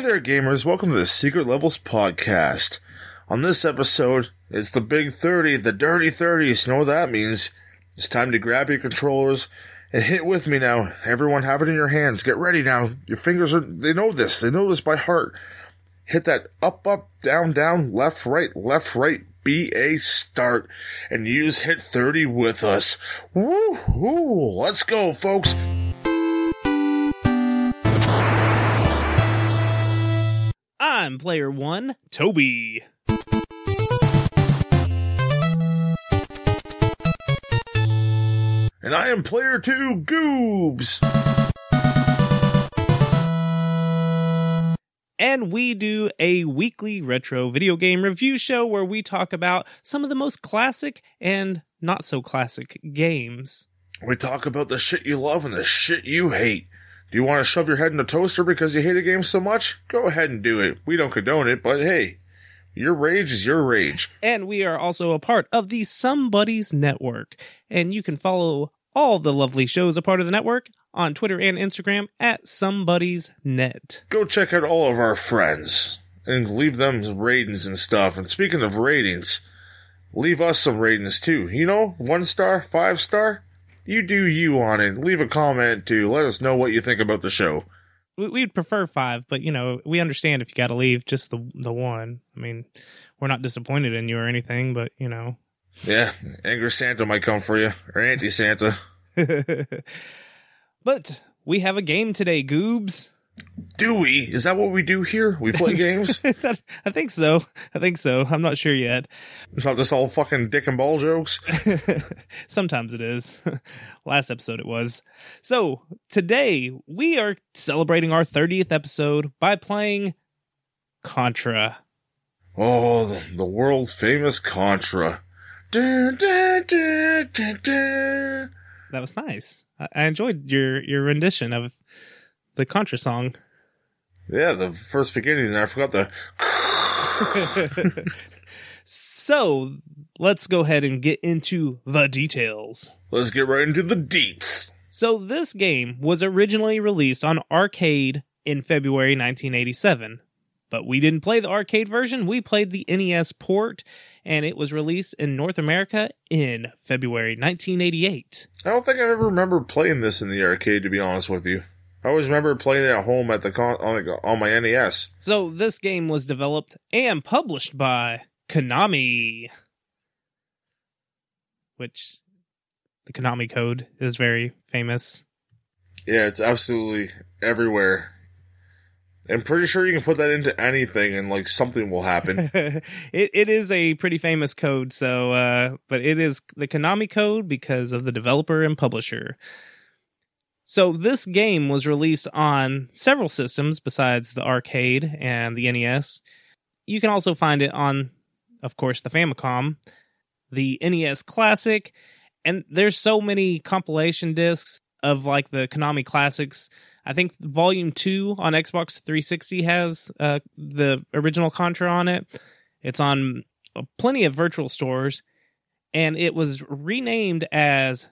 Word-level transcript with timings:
Hey 0.00 0.06
there, 0.06 0.18
gamers. 0.18 0.64
Welcome 0.64 0.88
to 0.92 0.96
the 0.96 1.04
Secret 1.04 1.46
Levels 1.46 1.76
podcast. 1.76 2.78
On 3.28 3.42
this 3.42 3.66
episode, 3.66 4.30
it's 4.48 4.70
the 4.70 4.80
big 4.80 5.12
30, 5.12 5.58
the 5.58 5.72
dirty 5.72 6.10
30s. 6.10 6.66
You 6.66 6.72
know 6.72 6.78
what 6.78 6.86
that 6.86 7.10
means? 7.10 7.50
It's 7.98 8.08
time 8.08 8.32
to 8.32 8.38
grab 8.38 8.70
your 8.70 8.78
controllers 8.78 9.48
and 9.92 10.02
hit 10.02 10.24
with 10.24 10.46
me 10.46 10.58
now. 10.58 10.94
Everyone 11.04 11.42
have 11.42 11.60
it 11.60 11.68
in 11.68 11.74
your 11.74 11.88
hands. 11.88 12.22
Get 12.22 12.38
ready 12.38 12.62
now. 12.62 12.92
Your 13.06 13.18
fingers 13.18 13.52
are, 13.52 13.60
they 13.60 13.92
know 13.92 14.10
this. 14.10 14.40
They 14.40 14.50
know 14.50 14.70
this 14.70 14.80
by 14.80 14.96
heart. 14.96 15.34
Hit 16.06 16.24
that 16.24 16.46
up, 16.62 16.86
up, 16.86 17.10
down, 17.20 17.52
down, 17.52 17.92
left, 17.92 18.24
right, 18.24 18.56
left, 18.56 18.94
right, 18.94 19.20
BA 19.44 19.98
start 19.98 20.66
and 21.10 21.28
use 21.28 21.60
hit 21.60 21.82
30 21.82 22.24
with 22.24 22.64
us. 22.64 22.96
Woo 23.34 23.74
hoo. 23.74 24.50
Let's 24.52 24.82
go, 24.82 25.12
folks. 25.12 25.54
I'm 31.00 31.16
player 31.16 31.50
one, 31.50 31.96
Toby. 32.10 32.84
And 38.82 38.94
I 38.94 39.08
am 39.08 39.22
player 39.22 39.58
two, 39.58 40.02
Goobs. 40.04 41.00
And 45.18 45.50
we 45.50 45.72
do 45.72 46.10
a 46.18 46.44
weekly 46.44 47.00
retro 47.00 47.48
video 47.48 47.76
game 47.76 48.04
review 48.04 48.36
show 48.36 48.66
where 48.66 48.84
we 48.84 49.02
talk 49.02 49.32
about 49.32 49.66
some 49.82 50.04
of 50.04 50.10
the 50.10 50.14
most 50.14 50.42
classic 50.42 51.02
and 51.18 51.62
not 51.80 52.04
so 52.04 52.20
classic 52.20 52.78
games. 52.92 53.66
We 54.06 54.16
talk 54.16 54.44
about 54.44 54.68
the 54.68 54.76
shit 54.76 55.06
you 55.06 55.18
love 55.18 55.46
and 55.46 55.54
the 55.54 55.62
shit 55.62 56.04
you 56.04 56.28
hate. 56.28 56.66
Do 57.10 57.18
you 57.18 57.24
want 57.24 57.40
to 57.40 57.44
shove 57.44 57.66
your 57.66 57.78
head 57.78 57.92
in 57.92 57.98
a 57.98 58.04
toaster 58.04 58.44
because 58.44 58.74
you 58.74 58.82
hate 58.82 58.96
a 58.96 59.02
game 59.02 59.22
so 59.24 59.40
much? 59.40 59.80
Go 59.88 60.06
ahead 60.06 60.30
and 60.30 60.42
do 60.42 60.60
it. 60.60 60.78
We 60.86 60.96
don't 60.96 61.10
condone 61.10 61.48
it, 61.48 61.62
but 61.62 61.80
hey, 61.80 62.18
your 62.74 62.94
rage 62.94 63.32
is 63.32 63.44
your 63.44 63.64
rage. 63.64 64.08
And 64.22 64.46
we 64.46 64.64
are 64.64 64.78
also 64.78 65.12
a 65.12 65.18
part 65.18 65.48
of 65.52 65.70
the 65.70 65.82
Somebody's 65.84 66.72
Network. 66.72 67.34
And 67.68 67.92
you 67.92 68.02
can 68.02 68.16
follow 68.16 68.70
all 68.94 69.18
the 69.18 69.32
lovely 69.32 69.66
shows 69.66 69.96
a 69.96 70.02
part 70.02 70.20
of 70.20 70.26
the 70.26 70.32
network 70.32 70.68
on 70.94 71.14
Twitter 71.14 71.40
and 71.40 71.58
Instagram 71.58 72.06
at 72.18 72.46
Somebody's 72.46 73.30
Net. 73.42 74.04
Go 74.08 74.24
check 74.24 74.52
out 74.52 74.64
all 74.64 74.90
of 74.90 74.98
our 74.98 75.16
friends 75.16 75.98
and 76.26 76.56
leave 76.56 76.76
them 76.76 77.18
ratings 77.18 77.66
and 77.66 77.78
stuff. 77.78 78.16
And 78.16 78.28
speaking 78.28 78.62
of 78.62 78.76
ratings, 78.76 79.40
leave 80.12 80.40
us 80.40 80.60
some 80.60 80.78
ratings 80.78 81.18
too. 81.18 81.48
You 81.48 81.66
know, 81.66 81.94
one 81.98 82.24
star, 82.24 82.62
five 82.62 83.00
star. 83.00 83.44
You 83.84 84.02
do 84.02 84.24
you 84.24 84.60
on 84.60 84.80
it. 84.80 84.98
Leave 84.98 85.20
a 85.20 85.26
comment 85.26 85.86
to 85.86 86.10
Let 86.10 86.24
us 86.24 86.40
know 86.40 86.54
what 86.56 86.72
you 86.72 86.80
think 86.80 87.00
about 87.00 87.22
the 87.22 87.30
show. 87.30 87.64
We- 88.16 88.28
We'd 88.28 88.54
prefer 88.54 88.86
five, 88.86 89.24
but 89.28 89.40
you 89.40 89.50
know, 89.52 89.80
we 89.86 90.00
understand 90.00 90.42
if 90.42 90.48
you 90.50 90.54
got 90.54 90.66
to 90.68 90.74
leave 90.74 91.04
just 91.06 91.30
the 91.30 91.50
the 91.54 91.72
one. 91.72 92.20
I 92.36 92.40
mean, 92.40 92.66
we're 93.18 93.28
not 93.28 93.42
disappointed 93.42 93.94
in 93.94 94.08
you 94.08 94.18
or 94.18 94.28
anything, 94.28 94.74
but 94.74 94.92
you 94.98 95.08
know. 95.08 95.36
Yeah, 95.84 96.12
Angry 96.44 96.70
Santa 96.70 97.06
might 97.06 97.22
come 97.22 97.40
for 97.40 97.56
you, 97.58 97.72
or 97.94 98.02
Auntie 98.02 98.28
Santa. 98.30 98.76
but 100.84 101.20
we 101.44 101.60
have 101.60 101.76
a 101.76 101.82
game 101.82 102.12
today, 102.12 102.42
Goobs. 102.44 103.08
Do 103.76 103.94
we? 103.94 104.20
Is 104.20 104.44
that 104.44 104.56
what 104.56 104.72
we 104.72 104.82
do 104.82 105.02
here? 105.02 105.38
We 105.40 105.52
play 105.52 105.74
games? 105.74 106.20
I 106.84 106.90
think 106.90 107.10
so. 107.10 107.44
I 107.74 107.78
think 107.78 107.98
so. 107.98 108.24
I'm 108.28 108.42
not 108.42 108.58
sure 108.58 108.74
yet. 108.74 109.08
It's 109.54 109.64
not 109.64 109.76
just 109.76 109.92
all 109.92 110.08
fucking 110.08 110.50
dick 110.50 110.66
and 110.66 110.76
ball 110.76 110.98
jokes. 110.98 111.40
Sometimes 112.46 112.92
it 112.92 113.00
is. 113.00 113.40
Last 114.04 114.30
episode 114.30 114.60
it 114.60 114.66
was. 114.66 115.02
So 115.40 115.82
today 116.10 116.72
we 116.86 117.18
are 117.18 117.36
celebrating 117.54 118.12
our 118.12 118.22
30th 118.22 118.70
episode 118.70 119.32
by 119.40 119.56
playing 119.56 120.14
Contra. 121.02 121.78
Oh, 122.56 123.06
the, 123.06 123.22
the 123.34 123.46
world 123.46 123.90
famous 123.90 124.38
Contra. 124.38 125.22
Dun, 125.70 126.16
dun, 126.16 126.64
dun. 126.66 128.50
That 128.92 129.00
was 129.00 129.16
nice. 129.16 129.64
I, 129.78 129.88
I 129.94 130.04
enjoyed 130.04 130.50
your 130.50 130.82
your 130.82 131.02
rendition 131.02 131.52
of 131.52 131.72
the 132.54 132.66
Contra 132.66 132.98
song. 132.98 133.34
Yeah, 134.28 134.52
the 134.52 134.72
first 134.90 135.14
beginning 135.14 135.54
I 135.56 135.66
forgot 135.66 135.92
the. 135.92 136.10
So 138.92 139.76
let's 140.18 140.48
go 140.48 140.60
ahead 140.60 140.82
and 140.82 141.00
get 141.00 141.20
into 141.20 141.78
the 141.86 142.08
details. 142.08 142.90
Let's 143.12 143.30
get 143.30 143.46
right 143.46 143.68
into 143.68 143.84
the 143.84 143.94
deets. 143.94 144.72
So 144.88 145.18
this 145.18 145.52
game 145.52 145.98
was 146.00 146.24
originally 146.24 146.80
released 146.80 147.24
on 147.24 147.38
arcade 147.52 148.24
in 148.44 148.62
February 148.62 149.12
1987. 149.12 150.18
But 150.70 150.88
we 150.88 150.98
didn't 150.98 151.20
play 151.20 151.38
the 151.38 151.48
arcade 151.48 151.88
version, 151.88 152.26
we 152.26 152.40
played 152.40 152.72
the 152.72 152.84
NES 152.88 153.30
port, 153.30 153.84
and 154.24 154.44
it 154.44 154.56
was 154.56 154.72
released 154.72 155.14
in 155.20 155.36
North 155.36 155.58
America 155.58 156.10
in 156.28 156.66
February 156.76 157.36
1988. 157.36 158.48
I 158.64 158.70
don't 158.70 158.84
think 158.84 158.98
I 158.98 159.02
ever 159.02 159.26
remember 159.26 159.60
playing 159.60 160.00
this 160.00 160.20
in 160.20 160.28
the 160.28 160.42
arcade, 160.42 160.82
to 160.82 160.90
be 160.90 160.98
honest 160.98 161.30
with 161.30 161.46
you. 161.46 161.62
I 162.02 162.08
always 162.08 162.26
remember 162.26 162.54
playing 162.54 162.84
it 162.84 162.88
at 162.88 163.04
home 163.04 163.30
at 163.30 163.42
the 163.42 163.52
con- 163.52 163.76
on, 163.76 164.08
on 164.24 164.38
my 164.38 164.58
NES. 164.58 165.08
So 165.18 165.50
this 165.50 165.78
game 165.78 166.08
was 166.08 166.24
developed 166.24 166.76
and 166.92 167.22
published 167.22 167.76
by 167.76 168.22
Konami, 168.48 169.48
which 171.76 172.18
the 173.06 173.12
Konami 173.12 173.50
code 173.50 173.86
is 173.98 174.16
very 174.16 174.52
famous. 174.64 175.24
Yeah, 176.06 176.26
it's 176.26 176.40
absolutely 176.40 177.10
everywhere. 177.42 178.12
I'm 179.28 179.42
pretty 179.42 179.66
sure 179.66 179.86
you 179.86 179.92
can 179.92 180.02
put 180.02 180.16
that 180.16 180.30
into 180.30 180.58
anything 180.58 181.14
and 181.14 181.28
like 181.28 181.48
something 181.48 181.90
will 181.90 182.02
happen. 182.02 182.50
it 182.54 182.82
it 183.12 183.48
is 183.48 183.70
a 183.70 183.94
pretty 183.94 184.18
famous 184.18 184.54
code, 184.54 184.92
so 184.92 185.32
uh, 185.32 185.76
but 185.88 186.00
it 186.00 186.18
is 186.18 186.40
the 186.56 186.66
Konami 186.66 187.08
code 187.08 187.46
because 187.46 187.92
of 187.92 188.04
the 188.04 188.12
developer 188.12 188.64
and 188.64 188.76
publisher. 188.76 189.36
So 190.70 190.92
this 190.92 191.26
game 191.26 191.68
was 191.68 191.84
released 191.84 192.28
on 192.32 192.90
several 192.92 193.28
systems 193.28 193.80
besides 193.80 194.34
the 194.34 194.44
arcade 194.44 195.16
and 195.18 195.58
the 195.58 195.72
NES. 195.72 196.22
You 196.86 197.00
can 197.00 197.10
also 197.10 197.34
find 197.34 197.60
it 197.60 197.74
on, 197.74 198.10
of 198.62 198.76
course, 198.76 199.00
the 199.00 199.10
Famicom, 199.10 199.78
the 200.52 200.78
NES 200.80 201.22
Classic, 201.22 201.92
and 202.44 202.62
there's 202.70 202.96
so 202.96 203.20
many 203.20 203.58
compilation 203.58 204.32
discs 204.32 204.80
of 205.02 205.24
like 205.24 205.50
the 205.50 205.66
Konami 205.66 206.06
classics. 206.06 206.70
I 207.04 207.14
think 207.14 207.32
Volume 207.40 207.90
Two 207.90 208.36
on 208.38 208.52
Xbox 208.52 209.02
360 209.02 209.64
has 209.64 210.12
uh, 210.20 210.38
the 210.56 211.04
original 211.12 211.50
Contra 211.50 211.90
on 211.90 212.06
it. 212.06 212.28
It's 212.80 213.00
on 213.00 213.42
uh, 213.74 213.82
plenty 213.98 214.24
of 214.24 214.34
virtual 214.34 214.68
stores, 214.68 215.24
and 215.92 216.16
it 216.16 216.32
was 216.32 216.62
renamed 216.62 217.48
as 217.50 218.06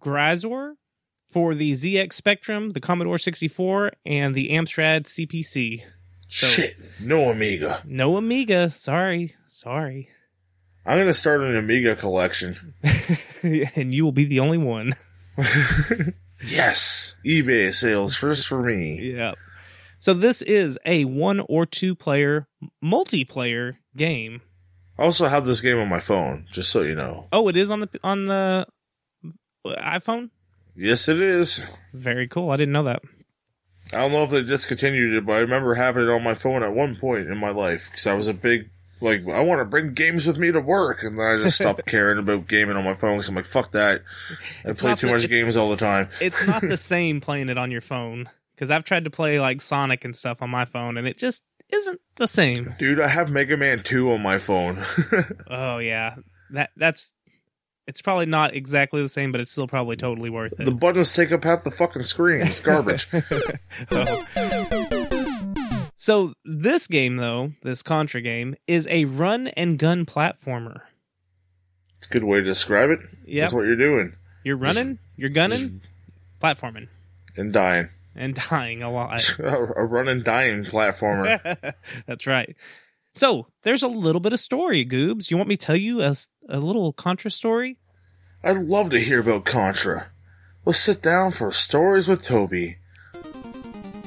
Gryzor 0.00 0.76
for 1.36 1.54
the 1.54 1.72
ZX 1.72 2.14
Spectrum, 2.14 2.70
the 2.70 2.80
Commodore 2.80 3.18
64, 3.18 3.92
and 4.06 4.34
the 4.34 4.48
Amstrad 4.48 5.02
CPC. 5.02 5.82
So- 6.30 6.46
Shit, 6.46 6.78
no 6.98 7.28
Amiga. 7.30 7.82
No 7.84 8.16
Amiga. 8.16 8.70
Sorry. 8.70 9.34
Sorry. 9.46 10.08
I'm 10.86 10.96
gonna 10.96 11.12
start 11.12 11.42
an 11.42 11.54
Amiga 11.54 11.94
collection. 11.94 12.72
and 13.42 13.92
you 13.92 14.02
will 14.02 14.12
be 14.12 14.24
the 14.24 14.40
only 14.40 14.56
one. 14.56 14.94
Yes, 16.46 17.16
eBay 17.24 17.72
sales 17.72 18.14
first 18.14 18.46
for 18.46 18.62
me. 18.62 19.14
Yeah. 19.14 19.32
So 19.98 20.12
this 20.12 20.42
is 20.42 20.78
a 20.84 21.04
one 21.06 21.40
or 21.48 21.64
two 21.64 21.94
player 21.94 22.46
multiplayer 22.84 23.76
game. 23.96 24.42
I 24.98 25.04
also 25.04 25.28
have 25.28 25.46
this 25.46 25.62
game 25.62 25.78
on 25.78 25.88
my 25.88 25.98
phone, 25.98 26.46
just 26.52 26.70
so 26.70 26.82
you 26.82 26.94
know. 26.94 27.24
Oh, 27.32 27.48
it 27.48 27.56
is 27.56 27.70
on 27.70 27.80
the 27.80 27.88
on 28.04 28.26
the 28.26 28.66
uh, 29.64 29.98
iPhone. 29.98 30.28
Yes, 30.76 31.08
it 31.08 31.20
is. 31.20 31.64
Very 31.94 32.28
cool. 32.28 32.50
I 32.50 32.56
didn't 32.56 32.72
know 32.72 32.82
that. 32.84 33.02
I 33.92 33.98
don't 33.98 34.12
know 34.12 34.24
if 34.24 34.30
they 34.30 34.42
discontinued 34.42 35.14
it, 35.14 35.24
but 35.26 35.34
I 35.34 35.38
remember 35.38 35.74
having 35.74 36.02
it 36.04 36.08
on 36.10 36.22
my 36.22 36.34
phone 36.34 36.62
at 36.62 36.74
one 36.74 36.96
point 36.96 37.28
in 37.28 37.38
my 37.38 37.50
life 37.50 37.88
because 37.90 38.06
I 38.06 38.14
was 38.14 38.26
a 38.26 38.34
big 38.34 38.68
like 39.00 39.20
I 39.28 39.40
want 39.40 39.60
to 39.60 39.64
bring 39.64 39.92
games 39.94 40.26
with 40.26 40.38
me 40.38 40.50
to 40.52 40.60
work, 40.60 41.02
and 41.02 41.18
then 41.18 41.26
I 41.26 41.36
just 41.42 41.56
stopped 41.56 41.86
caring 41.86 42.18
about 42.18 42.48
gaming 42.48 42.76
on 42.76 42.84
my 42.84 42.94
phone 42.94 43.16
because 43.16 43.28
I'm 43.28 43.34
like, 43.36 43.46
fuck 43.46 43.72
that. 43.72 44.02
I 44.64 44.70
It's 44.70 44.80
play 44.80 44.94
too 44.96 45.06
the- 45.06 45.12
much 45.12 45.28
games 45.28 45.56
all 45.56 45.70
the 45.70 45.76
time. 45.76 46.08
It's 46.20 46.44
not 46.46 46.62
the 46.62 46.76
same 46.78 47.20
playing 47.20 47.48
it 47.48 47.58
on 47.58 47.70
your 47.70 47.80
phone 47.82 48.28
because 48.54 48.70
I've 48.70 48.84
tried 48.84 49.04
to 49.04 49.10
play 49.10 49.38
like 49.38 49.60
Sonic 49.60 50.04
and 50.04 50.16
stuff 50.16 50.42
on 50.42 50.50
my 50.50 50.64
phone, 50.64 50.96
and 50.96 51.06
it 51.06 51.16
just 51.18 51.42
isn't 51.72 52.00
the 52.16 52.26
same. 52.28 52.74
Dude, 52.78 53.00
I 53.00 53.08
have 53.08 53.28
Mega 53.30 53.56
Man 53.56 53.82
2 53.82 54.10
on 54.12 54.20
my 54.22 54.38
phone. 54.38 54.84
Oh 55.48 55.78
yeah, 55.78 56.16
that 56.50 56.70
that's 56.76 57.14
it's 57.86 58.02
probably 58.02 58.26
not 58.26 58.54
exactly 58.54 59.02
the 59.02 59.08
same, 59.08 59.32
but 59.32 59.40
it's 59.40 59.52
still 59.52 59.66
probably 59.68 59.96
totally 59.96 60.30
worth 60.30 60.52
it. 60.58 60.64
the 60.64 60.70
buttons 60.72 61.12
take 61.12 61.32
up 61.32 61.44
half 61.44 61.64
the 61.64 61.70
fucking 61.70 62.02
screen. 62.04 62.46
It's 62.46 62.60
garbage. 62.60 63.08
Oh. 63.90 64.26
So 65.98 66.34
this 66.44 66.86
game, 66.86 67.16
though, 67.16 67.52
this 67.62 67.82
Contra 67.82 68.20
game, 68.20 68.54
is 68.66 68.86
a 68.88 69.06
run 69.06 69.48
and 69.48 69.78
gun 69.78 70.04
platformer. 70.04 70.82
it's 71.96 72.06
a 72.06 72.10
good 72.10 72.22
way 72.22 72.38
to 72.38 72.44
describe 72.44 72.90
it. 72.90 73.00
Yep, 73.26 73.42
That's 73.44 73.52
what 73.54 73.62
you're 73.64 73.76
doing. 73.76 74.12
you're 74.44 74.58
running, 74.58 74.98
you're 75.16 75.30
gunning, 75.30 75.80
platforming, 76.40 76.88
And 77.36 77.50
dying. 77.52 77.88
and 78.14 78.34
dying 78.34 78.82
a 78.82 78.90
lot. 78.92 79.36
a 79.40 79.84
run 79.84 80.06
and 80.08 80.22
dying 80.22 80.64
platformer. 80.66 81.72
That's 82.06 82.26
right. 82.26 82.54
So 83.16 83.46
there's 83.62 83.82
a 83.82 83.88
little 83.88 84.20
bit 84.20 84.34
of 84.34 84.40
story, 84.40 84.84
Goobs. 84.84 85.30
You 85.30 85.38
want 85.38 85.48
me 85.48 85.56
to 85.56 85.66
tell 85.66 85.74
you 85.76 86.02
a, 86.02 86.14
a 86.50 86.60
little 86.60 86.92
Contra 86.92 87.30
story? 87.30 87.78
I'd 88.44 88.58
love 88.58 88.90
to 88.90 89.00
hear 89.00 89.20
about 89.20 89.46
Contra. 89.46 90.08
Let's 90.66 90.78
sit 90.80 91.00
down 91.00 91.32
for 91.32 91.50
stories 91.50 92.08
with 92.08 92.22
Toby. 92.22 92.76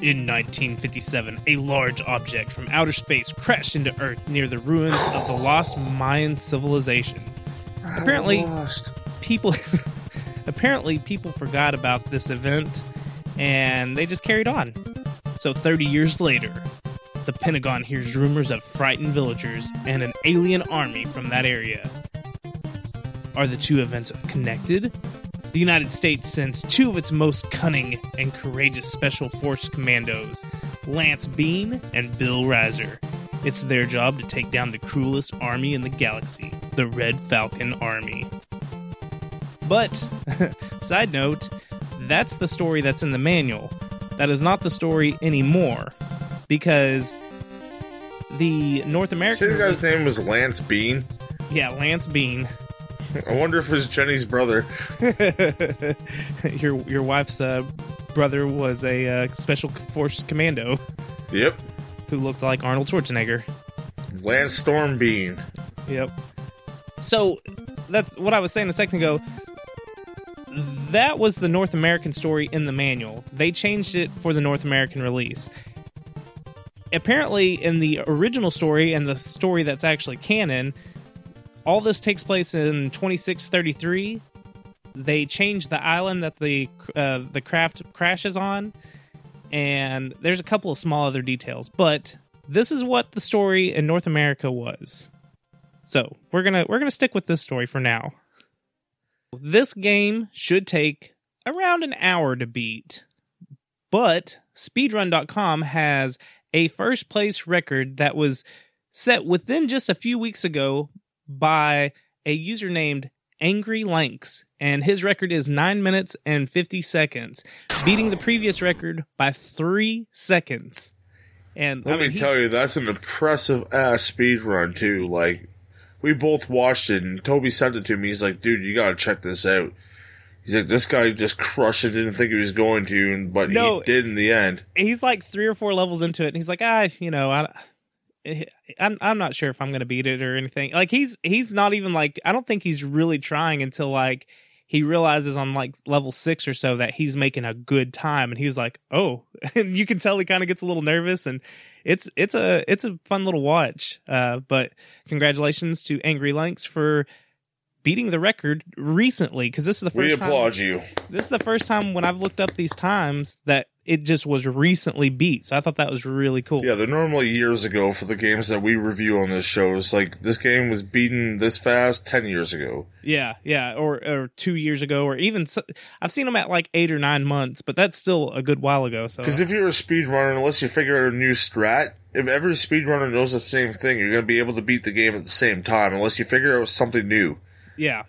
In 0.00 0.26
1957, 0.26 1.40
a 1.48 1.56
large 1.56 2.00
object 2.02 2.52
from 2.52 2.68
outer 2.70 2.92
space 2.92 3.32
crashed 3.32 3.74
into 3.74 4.00
Earth 4.00 4.26
near 4.28 4.46
the 4.46 4.58
ruins 4.58 4.94
of 5.12 5.26
the 5.26 5.32
lost 5.32 5.76
Mayan 5.76 6.36
civilization. 6.36 7.20
Apparently- 7.84 8.44
I'm 8.44 8.54
lost. 8.54 8.88
People, 9.20 9.54
apparently, 10.46 11.00
people 11.00 11.32
forgot 11.32 11.74
about 11.74 12.04
this 12.12 12.30
event, 12.30 12.80
and 13.36 13.96
they 13.96 14.06
just 14.06 14.22
carried 14.22 14.46
on. 14.46 14.72
So 15.40 15.52
30 15.52 15.84
years 15.84 16.20
later, 16.20 16.52
the 17.26 17.32
Pentagon 17.32 17.82
hears 17.82 18.16
rumors 18.16 18.50
of 18.50 18.62
frightened 18.62 19.12
villagers 19.14 19.70
and 19.86 20.02
an 20.02 20.12
alien 20.24 20.62
army 20.62 21.04
from 21.04 21.28
that 21.28 21.44
area. 21.44 21.88
Are 23.36 23.46
the 23.46 23.56
two 23.56 23.80
events 23.80 24.12
connected? 24.28 24.92
The 25.52 25.58
United 25.58 25.90
States 25.90 26.28
sends 26.28 26.62
two 26.62 26.90
of 26.90 26.96
its 26.96 27.10
most 27.10 27.50
cunning 27.50 27.98
and 28.18 28.32
courageous 28.32 28.90
Special 28.90 29.28
Force 29.28 29.68
commandos, 29.68 30.44
Lance 30.86 31.26
Bean 31.26 31.80
and 31.92 32.16
Bill 32.18 32.44
Rizer. 32.44 32.98
It's 33.44 33.62
their 33.62 33.86
job 33.86 34.20
to 34.20 34.26
take 34.26 34.50
down 34.50 34.70
the 34.70 34.78
cruelest 34.78 35.34
army 35.40 35.74
in 35.74 35.80
the 35.80 35.88
galaxy, 35.88 36.52
the 36.76 36.86
Red 36.86 37.18
Falcon 37.18 37.74
Army. 37.74 38.26
But, 39.66 39.94
side 40.80 41.12
note, 41.12 41.48
that's 42.02 42.36
the 42.36 42.48
story 42.48 42.80
that's 42.80 43.02
in 43.02 43.10
the 43.10 43.18
manual. 43.18 43.70
That 44.18 44.30
is 44.30 44.42
not 44.42 44.60
the 44.60 44.70
story 44.70 45.16
anymore, 45.22 45.88
because 46.50 47.14
the 48.38 48.82
North 48.82 49.12
American. 49.12 49.38
Say 49.38 49.52
the 49.54 49.58
guy's 49.58 49.82
name 49.82 50.04
was 50.04 50.18
Lance 50.18 50.60
Bean. 50.60 51.04
Yeah, 51.50 51.70
Lance 51.70 52.06
Bean. 52.06 52.46
I 53.26 53.32
wonder 53.34 53.58
if 53.58 53.72
it's 53.72 53.86
Jenny's 53.88 54.24
brother. 54.26 54.66
your 56.44 56.76
your 56.82 57.02
wife's 57.02 57.40
uh, 57.40 57.62
brother 58.14 58.46
was 58.46 58.84
a 58.84 59.06
uh, 59.08 59.28
special 59.28 59.70
force 59.70 60.22
commando 60.22 60.78
Yep. 61.32 61.58
who 62.10 62.18
looked 62.18 62.42
like 62.42 62.62
Arnold 62.62 62.88
Schwarzenegger. 62.88 63.42
Lance 64.22 64.54
Storm 64.54 64.98
Bean. 64.98 65.42
Yep. 65.88 66.10
So 67.00 67.38
that's 67.88 68.16
what 68.18 68.34
I 68.34 68.40
was 68.40 68.52
saying 68.52 68.68
a 68.68 68.72
second 68.72 68.98
ago. 68.98 69.20
That 70.90 71.18
was 71.20 71.36
the 71.36 71.48
North 71.48 71.74
American 71.74 72.12
story 72.12 72.48
in 72.50 72.64
the 72.64 72.72
manual. 72.72 73.24
They 73.32 73.52
changed 73.52 73.94
it 73.94 74.10
for 74.10 74.32
the 74.32 74.40
North 74.40 74.64
American 74.64 75.00
release. 75.02 75.48
Apparently, 76.92 77.54
in 77.54 77.78
the 77.78 78.00
original 78.06 78.50
story 78.50 78.92
and 78.92 79.06
the 79.06 79.16
story 79.16 79.62
that's 79.62 79.84
actually 79.84 80.16
canon, 80.16 80.74
all 81.64 81.80
this 81.80 82.00
takes 82.00 82.24
place 82.24 82.54
in 82.54 82.90
2633. 82.90 84.20
They 84.94 85.24
change 85.26 85.68
the 85.68 85.82
island 85.82 86.24
that 86.24 86.36
the 86.36 86.68
uh, 86.96 87.20
the 87.30 87.40
craft 87.40 87.82
crashes 87.92 88.36
on, 88.36 88.72
and 89.52 90.14
there's 90.20 90.40
a 90.40 90.44
couple 90.44 90.72
of 90.72 90.78
small 90.78 91.06
other 91.06 91.22
details. 91.22 91.68
But 91.68 92.16
this 92.48 92.72
is 92.72 92.82
what 92.82 93.12
the 93.12 93.20
story 93.20 93.72
in 93.72 93.86
North 93.86 94.08
America 94.08 94.50
was. 94.50 95.08
So 95.84 96.16
we're 96.32 96.42
gonna 96.42 96.64
we're 96.68 96.80
gonna 96.80 96.90
stick 96.90 97.14
with 97.14 97.26
this 97.26 97.40
story 97.40 97.66
for 97.66 97.80
now. 97.80 98.12
This 99.40 99.74
game 99.74 100.28
should 100.32 100.66
take 100.66 101.14
around 101.46 101.84
an 101.84 101.94
hour 102.00 102.34
to 102.34 102.46
beat, 102.46 103.04
but 103.92 104.38
speedrun.com 104.56 105.62
has 105.62 106.18
a 106.52 106.68
first 106.68 107.08
place 107.08 107.46
record 107.46 107.96
that 107.98 108.16
was 108.16 108.44
set 108.90 109.24
within 109.24 109.68
just 109.68 109.88
a 109.88 109.94
few 109.94 110.18
weeks 110.18 110.44
ago 110.44 110.90
by 111.28 111.92
a 112.26 112.32
user 112.32 112.68
named 112.70 113.10
Angry 113.40 113.84
Lanks, 113.84 114.44
and 114.58 114.84
his 114.84 115.02
record 115.02 115.32
is 115.32 115.48
9 115.48 115.82
minutes 115.82 116.16
and 116.26 116.50
50 116.50 116.82
seconds, 116.82 117.42
beating 117.84 118.10
the 118.10 118.16
previous 118.16 118.60
record 118.60 119.04
by 119.16 119.32
3 119.32 120.06
seconds. 120.12 120.92
And 121.56 121.84
Let 121.84 121.94
I 121.94 121.98
mean, 121.98 122.08
me 122.08 122.14
he- 122.14 122.20
tell 122.20 122.36
you, 122.38 122.48
that's 122.48 122.76
an 122.76 122.88
impressive 122.88 123.64
ass 123.72 124.02
speed 124.02 124.42
run 124.42 124.74
too. 124.74 125.06
Like, 125.08 125.48
we 126.02 126.12
both 126.12 126.48
watched 126.50 126.90
it, 126.90 127.02
and 127.02 127.22
Toby 127.24 127.50
sent 127.50 127.76
it 127.76 127.84
to 127.86 127.96
me. 127.96 128.08
He's 128.08 128.22
like, 128.22 128.40
"Dude, 128.40 128.62
you 128.62 128.74
gotta 128.74 128.94
check 128.94 129.22
this 129.22 129.44
out." 129.46 129.72
He's 130.52 130.62
like, 130.62 130.68
"This 130.68 130.86
guy 130.86 131.10
just 131.12 131.38
crushed 131.38 131.84
it. 131.84 131.90
Didn't 131.90 132.14
think 132.14 132.30
he 132.30 132.36
was 132.36 132.52
going 132.52 132.86
to, 132.86 133.14
and- 133.14 133.32
but 133.32 133.50
No. 133.50 133.78
he 133.80 133.84
did 133.84 134.04
in 134.06 134.14
the 134.14 134.32
end." 134.32 134.62
he's 134.76 135.02
like 135.02 135.24
three 135.24 135.46
or 135.46 135.54
four 135.54 135.72
levels 135.74 136.02
into 136.02 136.24
it, 136.24 136.28
and 136.28 136.36
he's 136.36 136.48
like, 136.48 136.60
ah, 136.62 136.88
you 136.98 137.10
know, 137.10 137.30
I, 137.30 137.52
I'm 138.78 138.98
I'm 139.00 139.18
not 139.18 139.34
sure 139.34 139.48
if 139.50 139.60
I'm 139.62 139.72
gonna 139.72 139.86
beat 139.86 140.06
it 140.06 140.22
or 140.22 140.36
anything. 140.36 140.72
Like 140.72 140.90
he's 140.90 141.16
he's 141.22 141.52
not 141.54 141.72
even 141.74 141.92
like 141.92 142.20
I 142.24 142.32
don't 142.32 142.46
think 142.46 142.62
he's 142.62 142.84
really 142.84 143.18
trying 143.18 143.62
until 143.62 143.88
like 143.88 144.26
he 144.66 144.82
realizes 144.82 145.36
on 145.36 145.54
like 145.54 145.74
level 145.86 146.12
six 146.12 146.46
or 146.46 146.54
so 146.54 146.76
that 146.76 146.94
he's 146.94 147.16
making 147.16 147.44
a 147.44 147.54
good 147.54 147.92
time, 147.94 148.30
and 148.30 148.38
he's 148.38 148.58
like, 148.58 148.78
oh, 148.90 149.24
and 149.54 149.76
you 149.76 149.86
can 149.86 149.98
tell 149.98 150.18
he 150.18 150.24
kind 150.24 150.42
of 150.42 150.48
gets 150.48 150.62
a 150.62 150.66
little 150.66 150.82
nervous, 150.82 151.26
and 151.26 151.40
it's 151.84 152.10
it's 152.14 152.34
a 152.34 152.62
it's 152.70 152.84
a 152.84 152.98
fun 153.06 153.24
little 153.24 153.42
watch. 153.42 154.00
Uh, 154.06 154.40
but 154.40 154.72
congratulations 155.08 155.82
to 155.84 156.00
Angry 156.02 156.32
Lanks 156.32 156.64
for 156.66 157.06
beating 157.82 158.10
the 158.10 158.20
record 158.20 158.64
recently 158.76 159.48
because 159.48 159.64
this 159.64 159.82
is 159.82 159.92
the 159.92 159.98
We 159.98 160.08
first 160.10 160.20
time 160.20 160.28
applaud 160.28 160.56
you. 160.56 160.82
this 161.08 161.24
is 161.24 161.28
the 161.30 161.38
first 161.38 161.66
time 161.66 161.94
when 161.94 162.04
I've 162.04 162.18
looked 162.20 162.40
up 162.40 162.54
these 162.54 162.74
times 162.74 163.38
that 163.46 163.68
it 163.86 164.04
just 164.04 164.26
was 164.26 164.46
recently 164.46 165.08
beat. 165.08 165.46
So 165.46 165.56
I 165.56 165.60
thought 165.60 165.76
that 165.76 165.90
was 165.90 166.04
really 166.04 166.42
cool. 166.42 166.64
Yeah, 166.64 166.74
they're 166.74 166.86
normally 166.86 167.28
years 167.30 167.64
ago 167.64 167.92
for 167.92 168.04
the 168.04 168.14
games 168.14 168.48
that 168.48 168.60
we 168.62 168.76
review 168.76 169.18
on 169.18 169.30
this 169.30 169.44
show. 169.46 169.74
It's 169.74 169.92
like 169.92 170.20
this 170.20 170.36
game 170.36 170.68
was 170.68 170.82
beaten 170.82 171.38
this 171.38 171.56
fast 171.58 172.06
ten 172.06 172.26
years 172.26 172.52
ago. 172.52 172.86
yeah, 173.02 173.34
yeah, 173.42 173.74
or 173.74 173.96
or 174.06 174.28
two 174.36 174.54
years 174.54 174.82
ago, 174.82 175.04
or 175.06 175.16
even 175.16 175.46
so, 175.46 175.62
I've 176.00 176.12
seen 176.12 176.26
them 176.26 176.36
at 176.36 176.48
like 176.50 176.68
eight 176.74 176.90
or 176.90 176.98
nine 176.98 177.24
months, 177.24 177.62
but 177.62 177.74
that's 177.74 177.98
still 177.98 178.30
a 178.32 178.42
good 178.42 178.60
while 178.60 178.84
ago. 178.84 179.06
So 179.06 179.22
Because 179.22 179.40
if 179.40 179.50
you're 179.50 179.66
a 179.66 179.70
speedrunner, 179.70 180.36
unless 180.36 180.60
you 180.62 180.68
figure 180.68 181.06
out 181.06 181.12
a 181.12 181.16
new 181.16 181.32
strat, 181.32 181.94
if 182.12 182.28
every 182.28 182.52
speedrunner 182.52 183.10
knows 183.10 183.32
the 183.32 183.40
same 183.40 183.72
thing, 183.72 183.98
you're 183.98 184.10
gonna 184.10 184.22
be 184.22 184.38
able 184.38 184.54
to 184.54 184.62
beat 184.62 184.84
the 184.84 184.92
game 184.92 185.14
at 185.16 185.24
the 185.24 185.30
same 185.30 185.62
time, 185.62 185.94
unless 185.94 186.18
you 186.18 186.24
figure 186.26 186.60
out 186.60 186.68
something 186.68 187.08
new. 187.08 187.38
Yeah, 187.80 188.02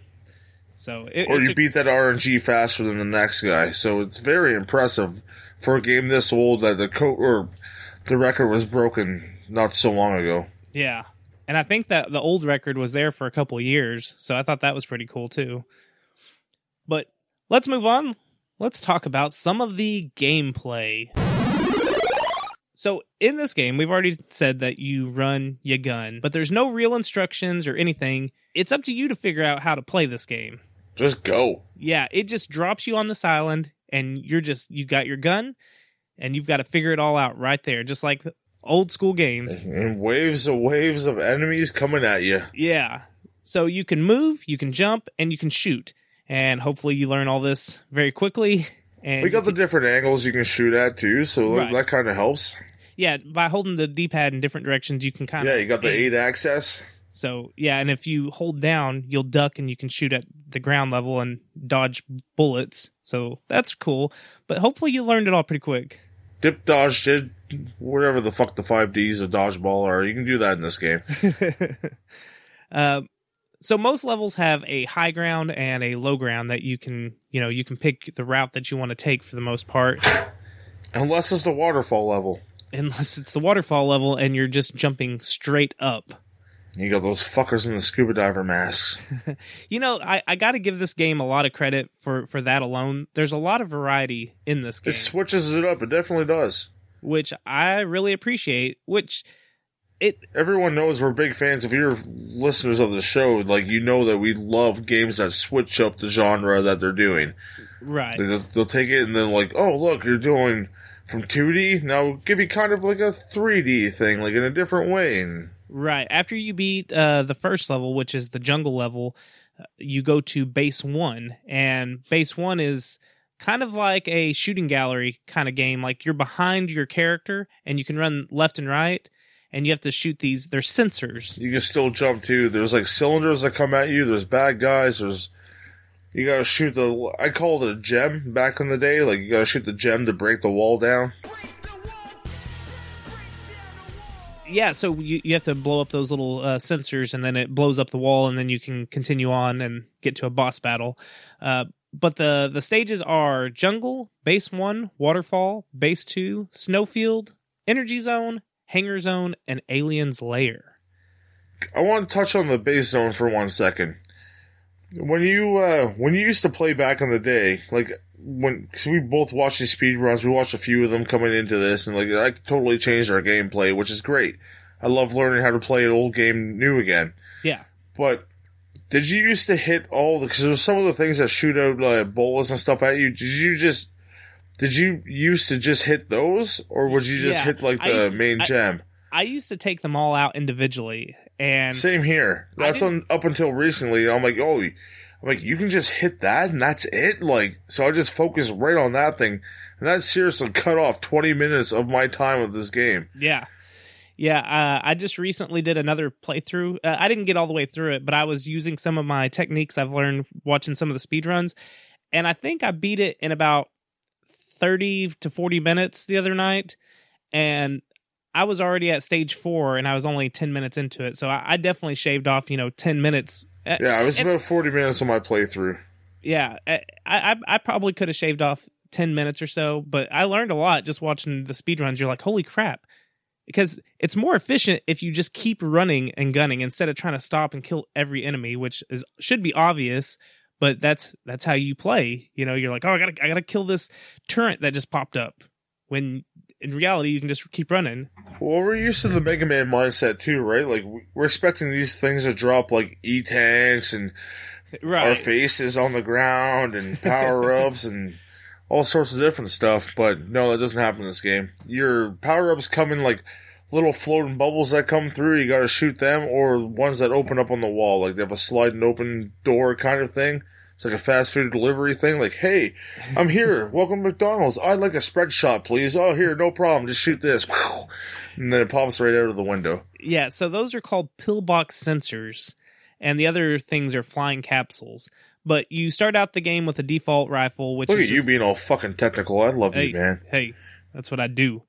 so 0.75 1.07
it, 1.11 1.27
or 1.29 1.39
you 1.39 1.51
a- 1.51 1.55
beat 1.55 1.73
that 1.73 1.85
RNG 1.87 2.41
faster 2.41 2.83
than 2.83 2.97
the 2.97 3.05
next 3.05 3.41
guy. 3.41 3.71
So 3.71 4.01
it's 4.01 4.17
very 4.17 4.53
impressive 4.53 5.21
for 5.59 5.75
a 5.77 5.81
game 5.81 6.07
this 6.09 6.33
old 6.33 6.61
that 6.61 6.77
the 6.77 6.87
co- 6.89 7.13
or 7.15 7.49
the 8.05 8.17
record 8.17 8.47
was 8.47 8.65
broken 8.65 9.29
not 9.47 9.73
so 9.73 9.91
long 9.91 10.13
ago. 10.15 10.47
yeah, 10.73 11.03
and 11.47 11.57
I 11.57 11.63
think 11.63 11.87
that 11.89 12.11
the 12.11 12.19
old 12.21 12.43
record 12.43 12.77
was 12.77 12.91
there 12.93 13.11
for 13.11 13.27
a 13.27 13.31
couple 13.31 13.59
years, 13.61 14.15
so 14.17 14.35
I 14.35 14.43
thought 14.43 14.61
that 14.61 14.75
was 14.75 14.85
pretty 14.85 15.05
cool 15.05 15.29
too. 15.29 15.63
But 16.87 17.07
let's 17.49 17.67
move 17.67 17.85
on. 17.85 18.15
Let's 18.59 18.81
talk 18.81 19.05
about 19.05 19.33
some 19.33 19.61
of 19.61 19.77
the 19.77 20.09
gameplay. 20.15 21.09
So 22.81 23.03
in 23.19 23.35
this 23.35 23.53
game, 23.53 23.77
we've 23.77 23.91
already 23.91 24.17
said 24.31 24.57
that 24.61 24.79
you 24.79 25.11
run 25.11 25.59
your 25.61 25.77
gun, 25.77 26.19
but 26.19 26.33
there's 26.33 26.51
no 26.51 26.71
real 26.71 26.95
instructions 26.95 27.67
or 27.67 27.75
anything. 27.75 28.31
It's 28.55 28.71
up 28.71 28.85
to 28.85 28.91
you 28.91 29.07
to 29.09 29.15
figure 29.15 29.43
out 29.43 29.61
how 29.61 29.75
to 29.75 29.83
play 29.83 30.07
this 30.07 30.25
game. 30.25 30.61
Just 30.95 31.21
go. 31.21 31.61
Yeah, 31.77 32.07
it 32.09 32.23
just 32.23 32.49
drops 32.49 32.87
you 32.87 32.97
on 32.97 33.07
this 33.07 33.23
island 33.23 33.71
and 33.89 34.17
you're 34.25 34.41
just 34.41 34.71
you 34.71 34.85
got 34.85 35.05
your 35.05 35.17
gun 35.17 35.53
and 36.17 36.35
you've 36.35 36.47
got 36.47 36.57
to 36.57 36.63
figure 36.63 36.91
it 36.91 36.97
all 36.97 37.17
out 37.17 37.37
right 37.37 37.61
there, 37.61 37.83
just 37.83 38.01
like 38.01 38.23
old 38.63 38.91
school 38.91 39.13
games. 39.13 39.61
And 39.61 39.99
waves 39.99 40.47
of 40.47 40.55
waves 40.57 41.05
of 41.05 41.19
enemies 41.19 41.69
coming 41.69 42.03
at 42.03 42.23
you. 42.23 42.41
Yeah. 42.51 43.03
So 43.43 43.67
you 43.67 43.85
can 43.85 44.01
move, 44.01 44.41
you 44.47 44.57
can 44.57 44.71
jump, 44.71 45.07
and 45.19 45.31
you 45.31 45.37
can 45.37 45.51
shoot. 45.51 45.93
And 46.27 46.59
hopefully 46.59 46.95
you 46.95 47.07
learn 47.07 47.27
all 47.27 47.41
this 47.41 47.77
very 47.91 48.11
quickly. 48.11 48.65
And 49.03 49.23
We 49.23 49.29
got 49.29 49.45
the 49.45 49.51
different 49.51 49.87
angles 49.87 50.25
you 50.25 50.31
can 50.31 50.43
shoot 50.43 50.73
at 50.73 50.97
too, 50.97 51.25
so 51.25 51.57
Right. 51.57 51.71
that 51.73 51.87
kind 51.87 52.07
of 52.07 52.15
helps. 52.15 52.55
yeah, 52.95 53.17
by 53.17 53.49
holding 53.49 53.75
the 53.77 53.87
D 53.87 54.07
pad 54.07 54.33
in 54.33 54.41
different 54.41 54.65
directions, 54.65 55.03
you 55.03 55.11
can 55.11 55.25
kind 55.27 55.47
of 55.47 55.53
Yeah, 55.53 55.59
you 55.61 55.67
got 55.67 55.81
the 55.81 55.89
eight 55.89 56.13
access. 56.13 56.81
So 57.09 57.51
yeah, 57.57 57.79
and 57.79 57.89
if 57.91 58.07
you 58.07 58.31
hold 58.31 58.61
down, 58.61 59.03
you'll 59.07 59.23
duck 59.23 59.59
and 59.59 59.69
you 59.69 59.75
can 59.75 59.89
shoot 59.89 60.13
at 60.13 60.23
the 60.49 60.59
ground 60.59 60.91
level 60.91 61.19
and 61.19 61.39
dodge 61.67 62.03
bullets. 62.37 62.91
So 63.03 63.39
that's 63.49 63.75
cool. 63.75 64.13
But 64.47 64.59
hopefully 64.59 64.91
you 64.91 65.03
learned 65.03 65.27
it 65.27 65.33
all 65.33 65.43
pretty 65.43 65.59
quick. 65.59 65.99
Dip, 66.39 66.63
dodge, 66.65 67.03
did 67.03 67.31
whatever 67.79 68.21
the 68.21 68.31
fuck 68.31 68.55
the 68.55 68.63
five 68.63 68.93
Ds 68.93 69.19
of 69.19 69.29
dodgeball 69.29 69.85
are. 69.85 70.03
You 70.03 70.13
can 70.13 70.25
do 70.25 70.37
that 70.39 70.53
in 70.53 70.61
this 70.61 70.77
game. 70.77 71.01
uh, 72.71 73.01
so 73.61 73.77
most 73.77 74.03
levels 74.03 74.35
have 74.35 74.63
a 74.67 74.85
high 74.85 75.11
ground 75.11 75.51
and 75.51 75.83
a 75.83 75.95
low 75.95 76.17
ground 76.17 76.49
that 76.51 76.61
you 76.63 76.77
can, 76.77 77.15
you 77.29 77.39
know, 77.39 77.49
you 77.49 77.63
can 77.63 77.77
pick 77.77 78.13
the 78.15 78.25
route 78.25 78.53
that 78.53 78.71
you 78.71 78.77
want 78.77 78.89
to 78.89 78.95
take 78.95 79.23
for 79.23 79.35
the 79.35 79.41
most 79.41 79.67
part, 79.67 80.05
Unless 80.93 81.31
it's 81.31 81.43
the 81.43 81.51
waterfall 81.51 82.07
level. 82.07 82.41
unless 82.73 83.17
it's 83.17 83.31
the 83.31 83.39
waterfall 83.39 83.87
level 83.87 84.15
and 84.15 84.35
you're 84.35 84.47
just 84.47 84.75
jumping 84.75 85.19
straight 85.21 85.73
up. 85.79 86.13
You 86.75 86.89
got 86.89 87.01
those 87.01 87.27
fuckers 87.27 87.65
in 87.65 87.73
the 87.73 87.81
scuba 87.81 88.13
diver 88.13 88.43
masks. 88.43 88.97
You 89.69 89.79
know, 89.81 89.99
I, 90.01 90.21
I 90.27 90.35
got 90.35 90.53
to 90.53 90.59
give 90.59 90.79
this 90.79 90.93
game 90.93 91.19
a 91.19 91.25
lot 91.27 91.45
of 91.45 91.51
credit 91.53 91.89
for 91.99 92.25
for 92.25 92.41
that 92.41 92.61
alone. 92.61 93.07
There's 93.13 93.31
a 93.33 93.37
lot 93.37 93.59
of 93.61 93.67
variety 93.69 94.35
in 94.45 94.61
this 94.61 94.79
game. 94.79 94.93
It 94.93 94.97
switches 94.97 95.53
it 95.53 95.63
up. 95.65 95.81
It 95.81 95.89
definitely 95.89 96.25
does. 96.25 96.69
which 97.01 97.33
I 97.45 97.79
really 97.79 98.13
appreciate. 98.13 98.77
Which 98.85 99.23
it 100.01 100.19
Everyone 100.35 100.75
knows 100.75 101.01
we're 101.01 101.11
big 101.11 101.35
fans. 101.35 101.63
If 101.63 101.71
you're 101.71 101.95
listeners 102.05 102.79
of 102.79 102.91
the 102.91 103.01
show, 103.01 103.37
like 103.37 103.67
you 103.67 103.79
know 103.79 104.03
that 104.05 104.17
we 104.17 104.33
love 104.33 104.85
games 104.85 105.17
that 105.17 105.31
switch 105.31 105.79
up 105.79 105.97
the 105.97 106.07
genre 106.07 106.61
that 106.61 106.79
they're 106.79 106.91
doing. 106.91 107.33
right, 107.81 108.17
They'll, 108.17 108.43
they'll 108.53 108.65
take 108.65 108.89
it 108.89 109.03
and 109.03 109.15
then 109.15 109.31
like, 109.31 109.53
oh 109.55 109.77
look, 109.77 110.03
you're 110.03 110.17
doing 110.17 110.67
from 111.07 111.23
2D 111.23 111.83
now 111.83 112.05
we'll 112.05 112.13
give 112.15 112.39
you 112.39 112.47
kind 112.47 112.71
of 112.73 112.83
like 112.83 112.99
a 112.99 113.11
3D 113.11 113.93
thing, 113.93 114.21
like 114.21 114.33
in 114.33 114.43
a 114.43 114.49
different 114.49 114.89
way. 114.91 115.21
And 115.21 115.49
right. 115.69 116.07
After 116.09 116.35
you 116.35 116.53
beat 116.53 116.91
uh, 116.91 117.23
the 117.23 117.35
first 117.35 117.69
level, 117.69 117.93
which 117.93 118.15
is 118.15 118.29
the 118.29 118.39
jungle 118.39 118.75
level, 118.75 119.15
uh, 119.59 119.65
you 119.77 120.01
go 120.01 120.19
to 120.21 120.45
base 120.45 120.83
one, 120.83 121.37
and 121.47 122.03
base 122.09 122.35
one 122.35 122.59
is 122.59 122.97
kind 123.39 123.61
of 123.61 123.73
like 123.73 124.07
a 124.07 124.33
shooting 124.33 124.67
gallery 124.67 125.19
kind 125.27 125.47
of 125.47 125.55
game. 125.55 125.83
Like 125.83 126.05
you're 126.05 126.13
behind 126.13 126.71
your 126.71 126.85
character, 126.85 127.47
and 127.65 127.77
you 127.77 127.85
can 127.85 127.97
run 127.97 128.27
left 128.31 128.57
and 128.57 128.67
right, 128.67 129.07
and 129.53 129.65
you 129.65 129.71
have 129.71 129.81
to 129.81 129.91
shoot 129.91 130.19
these. 130.19 130.47
They're 130.47 130.61
sensors. 130.61 131.37
you 131.37 131.51
can 131.51 131.61
still 131.61 131.89
jump 131.89 132.23
too. 132.23 132.49
There's 132.49 132.73
like 132.73 132.87
cylinders 132.87 133.41
that 133.41 133.53
come 133.53 133.73
at 133.73 133.89
you. 133.89 134.05
There's 134.05 134.25
bad 134.25 134.59
guys. 134.59 134.99
There's 134.99 135.29
you 136.13 136.25
gotta 136.25 136.43
shoot 136.43 136.75
the. 136.75 137.13
I 137.19 137.29
called 137.29 137.63
it 137.63 137.77
a 137.77 137.81
gem 137.81 138.33
back 138.33 138.59
in 138.59 138.69
the 138.69 138.77
day. 138.77 139.01
Like 139.01 139.19
you 139.19 139.29
gotta 139.31 139.45
shoot 139.45 139.65
the 139.65 139.73
gem 139.73 140.05
to 140.05 140.13
break 140.13 140.41
the 140.41 140.49
wall 140.49 140.77
down. 140.77 141.13
yeah 144.47 144.73
so 144.73 144.95
you, 144.99 145.21
you 145.23 145.33
have 145.33 145.43
to 145.43 145.55
blow 145.55 145.79
up 145.81 145.89
those 145.89 146.11
little 146.11 146.39
uh, 146.39 146.57
sensors 146.57 147.13
and 147.13 147.23
then 147.23 147.37
it 147.37 147.53
blows 147.55 147.79
up 147.79 147.89
the 147.89 147.97
wall 147.97 148.27
and 148.27 148.37
then 148.37 148.49
you 148.49 148.59
can 148.59 148.85
continue 148.87 149.31
on 149.31 149.61
and 149.61 149.85
get 150.01 150.15
to 150.17 150.25
a 150.25 150.29
boss 150.29 150.59
battle 150.59 150.97
uh, 151.41 151.63
but 151.93 152.17
the 152.17 152.49
the 152.51 152.61
stages 152.61 153.01
are 153.01 153.49
jungle 153.49 154.11
base 154.25 154.51
one 154.51 154.91
waterfall 154.97 155.65
base 155.77 156.03
two 156.03 156.49
snowfield 156.51 157.33
energy 157.65 157.99
zone 157.99 158.41
hangar 158.71 158.99
zone 158.99 159.35
and 159.47 159.61
aliens 159.69 160.21
lair 160.21 160.71
I 161.75 161.81
want 161.81 162.09
to 162.09 162.13
touch 162.13 162.35
on 162.35 162.47
the 162.47 162.57
base 162.57 162.89
zone 162.89 163.13
for 163.13 163.29
one 163.29 163.49
second. 163.49 163.95
When 164.93 165.21
you 165.21 165.57
uh, 165.57 165.87
when 165.89 166.13
you 166.13 166.21
used 166.21 166.41
to 166.41 166.49
play 166.49 166.73
back 166.73 167.01
in 167.01 167.11
the 167.11 167.19
day, 167.19 167.61
like 167.71 167.91
when 168.17 168.67
cause 168.71 168.87
we 168.87 168.99
both 168.99 169.31
watched 169.31 169.59
these 169.59 169.71
speed 169.71 169.97
runs, 169.97 170.23
we 170.23 170.31
watched 170.31 170.53
a 170.53 170.57
few 170.57 170.83
of 170.83 170.91
them 170.91 171.05
coming 171.05 171.33
into 171.33 171.57
this, 171.57 171.87
and 171.87 171.95
like 171.95 172.09
I 172.09 172.37
totally 172.47 172.77
changed 172.77 173.09
our 173.09 173.21
gameplay, 173.21 173.75
which 173.75 173.91
is 173.91 174.01
great. 174.01 174.37
I 174.81 174.87
love 174.87 175.13
learning 175.13 175.43
how 175.43 175.51
to 175.51 175.59
play 175.59 175.85
an 175.85 175.91
old 175.91 176.15
game 176.15 176.57
new 176.57 176.79
again. 176.79 177.13
yeah 177.43 177.63
But 177.95 178.25
did 178.89 179.09
you 179.09 179.21
used 179.21 179.45
to 179.45 179.55
hit 179.55 179.85
all 179.91 180.19
the? 180.19 180.25
Because 180.25 180.43
there's 180.43 180.61
some 180.61 180.77
of 180.77 180.85
the 180.85 180.93
things 180.93 181.19
that 181.19 181.29
shoot 181.29 181.57
out 181.57 181.81
uh, 181.81 182.03
bullets 182.03 182.49
and 182.49 182.59
stuff 182.59 182.83
at 182.83 182.97
you. 182.97 183.11
Did 183.11 183.21
you 183.21 183.55
just? 183.55 183.89
Did 184.61 184.77
you 184.77 185.01
used 185.07 185.47
to 185.47 185.57
just 185.57 185.83
hit 185.83 186.09
those, 186.09 186.61
or 186.69 186.87
would 186.87 187.05
you 187.05 187.19
just 187.19 187.39
Yeah, 187.39 187.45
hit 187.45 187.63
like 187.63 187.81
the 187.81 188.11
main 188.15 188.39
gem? 188.45 188.83
i 189.11 189.23
used 189.23 189.49
to 189.49 189.57
take 189.57 189.81
them 189.81 189.95
all 189.95 190.15
out 190.15 190.37
individually 190.37 191.17
and 191.39 191.75
Same 191.75 192.03
here. 192.03 192.47
That's 192.55 192.83
on, 192.83 193.03
up 193.09 193.23
until 193.23 193.51
recently. 193.51 194.07
I'm 194.07 194.21
like, 194.21 194.37
oh, 194.37 194.61
I'm 194.61 194.73
like, 195.23 195.41
you 195.41 195.57
can 195.57 195.69
just 195.69 195.89
hit 195.89 196.21
that 196.21 196.51
and 196.51 196.61
that's 196.61 196.85
it. 196.85 197.23
Like, 197.23 197.59
so 197.67 197.87
I 197.87 197.91
just 197.91 198.13
focused 198.13 198.53
right 198.55 198.77
on 198.77 198.91
that 198.91 199.17
thing, 199.17 199.41
and 199.79 199.89
that 199.89 200.03
seriously 200.03 200.49
cut 200.51 200.77
off 200.77 201.01
20 201.01 201.33
minutes 201.33 201.71
of 201.73 201.87
my 201.87 202.05
time 202.05 202.41
with 202.41 202.53
this 202.53 202.69
game. 202.69 203.09
Yeah. 203.19 203.45
Yeah, 204.15 204.41
uh, 204.41 204.81
I 204.83 204.93
just 204.93 205.17
recently 205.17 205.63
did 205.63 205.77
another 205.77 206.11
playthrough. 206.11 206.77
Uh, 206.83 206.95
I 206.99 207.07
didn't 207.07 207.25
get 207.25 207.37
all 207.37 207.47
the 207.47 207.53
way 207.53 207.65
through 207.65 207.95
it, 207.95 208.05
but 208.05 208.13
I 208.13 208.25
was 208.25 208.47
using 208.47 208.77
some 208.77 208.99
of 208.99 209.05
my 209.05 209.29
techniques 209.29 209.79
I've 209.79 209.93
learned 209.93 210.27
watching 210.43 210.75
some 210.75 210.91
of 210.91 210.93
the 210.93 210.99
speedruns. 210.99 211.55
And 212.13 212.27
I 212.27 212.33
think 212.33 212.61
I 212.61 212.69
beat 212.69 212.99
it 212.99 213.17
in 213.19 213.31
about 213.31 213.70
30 214.61 215.13
to 215.19 215.29
40 215.29 215.59
minutes 215.59 216.05
the 216.05 216.17
other 216.17 216.33
night. 216.33 216.77
And 217.33 217.81
I 218.33 218.45
was 218.45 218.61
already 218.61 218.89
at 218.91 219.03
stage 219.03 219.33
four 219.33 219.77
and 219.77 219.85
I 219.87 219.93
was 219.93 220.05
only 220.05 220.29
10 220.29 220.53
minutes 220.53 220.77
into 220.77 221.03
it. 221.03 221.17
So 221.17 221.27
I, 221.27 221.43
I 221.45 221.57
definitely 221.57 221.95
shaved 221.95 222.27
off, 222.29 222.49
you 222.49 222.55
know, 222.55 222.69
10 222.69 223.01
minutes. 223.01 223.45
Uh, 223.65 223.75
Yeah, 223.81 224.01
it 224.01 224.05
was 224.05 224.17
And- 224.19 224.29
about 224.29 224.41
40 224.41 224.69
minutes 224.69 225.01
of 225.01 225.07
my 225.07 225.19
playthrough. 225.19 225.77
yeah, 226.23 226.57
I, 226.65 226.79
I, 227.05 227.35
I 227.47 227.57
probably 227.57 227.91
could 227.91 228.07
have 228.07 228.15
shaved 228.15 228.41
off 228.41 228.69
10 228.91 229.13
minutes 229.15 229.41
or 229.41 229.47
so, 229.47 229.81
but 229.87 230.07
I 230.11 230.23
learned 230.25 230.51
a 230.51 230.55
lot 230.55 230.85
just 230.85 231.01
watching 231.01 231.43
the 231.45 231.53
speedruns. 231.53 231.97
You're 231.99 232.07
like, 232.07 232.21
holy 232.21 232.43
crap. 232.43 232.85
Because 233.47 233.79
it's 233.99 234.15
more 234.15 234.35
efficient 234.35 234.81
if 234.87 235.01
you 235.03 235.11
just 235.11 235.33
keep 235.33 235.59
running 235.61 236.11
and 236.15 236.33
gunning 236.33 236.61
instead 236.61 236.87
of 236.89 236.95
trying 236.95 237.13
to 237.15 237.19
stop 237.19 237.53
and 237.53 237.63
kill 237.63 237.85
every 237.95 238.23
enemy, 238.23 238.55
which 238.55 238.81
is 238.89 239.03
should 239.19 239.41
be 239.43 239.53
obvious, 239.53 240.15
but 240.61 240.79
that's 240.79 241.13
that's 241.25 241.43
how 241.43 241.53
you 241.53 241.75
play. 241.75 242.29
You 242.35 242.45
know, 242.45 242.55
you're 242.55 242.71
like, 242.71 242.85
oh, 242.85 242.93
I 242.93 242.97
gotta 242.97 243.13
I 243.21 243.27
gotta 243.27 243.41
kill 243.41 243.65
this 243.65 243.89
turret 244.29 244.61
that 244.61 244.73
just 244.73 244.89
popped 244.89 245.17
up. 245.17 245.43
When 245.87 246.23
in 246.61 246.73
reality, 246.73 247.09
you 247.09 247.19
can 247.19 247.27
just 247.27 247.51
keep 247.51 247.69
running. 247.71 248.07
Well, 248.39 248.61
we're 248.61 248.75
used 248.75 249.01
to 249.01 249.09
the 249.09 249.19
Mega 249.19 249.45
Man 249.45 249.65
mindset 249.67 250.19
too, 250.19 250.39
right? 250.41 250.65
Like, 250.65 250.83
we- 250.85 251.01
we're 251.15 251.25
expecting 251.25 251.69
these 251.71 251.99
things 251.99 252.23
to 252.23 252.33
drop 252.33 252.71
like 252.71 252.97
E 253.03 253.21
tanks 253.23 253.91
and 253.91 254.11
our 255.09 255.15
faces 255.15 255.77
on 255.77 255.91
the 255.93 256.01
ground 256.01 256.75
and 256.75 257.01
power 257.01 257.51
ups 257.51 257.83
and 257.83 258.13
all 258.69 258.83
sorts 258.85 259.11
of 259.11 259.19
different 259.19 259.51
stuff. 259.51 259.89
But 259.97 260.29
no, 260.29 260.51
that 260.51 260.59
doesn't 260.59 260.79
happen 260.79 261.01
in 261.01 261.07
this 261.07 261.19
game. 261.19 261.49
Your 261.65 262.11
power 262.11 262.51
ups 262.53 262.67
come 262.69 262.91
in 262.93 263.03
like 263.03 263.23
little 263.71 263.93
floating 263.93 264.37
bubbles 264.37 264.71
that 264.71 264.87
come 264.87 265.09
through. 265.09 265.39
You 265.39 265.47
got 265.47 265.59
to 265.59 265.67
shoot 265.67 265.99
them, 265.99 266.27
or 266.27 266.59
ones 266.59 266.99
that 266.99 267.11
open 267.11 267.39
up 267.39 267.51
on 267.51 267.61
the 267.61 267.67
wall, 267.67 268.01
like 268.01 268.15
they 268.15 268.21
have 268.21 268.31
a 268.31 268.37
sliding 268.37 268.83
open 268.83 269.33
door 269.43 269.75
kind 269.75 270.01
of 270.01 270.11
thing. 270.11 270.43
It's 270.75 270.85
like 270.85 270.93
a 270.93 270.97
fast 270.97 271.33
food 271.33 271.51
delivery 271.51 271.93
thing. 271.93 272.19
Like, 272.19 272.33
hey, 272.33 272.73
I'm 273.15 273.29
here. 273.29 273.67
Welcome 273.73 274.03
to 274.03 274.09
McDonald's. 274.09 274.57
I'd 274.57 274.79
like 274.79 274.95
a 274.95 275.01
spread 275.01 275.31
shot, 275.31 275.63
please. 275.63 275.95
Oh, 275.95 276.15
here, 276.15 276.35
no 276.35 276.49
problem. 276.51 276.87
Just 276.87 277.01
shoot 277.01 277.21
this. 277.21 277.45
And 278.37 278.51
then 278.51 278.61
it 278.61 278.69
pops 278.69 278.97
right 279.01 279.13
out 279.13 279.29
of 279.29 279.35
the 279.35 279.43
window. 279.43 279.83
Yeah, 279.99 280.29
so 280.29 280.47
those 280.47 280.73
are 280.73 280.79
called 280.79 281.09
pillbox 281.17 281.83
sensors, 281.83 282.55
and 282.97 283.19
the 283.19 283.27
other 283.27 283.59
things 283.59 283.93
are 283.93 284.03
flying 284.03 284.41
capsules. 284.41 285.09
But 285.45 285.69
you 285.69 285.91
start 285.91 286.15
out 286.15 286.31
the 286.31 286.39
game 286.39 286.65
with 286.65 286.79
a 286.79 286.83
default 286.83 287.29
rifle, 287.29 287.77
which 287.77 287.89
Look 287.89 287.99
is 287.99 288.09
at 288.09 288.15
you 288.15 288.23
being 288.23 288.41
all 288.41 288.55
fucking 288.55 288.95
technical. 288.95 289.41
I 289.41 289.49
love 289.49 289.73
hey, 289.73 289.87
you, 289.87 289.93
man. 289.93 290.21
hey, 290.31 290.53
that's 290.93 291.11
what 291.11 291.19
I 291.19 291.27
do. 291.27 291.63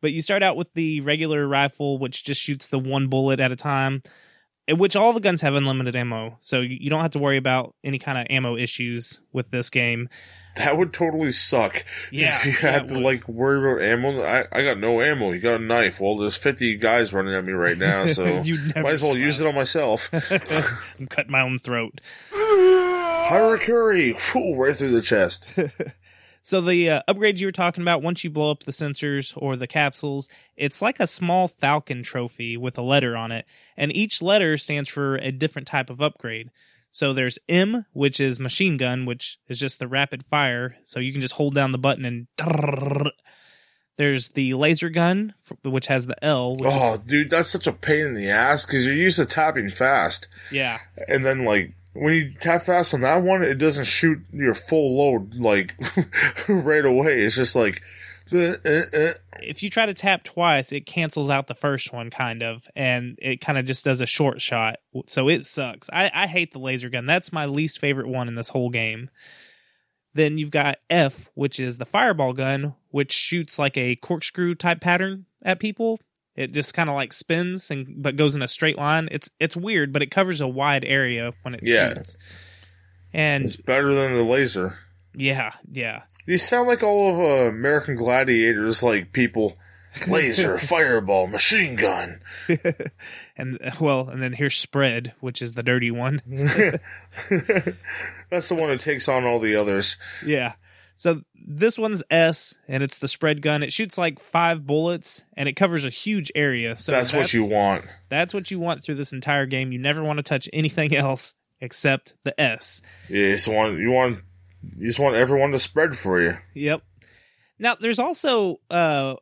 But 0.00 0.12
you 0.12 0.22
start 0.22 0.42
out 0.42 0.56
with 0.56 0.72
the 0.74 1.00
regular 1.00 1.46
rifle, 1.48 1.98
which 1.98 2.24
just 2.24 2.40
shoots 2.40 2.68
the 2.68 2.78
one 2.78 3.08
bullet 3.08 3.40
at 3.40 3.52
a 3.52 3.56
time, 3.56 4.02
in 4.68 4.78
which 4.78 4.96
all 4.96 5.12
the 5.12 5.20
guns 5.20 5.40
have 5.40 5.54
unlimited 5.54 5.96
ammo, 5.96 6.36
so 6.40 6.60
you 6.60 6.90
don't 6.90 7.02
have 7.02 7.12
to 7.12 7.18
worry 7.18 7.36
about 7.36 7.74
any 7.84 7.98
kind 7.98 8.18
of 8.18 8.26
ammo 8.30 8.56
issues 8.56 9.20
with 9.32 9.50
this 9.50 9.70
game. 9.70 10.08
That 10.56 10.78
would 10.78 10.92
totally 10.94 11.32
suck. 11.32 11.84
Yeah, 12.10 12.38
if 12.38 12.46
you 12.46 12.52
had 12.52 12.88
to 12.88 12.94
would. 12.94 13.02
like 13.02 13.28
worry 13.28 13.58
about 13.58 13.84
ammo, 13.84 14.22
I, 14.22 14.44
I 14.50 14.62
got 14.62 14.78
no 14.78 15.02
ammo. 15.02 15.32
You 15.32 15.40
got 15.40 15.60
a 15.60 15.64
knife. 15.64 16.00
Well, 16.00 16.16
there's 16.16 16.36
50 16.36 16.76
guys 16.76 17.12
running 17.12 17.34
at 17.34 17.44
me 17.44 17.52
right 17.52 17.76
now, 17.76 18.06
so 18.12 18.42
might 18.74 18.86
as 18.86 19.02
well 19.02 19.16
use 19.16 19.38
it 19.38 19.46
on 19.46 19.54
myself. 19.54 20.08
I'm 20.98 21.06
cutting 21.08 21.30
my 21.30 21.42
own 21.42 21.58
throat. 21.58 22.00
Harakiri, 22.32 24.18
Phew, 24.18 24.54
right 24.54 24.74
through 24.74 24.92
the 24.92 25.02
chest. 25.02 25.44
So 26.46 26.60
the 26.60 26.88
uh, 26.90 27.02
upgrades 27.08 27.40
you 27.40 27.48
were 27.48 27.52
talking 27.52 27.82
about, 27.82 28.04
once 28.04 28.22
you 28.22 28.30
blow 28.30 28.52
up 28.52 28.62
the 28.62 28.70
sensors 28.70 29.32
or 29.36 29.56
the 29.56 29.66
capsules, 29.66 30.28
it's 30.56 30.80
like 30.80 31.00
a 31.00 31.06
small 31.08 31.48
Falcon 31.48 32.04
trophy 32.04 32.56
with 32.56 32.78
a 32.78 32.82
letter 32.82 33.16
on 33.16 33.32
it, 33.32 33.46
and 33.76 33.90
each 33.90 34.22
letter 34.22 34.56
stands 34.56 34.88
for 34.88 35.16
a 35.16 35.32
different 35.32 35.66
type 35.66 35.90
of 35.90 36.00
upgrade. 36.00 36.52
So 36.92 37.12
there's 37.12 37.40
M, 37.48 37.86
which 37.94 38.20
is 38.20 38.38
machine 38.38 38.76
gun, 38.76 39.06
which 39.06 39.40
is 39.48 39.58
just 39.58 39.80
the 39.80 39.88
rapid 39.88 40.24
fire, 40.24 40.76
so 40.84 41.00
you 41.00 41.10
can 41.10 41.20
just 41.20 41.34
hold 41.34 41.52
down 41.52 41.72
the 41.72 41.78
button 41.78 42.04
and. 42.04 43.10
There's 43.96 44.28
the 44.28 44.52
laser 44.52 44.90
gun, 44.90 45.32
which 45.64 45.86
has 45.86 46.06
the 46.06 46.22
L. 46.22 46.54
Which 46.54 46.70
oh, 46.70 46.92
is, 46.92 47.00
dude, 47.00 47.30
that's 47.30 47.48
such 47.48 47.66
a 47.66 47.72
pain 47.72 48.04
in 48.04 48.14
the 48.14 48.28
ass 48.28 48.66
because 48.66 48.84
you're 48.84 48.94
used 48.94 49.16
to 49.16 49.24
tapping 49.24 49.70
fast, 49.70 50.28
yeah, 50.52 50.80
and 51.08 51.24
then 51.24 51.46
like 51.46 51.74
when 51.96 52.14
you 52.14 52.32
tap 52.40 52.64
fast 52.64 52.94
on 52.94 53.00
that 53.02 53.22
one, 53.22 53.42
it 53.42 53.54
doesn't 53.54 53.84
shoot 53.84 54.18
your 54.32 54.54
full 54.54 54.96
load 54.96 55.34
like 55.34 55.74
right 56.48 56.84
away. 56.84 57.22
It's 57.22 57.36
just 57.36 57.56
like. 57.56 57.82
Uh, 58.32 58.56
uh, 58.64 58.82
uh. 58.92 59.12
if 59.40 59.62
you 59.62 59.70
try 59.70 59.86
to 59.86 59.94
tap 59.94 60.24
twice, 60.24 60.72
it 60.72 60.84
cancels 60.84 61.30
out 61.30 61.46
the 61.46 61.54
first 61.54 61.92
one, 61.92 62.10
kind 62.10 62.42
of, 62.42 62.66
and 62.74 63.16
it 63.22 63.40
kind 63.40 63.56
of 63.56 63.64
just 63.64 63.84
does 63.84 64.00
a 64.00 64.06
short 64.06 64.40
shot. 64.40 64.76
So 65.06 65.28
it 65.28 65.44
sucks. 65.44 65.88
I, 65.92 66.10
I 66.12 66.26
hate 66.26 66.52
the 66.52 66.58
laser 66.58 66.88
gun. 66.88 67.06
That's 67.06 67.32
my 67.32 67.46
least 67.46 67.78
favorite 67.78 68.08
one 68.08 68.26
in 68.26 68.34
this 68.34 68.48
whole 68.48 68.70
game. 68.70 69.10
Then 70.12 70.38
you've 70.38 70.50
got 70.50 70.78
F, 70.90 71.30
which 71.34 71.60
is 71.60 71.78
the 71.78 71.84
fireball 71.84 72.32
gun, 72.32 72.74
which 72.90 73.12
shoots 73.12 73.58
like 73.58 73.76
a 73.76 73.96
corkscrew 73.96 74.54
type 74.54 74.80
pattern 74.80 75.26
at 75.44 75.60
people. 75.60 76.00
It 76.36 76.52
just 76.52 76.74
kind 76.74 76.88
of 76.90 76.94
like 76.94 77.12
spins 77.12 77.70
and 77.70 78.02
but 78.02 78.16
goes 78.16 78.34
in 78.36 78.42
a 78.42 78.48
straight 78.48 78.76
line. 78.78 79.08
It's 79.10 79.30
it's 79.40 79.56
weird, 79.56 79.92
but 79.92 80.02
it 80.02 80.10
covers 80.10 80.40
a 80.40 80.48
wide 80.48 80.84
area 80.84 81.32
when 81.42 81.54
it 81.54 81.60
Yeah. 81.62 81.94
shoots. 81.94 82.16
And 83.12 83.44
It's 83.44 83.56
better 83.56 83.94
than 83.94 84.12
the 84.14 84.22
laser. 84.24 84.78
yeah, 85.14 85.52
yeah. 85.72 86.02
These 86.26 86.46
sound 86.46 86.68
like 86.68 86.82
all 86.82 87.14
of 87.14 87.20
uh, 87.20 87.48
American 87.48 87.96
Gladiators, 87.96 88.82
like 88.82 89.12
people. 89.12 89.56
Laser, 90.06 90.58
fireball, 90.72 91.26
machine 91.26 91.74
gun. 91.76 92.20
And 93.38 93.58
uh, 93.62 93.70
well, 93.80 94.08
and 94.08 94.22
then 94.22 94.32
here's 94.34 94.56
spread, 94.56 95.12
which 95.20 95.40
is 95.42 95.52
the 95.52 95.62
dirty 95.62 95.90
one. 95.90 96.20
That's 98.30 98.48
the 98.48 98.54
one 98.54 98.70
that 98.70 98.80
takes 98.80 99.08
on 99.08 99.24
all 99.24 99.40
the 99.40 99.54
others. 99.56 99.96
Yeah. 100.24 100.54
So 100.96 101.20
this 101.46 101.78
one's 101.78 102.02
S, 102.10 102.54
and 102.66 102.82
it's 102.82 102.98
the 102.98 103.08
spread 103.08 103.42
gun. 103.42 103.62
It 103.62 103.72
shoots 103.72 103.98
like 103.98 104.18
five 104.18 104.66
bullets, 104.66 105.22
and 105.36 105.48
it 105.48 105.52
covers 105.54 105.84
a 105.84 105.90
huge 105.90 106.32
area. 106.34 106.74
So 106.76 106.92
that's, 106.92 107.12
what 107.12 107.32
you 107.32 107.44
want. 107.44 107.84
That's 108.08 108.32
what 108.32 108.50
you 108.50 108.58
want 108.58 108.82
through 108.82 108.94
this 108.94 109.12
entire 109.12 109.46
game. 109.46 109.72
You 109.72 109.78
never 109.78 110.02
want 110.02 110.18
to 110.18 110.22
touch 110.22 110.48
anything 110.52 110.96
else 110.96 111.34
except 111.60 112.14
the 112.24 112.38
S. 112.40 112.80
Yeah, 113.08 113.18
You 113.18 113.32
just 113.32 113.48
want 113.48 113.78
you 113.78 113.90
want 113.90 114.20
you 114.76 114.86
just 114.86 114.98
want 114.98 115.16
everyone 115.16 115.52
to 115.52 115.58
spread 115.58 115.94
for 115.96 116.20
you. 116.20 116.38
Yep. 116.54 116.82
Now 117.58 117.74
there's 117.74 117.98
also 117.98 118.56
uh, 118.70 119.14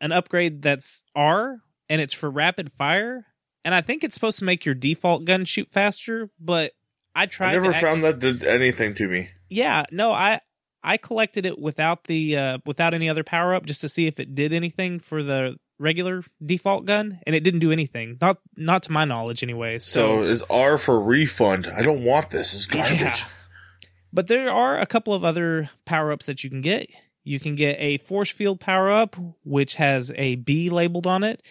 an 0.00 0.12
upgrade 0.12 0.62
that's 0.62 1.02
R, 1.14 1.58
and 1.88 2.00
it's 2.00 2.14
for 2.14 2.30
rapid 2.30 2.70
fire. 2.70 3.26
And 3.64 3.74
I 3.74 3.80
think 3.80 4.04
it's 4.04 4.14
supposed 4.14 4.40
to 4.40 4.44
make 4.44 4.66
your 4.66 4.74
default 4.74 5.24
gun 5.24 5.44
shoot 5.44 5.68
faster, 5.68 6.28
but 6.38 6.72
I 7.14 7.26
tried. 7.26 7.50
I 7.50 7.52
never 7.52 7.70
to 7.70 7.76
act- 7.76 7.84
found 7.84 8.04
that 8.04 8.18
did 8.18 8.44
anything 8.44 8.94
to 8.96 9.08
me. 9.08 9.28
Yeah, 9.48 9.84
no, 9.90 10.12
I 10.12 10.40
I 10.84 10.96
collected 10.96 11.46
it 11.46 11.58
without 11.58 12.04
the 12.04 12.36
uh 12.36 12.58
without 12.66 12.94
any 12.94 13.08
other 13.08 13.24
power 13.24 13.54
up 13.54 13.66
just 13.66 13.80
to 13.82 13.88
see 13.88 14.06
if 14.06 14.18
it 14.20 14.34
did 14.34 14.52
anything 14.52 14.98
for 14.98 15.22
the 15.22 15.56
regular 15.78 16.22
default 16.44 16.84
gun, 16.84 17.18
and 17.26 17.34
it 17.34 17.40
didn't 17.40 17.60
do 17.60 17.72
anything. 17.72 18.18
Not 18.20 18.38
not 18.56 18.82
to 18.84 18.92
my 18.92 19.04
knowledge, 19.04 19.42
anyway. 19.42 19.78
So 19.78 20.20
So, 20.20 20.22
is 20.24 20.42
R 20.50 20.78
for 20.78 21.00
refund? 21.00 21.66
I 21.66 21.82
don't 21.82 22.04
want 22.04 22.30
this. 22.30 22.54
It's 22.54 22.66
garbage. 22.66 23.00
Yeah. 23.00 23.16
but 24.12 24.28
there 24.28 24.50
are 24.50 24.78
a 24.78 24.86
couple 24.86 25.14
of 25.14 25.24
other 25.24 25.70
power 25.84 26.12
ups 26.12 26.26
that 26.26 26.44
you 26.44 26.50
can 26.50 26.60
get. 26.60 26.86
You 27.24 27.38
can 27.38 27.54
get 27.54 27.76
a 27.78 27.98
force 27.98 28.30
field 28.30 28.58
power 28.60 28.90
up, 28.90 29.16
which 29.44 29.74
has 29.76 30.12
a 30.16 30.34
B 30.36 30.70
labeled 30.70 31.06
on 31.06 31.22
it. 31.22 31.42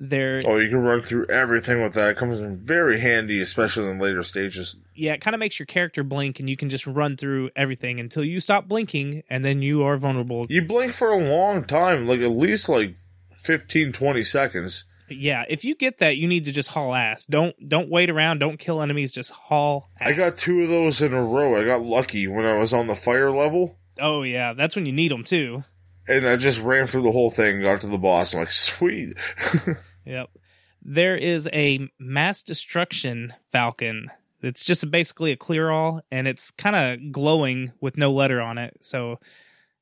There, 0.00 0.42
Oh, 0.46 0.58
you 0.58 0.68
can 0.68 0.78
run 0.78 1.00
through 1.00 1.26
everything 1.26 1.82
with 1.82 1.94
that. 1.94 2.10
It 2.10 2.16
comes 2.16 2.38
in 2.38 2.56
very 2.56 3.00
handy, 3.00 3.40
especially 3.40 3.88
in 3.90 3.98
later 3.98 4.22
stages. 4.22 4.76
yeah, 4.94 5.12
it 5.14 5.20
kind 5.20 5.34
of 5.34 5.40
makes 5.40 5.58
your 5.58 5.66
character 5.66 6.04
blink, 6.04 6.38
and 6.38 6.48
you 6.48 6.56
can 6.56 6.68
just 6.70 6.86
run 6.86 7.16
through 7.16 7.50
everything 7.56 7.98
until 7.98 8.22
you 8.22 8.38
stop 8.40 8.68
blinking, 8.68 9.22
and 9.28 9.44
then 9.44 9.60
you 9.62 9.82
are 9.82 9.96
vulnerable. 9.96 10.46
You 10.48 10.62
blink 10.62 10.92
for 10.92 11.10
a 11.10 11.18
long 11.18 11.64
time, 11.64 12.06
like 12.06 12.20
at 12.20 12.30
least 12.30 12.68
like 12.68 12.94
15, 13.38 13.92
20 13.92 14.22
seconds. 14.22 14.84
Yeah, 15.10 15.44
if 15.48 15.64
you 15.64 15.74
get 15.74 15.98
that, 15.98 16.16
you 16.18 16.28
need 16.28 16.44
to 16.44 16.52
just 16.52 16.68
haul 16.68 16.94
ass. 16.94 17.24
Don't 17.24 17.56
don't 17.66 17.88
wait 17.88 18.10
around. 18.10 18.40
Don't 18.40 18.58
kill 18.58 18.82
enemies. 18.82 19.10
Just 19.10 19.30
haul. 19.32 19.88
Ass. 19.98 20.08
I 20.08 20.12
got 20.12 20.36
two 20.36 20.60
of 20.62 20.68
those 20.68 21.00
in 21.00 21.14
a 21.14 21.24
row. 21.24 21.58
I 21.58 21.64
got 21.64 21.80
lucky 21.80 22.26
when 22.28 22.44
I 22.44 22.58
was 22.58 22.74
on 22.74 22.88
the 22.88 22.94
fire 22.94 23.30
level, 23.30 23.78
Oh 23.98 24.22
yeah, 24.22 24.52
that's 24.52 24.76
when 24.76 24.84
you 24.84 24.92
need 24.92 25.10
them 25.10 25.24
too. 25.24 25.64
and 26.06 26.28
I 26.28 26.36
just 26.36 26.60
ran 26.60 26.88
through 26.88 27.04
the 27.04 27.10
whole 27.12 27.30
thing, 27.30 27.62
got 27.62 27.80
to 27.80 27.86
the 27.86 27.96
boss. 27.96 28.34
I'm 28.34 28.40
like, 28.40 28.50
sweet. 28.52 29.14
Yep. 30.08 30.30
There 30.82 31.16
is 31.16 31.48
a 31.52 31.88
mass 31.98 32.42
destruction 32.42 33.34
falcon. 33.52 34.10
It's 34.40 34.64
just 34.64 34.88
basically 34.90 35.32
a 35.32 35.36
clear 35.36 35.70
all, 35.70 36.00
and 36.10 36.28
it's 36.28 36.50
kind 36.52 36.76
of 36.76 37.12
glowing 37.12 37.72
with 37.80 37.96
no 37.96 38.12
letter 38.12 38.40
on 38.40 38.56
it. 38.58 38.76
So 38.80 39.18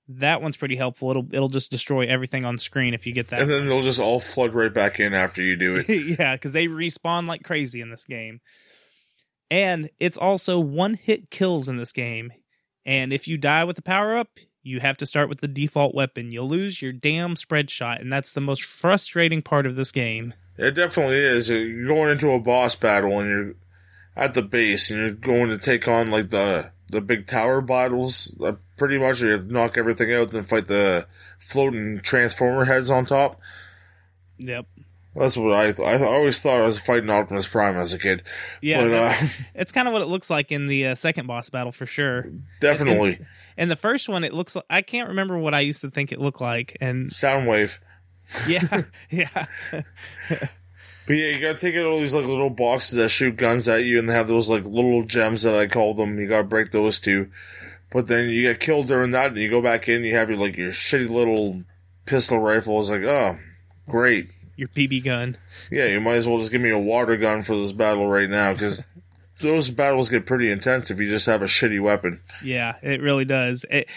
that 0.08 0.40
one's 0.40 0.56
pretty 0.56 0.76
helpful. 0.76 1.10
It'll 1.10 1.26
it'll 1.32 1.48
just 1.50 1.70
destroy 1.70 2.06
everything 2.06 2.44
on 2.44 2.56
screen 2.58 2.94
if 2.94 3.06
you 3.06 3.12
get 3.12 3.28
that. 3.28 3.42
and 3.42 3.50
then 3.50 3.66
they'll 3.66 3.82
just 3.82 4.00
all 4.00 4.20
flood 4.20 4.54
right 4.54 4.72
back 4.72 4.98
in 4.98 5.12
after 5.14 5.42
you 5.42 5.56
do 5.56 5.76
it. 5.86 6.18
yeah, 6.18 6.34
because 6.34 6.52
they 6.52 6.66
respawn 6.66 7.26
like 7.26 7.42
crazy 7.42 7.80
in 7.80 7.90
this 7.90 8.04
game. 8.04 8.40
And 9.50 9.90
it's 9.98 10.16
also 10.16 10.58
one 10.58 10.94
hit 10.94 11.30
kills 11.30 11.68
in 11.68 11.76
this 11.76 11.92
game. 11.92 12.32
And 12.84 13.12
if 13.12 13.28
you 13.28 13.36
die 13.36 13.64
with 13.64 13.76
the 13.76 13.82
power 13.82 14.16
up, 14.16 14.28
you 14.66 14.80
have 14.80 14.96
to 14.98 15.06
start 15.06 15.28
with 15.28 15.40
the 15.40 15.48
default 15.48 15.94
weapon. 15.94 16.32
You'll 16.32 16.48
lose 16.48 16.82
your 16.82 16.92
damn 16.92 17.36
spread 17.36 17.70
shot, 17.70 18.00
and 18.00 18.12
that's 18.12 18.32
the 18.32 18.40
most 18.40 18.64
frustrating 18.64 19.40
part 19.40 19.66
of 19.66 19.76
this 19.76 19.92
game. 19.92 20.34
It 20.58 20.72
definitely 20.72 21.18
is. 21.18 21.48
You're 21.48 21.86
going 21.86 22.10
into 22.10 22.30
a 22.30 22.40
boss 22.40 22.74
battle 22.74 23.20
and 23.20 23.28
you're 23.28 23.54
at 24.16 24.34
the 24.34 24.42
base 24.42 24.90
and 24.90 25.00
you're 25.00 25.10
going 25.10 25.50
to 25.50 25.58
take 25.58 25.86
on 25.86 26.10
like 26.10 26.30
the 26.30 26.70
the 26.88 27.00
big 27.00 27.26
tower 27.26 27.60
battles. 27.60 28.34
Uh, 28.42 28.52
pretty 28.76 28.98
much 28.98 29.20
you 29.20 29.28
have 29.28 29.46
to 29.46 29.52
knock 29.52 29.76
everything 29.76 30.12
out 30.12 30.32
and 30.32 30.48
fight 30.48 30.66
the 30.66 31.06
floating 31.38 32.00
transformer 32.00 32.64
heads 32.64 32.90
on 32.90 33.04
top. 33.04 33.38
Yep. 34.38 34.66
That's 35.14 35.36
what 35.36 35.54
I 35.54 35.72
th- 35.72 35.80
I 35.80 35.96
th- 35.96 36.08
I 36.08 36.12
always 36.14 36.38
thought 36.38 36.58
I 36.58 36.64
was 36.64 36.78
fighting 36.78 37.08
Optimus 37.08 37.46
Prime 37.46 37.76
as 37.76 37.92
a 37.92 37.98
kid. 37.98 38.22
Yeah, 38.60 38.86
but 38.86 38.92
uh, 38.92 39.14
it's 39.54 39.72
kind 39.72 39.88
of 39.88 39.92
what 39.92 40.02
it 40.02 40.06
looks 40.06 40.28
like 40.28 40.52
in 40.52 40.66
the 40.66 40.88
uh, 40.88 40.94
second 40.94 41.26
boss 41.26 41.48
battle 41.48 41.72
for 41.72 41.86
sure. 41.86 42.30
definitely 42.60 43.14
And 43.14 43.26
the 43.70 43.76
first 43.76 44.08
one, 44.08 44.24
it 44.24 44.34
looks 44.34 44.54
like 44.54 44.64
I 44.70 44.82
can't 44.82 45.08
remember 45.08 45.38
what 45.38 45.54
I 45.54 45.60
used 45.60 45.80
to 45.82 45.90
think 45.90 46.12
it 46.12 46.20
looked 46.20 46.40
like. 46.40 46.76
And 46.80 47.10
Soundwave. 47.10 47.78
yeah, 48.48 48.82
yeah, 49.10 49.46
But 51.06 51.12
yeah, 51.14 51.28
you 51.28 51.40
gotta 51.40 51.56
take 51.58 51.76
out 51.76 51.86
all 51.86 52.00
these 52.00 52.14
like 52.14 52.26
little 52.26 52.50
boxes 52.50 52.96
that 52.96 53.08
shoot 53.10 53.36
guns 53.36 53.68
at 53.68 53.84
you, 53.84 53.98
and 53.98 54.08
they 54.08 54.12
have 54.14 54.26
those 54.28 54.50
like 54.50 54.64
little 54.64 55.04
gems 55.04 55.42
that 55.44 55.56
I 55.56 55.68
call 55.68 55.94
them. 55.94 56.18
You 56.18 56.28
gotta 56.28 56.42
break 56.44 56.72
those 56.72 56.98
too. 56.98 57.30
But 57.92 58.08
then 58.08 58.28
you 58.30 58.42
get 58.42 58.58
killed 58.58 58.88
during 58.88 59.12
that, 59.12 59.28
and 59.28 59.36
you 59.36 59.48
go 59.48 59.62
back 59.62 59.88
in. 59.88 60.02
You 60.02 60.16
have 60.16 60.28
your 60.28 60.38
like 60.38 60.56
your 60.56 60.72
shitty 60.72 61.08
little 61.08 61.62
pistol 62.06 62.40
rifle. 62.40 62.80
It's 62.80 62.90
like, 62.90 63.02
oh, 63.02 63.38
great. 63.88 64.28
your 64.56 64.68
BB 64.68 65.04
gun. 65.04 65.38
Yeah, 65.70 65.86
you 65.86 66.00
might 66.00 66.16
as 66.16 66.26
well 66.26 66.38
just 66.38 66.50
give 66.50 66.60
me 66.60 66.70
a 66.70 66.78
water 66.78 67.16
gun 67.16 67.42
for 67.42 67.56
this 67.56 67.70
battle 67.72 68.08
right 68.08 68.28
now, 68.28 68.52
because 68.52 68.82
those 69.40 69.70
battles 69.70 70.08
get 70.08 70.26
pretty 70.26 70.50
intense 70.50 70.90
if 70.90 70.98
you 70.98 71.08
just 71.08 71.26
have 71.26 71.42
a 71.42 71.46
shitty 71.46 71.80
weapon. 71.80 72.20
Yeah, 72.42 72.74
it 72.82 73.00
really 73.00 73.24
does. 73.24 73.64
It, 73.70 73.88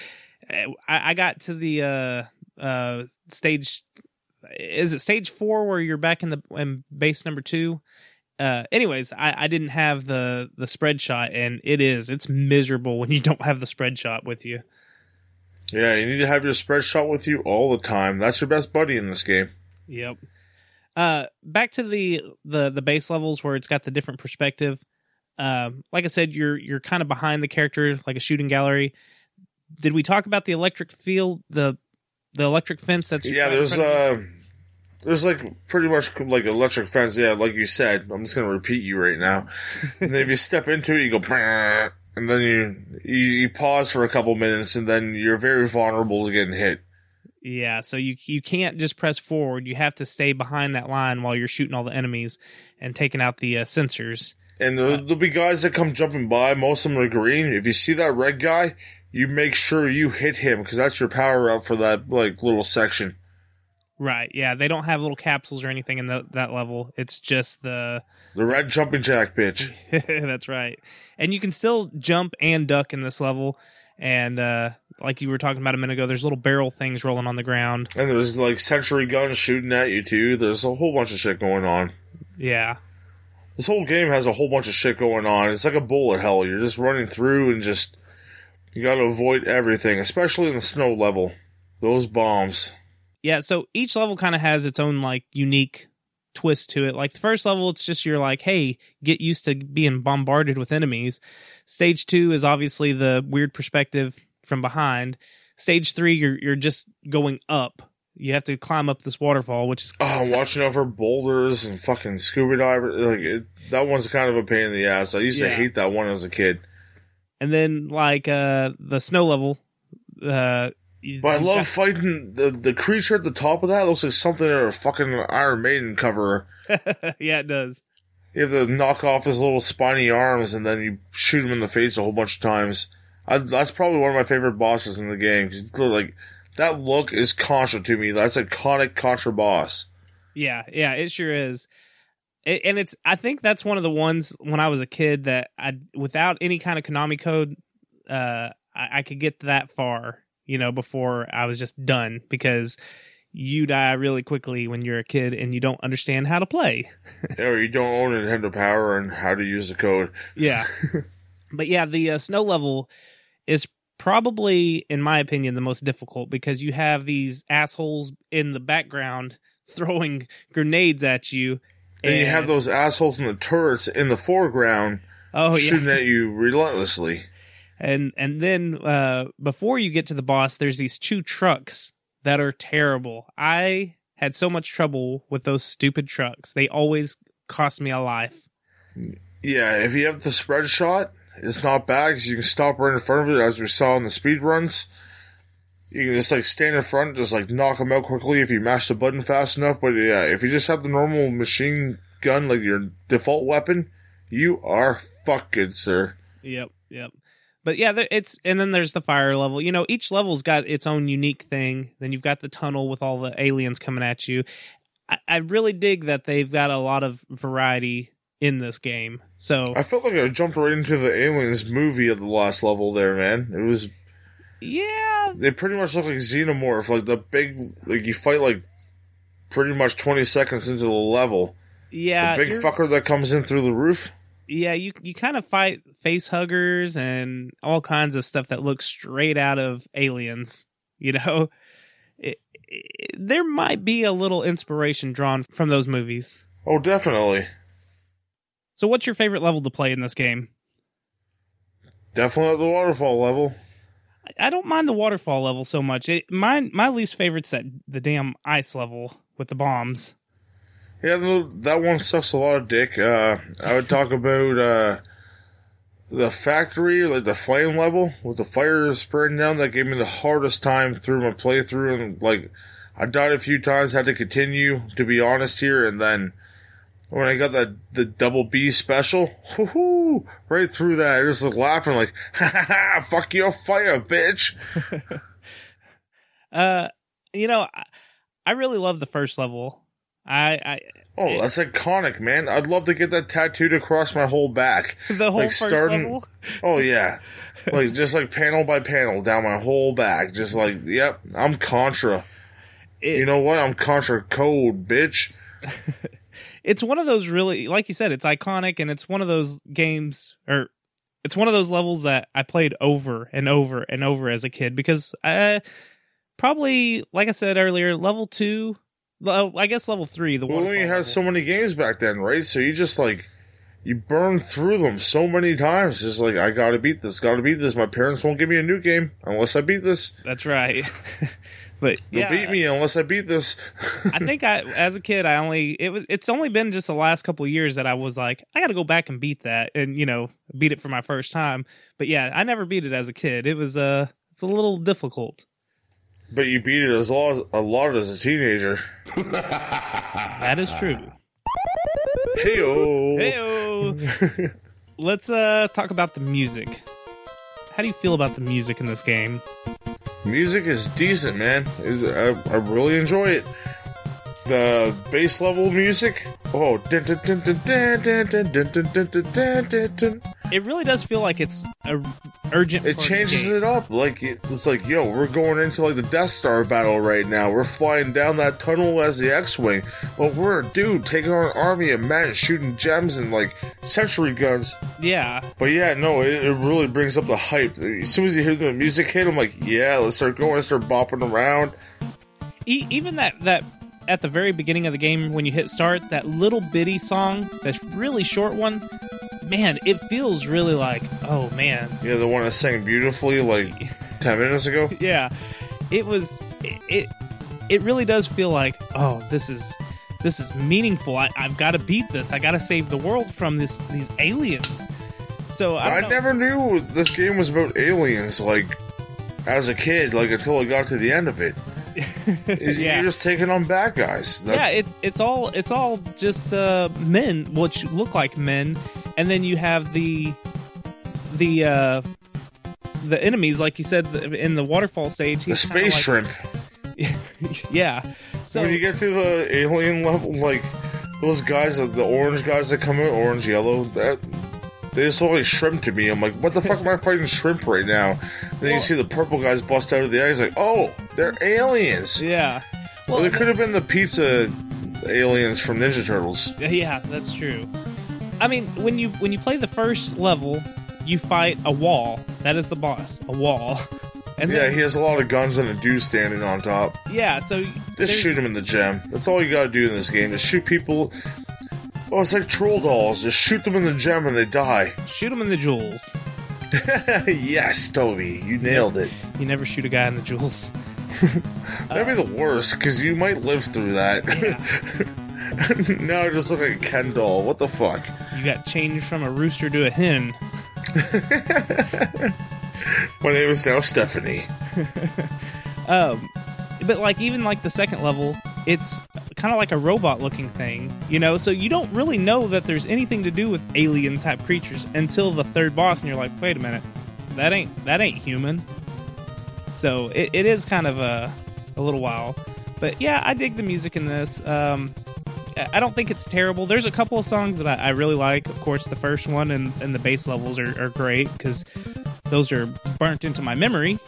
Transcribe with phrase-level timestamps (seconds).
[0.50, 2.24] I, I got to the uh,
[2.62, 3.84] uh, stage.
[4.60, 7.82] Is it stage four where you're back in the in base number two?
[8.40, 13.00] Uh, anyways, I, I didn't have the the spread shot, and it is it's miserable
[13.00, 14.62] when you don't have the spread shot with you.
[15.72, 18.18] Yeah, you need to have your spread shot with you all the time.
[18.18, 19.50] That's your best buddy in this game.
[19.88, 20.18] Yep.
[20.96, 24.84] Uh, back to the the the base levels where it's got the different perspective.
[25.40, 28.94] Um, like I said, you're you're kind of behind the character, like a shooting gallery.
[29.80, 31.78] Did we talk about the electric field, the
[32.34, 33.10] the electric fence?
[33.10, 34.26] That's Yeah, there's front of you?
[34.26, 34.30] uh,
[35.04, 37.16] there's like pretty much like electric fence.
[37.16, 38.10] Yeah, like you said.
[38.12, 39.48] I'm just gonna repeat you right now.
[40.02, 41.22] and then if you step into it, you go,
[42.16, 42.76] and then you,
[43.06, 46.82] you you pause for a couple minutes, and then you're very vulnerable to getting hit.
[47.42, 49.68] Yeah, so you you can't just press forward.
[49.68, 52.38] You have to stay behind that line while you're shooting all the enemies
[52.82, 54.36] and taking out the uh, sensors.
[54.60, 56.54] And there'll, there'll be guys that come jumping by.
[56.54, 57.54] Most of them are green.
[57.54, 58.76] If you see that red guy,
[59.12, 62.64] you make sure you hit him because that's your power up for that like little
[62.64, 63.16] section.
[63.98, 64.32] Right.
[64.34, 64.56] Yeah.
[64.56, 66.92] They don't have little capsules or anything in the, that level.
[66.96, 68.04] It's just the.
[68.36, 69.74] The red jumping jack bitch.
[70.08, 70.80] That's right.
[71.18, 73.58] And you can still jump and duck in this level.
[73.98, 77.28] And uh, like you were talking about a minute ago, there's little barrel things rolling
[77.28, 77.90] on the ground.
[77.96, 80.38] And there's like sentry guns shooting at you too.
[80.38, 81.92] There's a whole bunch of shit going on.
[82.38, 82.78] Yeah.
[83.60, 85.52] This whole game has a whole bunch of shit going on.
[85.52, 86.46] It's like a bullet hell.
[86.46, 87.98] You're just running through and just
[88.72, 91.34] you got to avoid everything, especially in the snow level.
[91.82, 92.72] Those bombs.
[93.22, 95.90] Yeah, so each level kind of has its own like unique
[96.34, 96.96] twist to it.
[96.96, 100.72] Like the first level, it's just you're like, hey, get used to being bombarded with
[100.72, 101.20] enemies.
[101.66, 105.18] Stage two is obviously the weird perspective from behind.
[105.58, 107.89] Stage three, you're you're just going up.
[108.22, 112.20] You have to climb up this waterfall, which is oh, watching over boulders and fucking
[112.20, 112.96] scuba divers.
[112.96, 115.16] Like it, that one's kind of a pain in the ass.
[115.16, 115.48] I used Yeah.
[115.50, 116.60] to hate that one as a kid,
[117.40, 119.58] and then like uh the snow level.
[120.22, 120.72] Uh,
[121.22, 123.84] but I love got- fighting the the creature at the top of that.
[123.88, 126.46] Looks like something in a fucking Iron Maiden cover.
[127.20, 127.82] yeah, it does.
[128.36, 131.62] You have to knock off his little spiny arms and then you shoot him in
[131.62, 132.88] the face a whole bunch of times.
[133.28, 135.50] I, that's probably one of my favorite bosses in the game.
[135.50, 136.14] 'cause, like
[136.60, 138.12] that look is Contra to me.
[138.12, 139.88] That's iconic Contra boss.
[140.36, 141.68] Yeah, yeah, it sure is.
[142.46, 145.24] A- And it's I think that's one of the ones when I was a kid
[145.26, 147.56] that I without any kind of Konami code
[148.10, 152.78] uh I, I could get that far, you know, before I was just done because
[153.32, 156.90] you die really quickly when you're a kid and you don't understand how to play.
[157.38, 160.12] or you don't own Nintendo Power and how to use the code.
[160.36, 160.66] Yeah.
[161.54, 162.90] but yeah, the uh, snow level
[163.46, 163.68] is
[164.00, 169.38] probably in my opinion the most difficult because you have these assholes in the background
[169.70, 171.60] throwing grenades at you
[172.04, 175.02] And you have those assholes in the turrets in the foreground
[175.36, 175.70] oh yeah.
[175.70, 177.26] shooting at you relentlessly.
[177.80, 182.40] and and then uh before you get to the boss there's these two trucks that
[182.40, 183.28] are terrible.
[183.38, 186.54] I had so much trouble with those stupid trucks.
[186.54, 187.16] They always
[187.48, 188.48] cost me a life.
[189.42, 191.12] Yeah, if you have the spread shot,
[191.44, 193.96] it's not bad because you can stop right in front of it, as we saw
[193.98, 194.88] in the speed runs.
[195.90, 198.60] You can just like stand in front, just like knock them out quickly if you
[198.60, 199.82] mash the button fast enough.
[199.82, 203.90] But yeah, if you just have the normal machine gun, like your default weapon,
[204.30, 206.16] you are fucking sir.
[206.42, 207.12] yep yep
[207.64, 210.88] but yeah it's and then there's the fire level you know each level's got its
[210.88, 214.44] own unique thing then you've got the tunnel with all the aliens coming at you
[215.10, 219.74] i, I really dig that they've got a lot of variety in this game so
[219.76, 223.16] I felt like I jumped right into the aliens movie at the last level there,
[223.16, 223.52] man.
[223.54, 223.88] It was
[224.62, 228.62] yeah they pretty much look like xenomorph, like the big like you fight like
[229.50, 231.56] pretty much twenty seconds into the level.
[231.92, 234.10] yeah the big fucker that comes in through the roof.
[234.48, 238.86] yeah, you you kind of fight face huggers and all kinds of stuff that looks
[238.86, 240.66] straight out of aliens.
[241.02, 241.50] You know,
[242.18, 246.44] it, it- there might be a little inspiration drawn from those movies.
[246.68, 247.48] Oh, definitely.
[248.80, 250.48] So, what's your favorite level to play in this game?
[252.16, 253.54] Definitely the waterfall level.
[254.40, 256.08] I- don't mind the waterfall level so much.
[256.08, 260.14] It, my my least favorite's that the damn ice level with the bombs.
[261.04, 261.18] Yeah,
[261.56, 262.98] that one sucks a lot of dick.
[262.98, 264.98] Uh, I would talk about uh,
[266.10, 269.58] the factory, like the flame level with the fire spreading down.
[269.58, 272.50] That gave me the hardest time through my playthrough, and like
[272.98, 276.32] I died a few times, had to continue to be honest here, and then
[277.10, 281.56] when I got that the double B special, whoo right through that, I just like
[281.56, 284.56] laughing like, ha ha ha, fuck your fire, bitch.
[286.52, 286.88] Uh,
[287.32, 287.84] you know, I,
[288.46, 289.84] I really love the first level.
[290.26, 290.80] I, I
[291.16, 292.48] Oh, that's iconic, man.
[292.50, 294.98] I'd love to get that tattooed across my whole back.
[295.10, 296.26] the whole Like first starting- level.
[296.64, 297.20] Oh yeah,
[297.72, 300.34] like just like panel by panel down my whole back.
[300.34, 302.26] Just like, yep, I'm Contra.
[303.02, 303.60] It- you know what?
[303.60, 305.32] I'm Contra Code, bitch.
[306.64, 309.60] It's one of those really like you said it's iconic and it's one of those
[309.72, 310.70] games or
[311.24, 314.50] it's one of those levels that i played over and over and over as a
[314.50, 315.62] kid because i
[316.38, 318.76] probably like i said earlier level two
[319.28, 322.46] i guess level three the Well, one had so many games back then, right?
[322.46, 323.30] So you just like
[323.90, 326.00] you burn through them so many times.
[326.02, 327.76] Just like I gotta beat this, gotta beat this.
[327.76, 330.14] My parents won't give me a new game unless I beat this.
[330.24, 330.86] that's right
[331.80, 333.56] but They'll yeah beat me unless I beat this.
[334.14, 336.94] i think i as a kid i only it was it's only been just the
[336.94, 339.72] last couple of years that i was like i gotta go back and beat that
[339.74, 341.66] and you know beat it for my first time
[341.98, 344.78] but yeah i never beat it as a kid it was uh it's a little
[344.78, 345.46] difficult
[346.32, 348.78] but you beat it as a lot, a lot as a teenager.
[349.16, 350.98] that is true
[352.38, 353.18] Heyo.
[353.20, 354.54] Heyo.
[354.98, 356.82] Let's uh talk about the music.
[357.76, 359.42] how do you feel about the music in this game?
[360.26, 361.66] Music is decent, man.
[361.80, 363.46] I, I really enjoy it
[364.50, 366.28] the base level music.
[366.54, 366.76] Oh,
[370.52, 372.02] it really does feel like it's a
[372.52, 372.86] urgent.
[372.86, 373.90] It changes it up.
[373.90, 377.52] Like it's like, yo, we're going into like the Death Star battle right now.
[377.52, 379.84] We're flying down that tunnel as the X-wing.
[380.18, 384.34] but we're a dude taking on an army of men, shooting gems and like sentry
[384.34, 384.74] guns.
[385.00, 385.42] Yeah.
[385.58, 387.78] But yeah, no, it, it really brings up the hype.
[387.78, 390.82] As soon as you hear the music hit, I'm like, yeah, let's start going, start
[390.84, 391.74] bopping around.
[392.66, 393.64] E- even that that
[394.10, 397.50] at the very beginning of the game when you hit start, that little bitty song,
[397.64, 398.82] that's really short one.
[399.46, 404.40] Man, it feels really like, oh man, Yeah, the one I sang beautifully like ten
[404.40, 404.90] minutes ago.
[405.00, 405.30] yeah.
[405.92, 407.10] It was it it,
[407.70, 409.76] it really does feel like, oh, this is
[410.22, 411.16] this is meaningful.
[411.18, 412.32] I, I've got to beat this.
[412.34, 414.84] I got to save the world from this these aliens.
[415.54, 418.40] So I, I never knew this game was about aliens.
[418.40, 418.66] Like
[419.48, 421.56] as a kid, like until I got to the end of it.
[422.48, 422.96] Yeah.
[422.96, 424.42] You're just taking on bad guys.
[424.46, 428.78] yeah, it's it's all it's all just uh, men, which look like men,
[429.18, 430.34] and then you have the
[431.36, 432.02] the uh,
[433.06, 435.46] the enemies, like you said in the waterfall stage.
[435.46, 436.30] the space like- shrimp.
[437.72, 438.02] yeah.
[438.48, 440.64] So when you get to the alien level, like
[441.22, 444.20] those guys, the orange guys that come in, orange, yellow, that
[444.94, 446.10] they just look like shrimp to me.
[446.10, 448.20] I'm like, what the fuck am I fighting shrimp right now?
[448.62, 452.22] Then you see the purple guys bust out of the eyes, like, oh, they're aliens.
[452.22, 452.62] yeah,
[453.08, 454.52] Well, well, there could have been the pizza
[455.08, 456.54] aliens from Ninja Turtles.
[456.60, 457.68] yeah, that's true.
[458.42, 460.64] I mean, when you when you play the first level,
[461.06, 462.20] you fight a wall.
[462.44, 463.80] That is the boss, a wall.
[464.42, 466.96] And Yeah, then, he has a lot of guns and a dude standing on top.
[467.12, 469.02] yeah, so Just there's- shoot him in the gem.
[469.08, 470.32] That's all you gotta do in this game.
[470.32, 471.12] Just shoot people.
[472.10, 473.24] Oh, it's like troll dolls.
[473.24, 474.94] Just shoot them in the gem and they die.
[475.08, 476.10] shoot them in the jewels.
[477.28, 479.12] yes, Toby, you nailed it.
[479.40, 480.72] You never shoot a guy in the jewels.
[481.88, 484.26] That'd be the worst, because you might live through that.
[486.00, 487.44] now I just look like a Ken doll.
[487.44, 488.06] What the fuck?
[488.38, 490.34] You got changed from a rooster to a hen.
[493.22, 494.46] My name is now Stephanie.
[495.88, 496.30] Um,
[496.86, 499.02] but like even like the second level, it's
[499.36, 501.38] kind of like a robot looking thing, you know.
[501.38, 505.32] So you don't really know that there's anything to do with alien type creatures until
[505.32, 506.84] the third boss, and you're like, wait a minute,
[507.36, 508.64] that ain't that ain't human.
[509.76, 511.32] So it, it is kind of a
[511.78, 512.36] a little while,
[512.80, 514.46] but yeah, I dig the music in this.
[514.46, 514.94] Um,
[515.74, 516.66] I don't think it's terrible.
[516.66, 518.48] There's a couple of songs that I, I really like.
[518.48, 521.66] Of course, the first one and, and the base levels are, are great because
[522.26, 524.00] those are burnt into my memory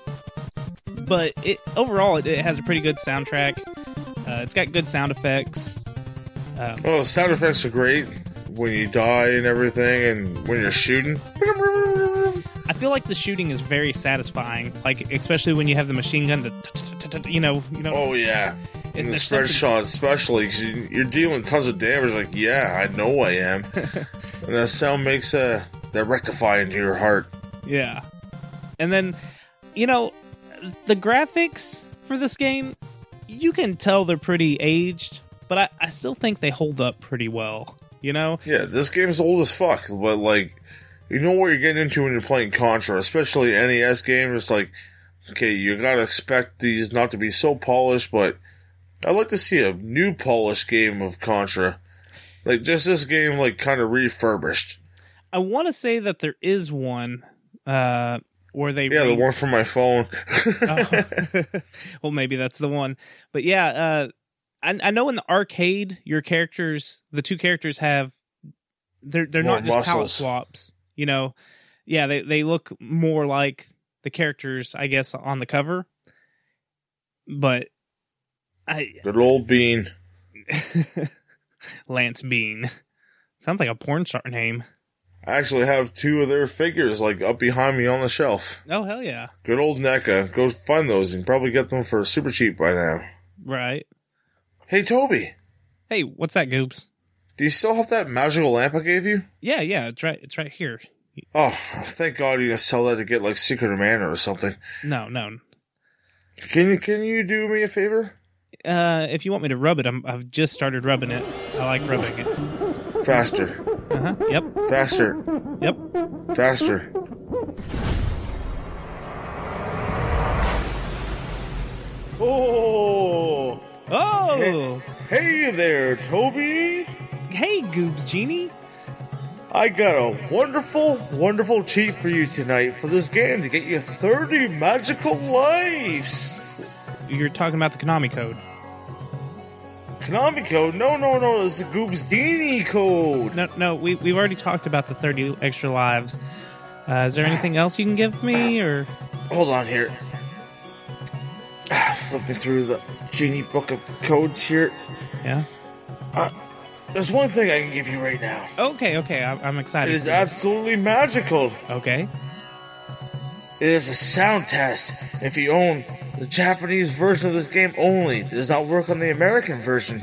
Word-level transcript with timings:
but 1.11 1.33
it 1.43 1.59
overall 1.75 2.15
it, 2.15 2.25
it 2.25 2.39
has 2.39 2.57
a 2.57 2.63
pretty 2.63 2.79
good 2.79 2.95
soundtrack. 2.95 3.59
Uh, 4.25 4.43
it's 4.43 4.53
got 4.53 4.71
good 4.71 4.87
sound 4.87 5.11
effects. 5.11 5.77
Um, 6.57 6.79
Oh, 6.85 7.03
sound 7.03 7.33
effects 7.33 7.65
are 7.65 7.69
great 7.69 8.07
when 8.47 8.71
you 8.71 8.87
die 8.87 9.31
and 9.31 9.45
everything, 9.45 10.03
and 10.05 10.47
when 10.47 10.61
you're 10.61 10.71
shooting. 10.71 11.19
I 11.35 12.73
feel 12.73 12.91
like 12.91 13.03
the 13.03 13.15
shooting 13.15 13.51
is 13.51 13.59
very 13.59 13.91
satisfying, 13.91 14.71
like 14.85 15.11
especially 15.11 15.51
when 15.51 15.67
you 15.67 15.75
have 15.75 15.89
the 15.89 15.93
machine 15.93 16.29
gun. 16.29 16.43
The 16.43 17.25
you 17.29 17.41
know, 17.41 17.61
you 17.73 17.83
know. 17.83 17.93
Oh 17.93 18.13
yeah, 18.13 18.55
and 18.85 18.95
in 18.95 19.11
the 19.11 19.19
spread 19.19 19.49
shot 19.49 19.81
especially, 19.81 20.45
because 20.45 20.63
you're 20.63 21.03
dealing 21.03 21.43
tons 21.43 21.67
of 21.67 21.77
damage. 21.77 22.13
Like, 22.13 22.33
yeah, 22.33 22.87
I 22.89 22.95
know 22.95 23.15
I 23.15 23.31
am, 23.31 23.65
and 23.75 24.55
that 24.55 24.69
sound 24.69 25.03
makes 25.03 25.33
a 25.33 25.67
that 25.91 26.05
rectify 26.05 26.59
into 26.61 26.75
your 26.77 26.95
heart. 26.95 27.27
Yeah, 27.65 27.99
and 28.79 28.93
then 28.93 29.13
you 29.75 29.87
know 29.87 30.13
the 30.85 30.95
graphics 30.95 31.83
for 32.03 32.17
this 32.17 32.37
game, 32.37 32.75
you 33.27 33.51
can 33.51 33.77
tell 33.77 34.05
they're 34.05 34.17
pretty 34.17 34.55
aged, 34.55 35.21
but 35.47 35.57
I, 35.57 35.69
I 35.79 35.89
still 35.89 36.15
think 36.15 36.39
they 36.39 36.49
hold 36.49 36.81
up 36.81 36.99
pretty 36.99 37.27
well. 37.27 37.77
You 38.01 38.13
know, 38.13 38.39
Yeah, 38.45 38.65
this 38.65 38.89
game's 38.89 39.19
old 39.19 39.41
as 39.41 39.51
fuck, 39.51 39.85
but 39.89 40.17
like, 40.17 40.61
you 41.09 41.19
know 41.19 41.33
what 41.33 41.47
you're 41.47 41.59
getting 41.59 41.83
into 41.83 42.03
when 42.03 42.13
you're 42.13 42.21
playing 42.21 42.51
Contra, 42.51 42.97
especially 42.97 43.51
NES 43.51 44.01
games. 44.01 44.41
It's 44.41 44.49
like, 44.49 44.71
okay, 45.29 45.53
you 45.53 45.77
gotta 45.79 46.01
expect 46.01 46.59
these 46.59 46.91
not 46.91 47.11
to 47.11 47.17
be 47.17 47.29
so 47.29 47.53
polished, 47.53 48.11
but 48.11 48.37
I'd 49.05 49.15
like 49.15 49.29
to 49.29 49.37
see 49.37 49.59
a 49.59 49.73
new 49.73 50.13
polished 50.15 50.67
game 50.67 51.01
of 51.01 51.19
Contra. 51.19 51.79
Like, 52.43 52.63
just 52.63 52.85
this 52.85 53.05
game, 53.05 53.37
like, 53.37 53.57
kind 53.59 53.79
of 53.79 53.91
refurbished. 53.91 54.79
I 55.31 55.37
want 55.37 55.67
to 55.67 55.73
say 55.73 55.99
that 55.99 56.19
there 56.19 56.35
is 56.41 56.71
one 56.71 57.23
uh, 57.65 58.19
where 58.51 58.73
they 58.73 58.87
Yeah, 58.87 59.05
the 59.05 59.15
one 59.15 59.31
from 59.31 59.49
my 59.51 59.63
phone. 59.63 60.07
Oh. 60.61 61.03
well, 62.01 62.11
maybe 62.11 62.35
that's 62.35 62.57
the 62.57 62.67
one. 62.67 62.97
But 63.31 63.43
yeah, 63.43 63.65
uh, 63.67 64.07
I, 64.63 64.79
I 64.83 64.91
know 64.91 65.09
in 65.09 65.15
the 65.15 65.29
arcade, 65.29 65.99
your 66.03 66.21
characters, 66.21 67.01
the 67.11 67.21
two 67.21 67.37
characters 67.37 67.79
have 67.79 68.13
they're 69.03 69.25
they're 69.25 69.43
More 69.43 69.61
not 69.61 69.63
just 69.63 69.87
palette 69.87 70.09
swaps. 70.09 70.73
You 70.95 71.05
know, 71.05 71.35
yeah, 71.85 72.07
they 72.07 72.21
they 72.21 72.43
look 72.43 72.71
more 72.79 73.25
like 73.25 73.67
the 74.03 74.09
characters, 74.09 74.75
I 74.75 74.87
guess, 74.87 75.13
on 75.13 75.39
the 75.39 75.45
cover. 75.45 75.85
But 77.27 77.69
I 78.67 78.93
Good 79.03 79.17
old 79.17 79.47
Bean. 79.47 79.91
Lance 81.87 82.21
Bean 82.21 82.69
sounds 83.39 83.59
like 83.59 83.69
a 83.69 83.75
porn 83.75 84.05
star 84.05 84.21
name. 84.25 84.63
I 85.25 85.33
actually 85.37 85.65
have 85.67 85.93
two 85.93 86.21
of 86.21 86.29
their 86.29 86.47
figures, 86.47 86.99
like, 86.99 87.21
up 87.21 87.37
behind 87.39 87.77
me 87.77 87.85
on 87.85 88.01
the 88.01 88.09
shelf. 88.09 88.57
Oh 88.69 88.83
hell 88.83 89.03
yeah! 89.03 89.27
Good 89.43 89.59
old 89.59 89.77
NECA. 89.79 90.31
Go 90.33 90.49
find 90.49 90.89
those. 90.89 91.13
You 91.13 91.19
can 91.19 91.25
probably 91.25 91.51
get 91.51 91.69
them 91.69 91.83
for 91.83 92.03
super 92.03 92.31
cheap 92.31 92.57
by 92.57 92.73
now. 92.73 93.01
Right. 93.43 93.85
Hey, 94.67 94.83
Toby, 94.83 95.33
Hey, 95.89 96.01
what's 96.03 96.33
that, 96.35 96.49
Goobs? 96.49 96.85
do 97.37 97.43
you 97.43 97.49
still 97.49 97.75
have 97.75 97.89
that 97.89 98.07
magical 98.09 98.51
lamp 98.51 98.73
I 98.75 98.79
gave 98.79 99.05
you? 99.05 99.23
Yeah, 99.41 99.61
yeah, 99.61 99.87
it's 99.87 100.01
right. 100.03 100.19
It's 100.21 100.37
right 100.37 100.51
here. 100.51 100.79
Oh, 101.35 101.55
thank 101.83 102.15
God 102.17 102.39
you 102.41 102.55
sell 102.57 102.85
that 102.85 102.95
to 102.95 103.03
get 103.05 103.21
like 103.21 103.35
Secret 103.37 103.71
of 103.73 103.77
Mana 103.79 104.09
or 104.09 104.15
something. 104.15 104.55
No, 104.83 105.09
no. 105.09 105.39
Can 106.49 106.69
you 106.69 106.79
can 106.79 107.03
you 107.03 107.23
do 107.23 107.47
me 107.49 107.61
a 107.63 107.67
favor? 107.67 108.13
Uh, 108.63 109.07
if 109.09 109.25
you 109.25 109.31
want 109.31 109.43
me 109.43 109.49
to 109.49 109.57
rub 109.57 109.79
it, 109.79 109.85
I'm, 109.85 110.03
I've 110.05 110.29
just 110.31 110.53
started 110.53 110.85
rubbing 110.85 111.11
it. 111.11 111.23
I 111.55 111.65
like 111.65 111.81
rubbing 111.89 112.13
it. 112.19 113.05
Faster, 113.05 113.47
Uh 113.91 114.13
huh. 114.13 114.15
Yep. 114.29 114.43
faster, 114.69 115.23
Yep. 115.61 116.35
faster. 116.35 116.91
Oh, 122.23 123.59
Oh, 123.89 124.81
hey 125.09 125.51
there, 125.51 125.95
Toby. 125.97 126.83
hey, 127.29 127.61
Goobs 127.61 128.05
Genie. 128.07 128.49
I 129.51 129.67
got 129.69 129.95
a 129.95 130.17
wonderful, 130.31 130.95
wonderful 131.11 131.63
cheat 131.63 131.95
for 131.95 132.07
you 132.07 132.25
tonight 132.27 132.75
for 132.79 132.87
this 132.87 133.09
game 133.09 133.41
to 133.41 133.49
get 133.49 133.63
you 133.63 133.79
30 133.81 134.47
magical 134.47 135.15
lives. 135.15 136.39
You're 137.09 137.27
talking 137.29 137.55
about 137.55 137.73
the 137.77 137.83
Konami 137.85 138.09
code. 138.11 138.37
Konami 140.01 140.45
code? 140.45 140.75
No, 140.75 140.97
no, 140.97 141.19
no. 141.19 141.45
It's 141.45 141.59
the 141.59 141.65
Goob's 141.65 142.03
Genie 142.03 142.63
code. 142.63 143.35
No, 143.35 143.47
no, 143.57 143.75
we 143.75 143.95
we've 143.95 144.15
already 144.17 144.35
talked 144.35 144.65
about 144.65 144.87
the 144.87 144.95
30 144.95 145.37
extra 145.41 145.69
lives. 145.71 146.17
Uh, 146.87 147.05
is 147.07 147.15
there 147.15 147.25
anything 147.25 147.57
else 147.57 147.77
you 147.79 147.85
can 147.85 147.95
give 147.95 148.23
me, 148.23 148.59
or 148.59 148.85
Hold 149.29 149.49
on 149.49 149.67
here. 149.67 149.91
Flipping 152.09 152.35
through 152.35 152.65
the 152.65 152.81
Genie 153.11 153.43
book 153.43 153.71
of 153.71 153.79
codes 154.01 154.41
here. 154.41 154.71
yeah? 155.23 155.43
There's 156.91 157.09
one 157.11 157.29
thing 157.29 157.49
I 157.49 157.61
can 157.61 157.71
give 157.73 157.87
you 157.87 158.03
right 158.03 158.19
now. 158.19 158.45
Okay, 158.59 158.97
okay, 158.97 159.23
I'm, 159.23 159.39
I'm 159.41 159.57
excited. 159.59 159.93
It 159.93 159.95
is 159.95 160.07
absolutely 160.07 160.75
magical. 160.75 161.51
Okay, 161.69 162.09
It 163.61 163.69
is 163.69 163.87
a 163.87 163.93
sound 163.95 164.45
test. 164.45 164.91
If 165.23 165.37
you 165.37 165.51
own 165.51 165.85
the 166.21 166.27
Japanese 166.27 166.91
version 166.91 167.29
of 167.29 167.33
this 167.33 167.47
game 167.47 167.73
only, 167.79 168.19
it 168.19 168.29
does 168.29 168.47
not 168.47 168.67
work 168.67 168.89
on 168.89 168.99
the 168.99 169.09
American 169.09 169.59
version. 169.63 169.99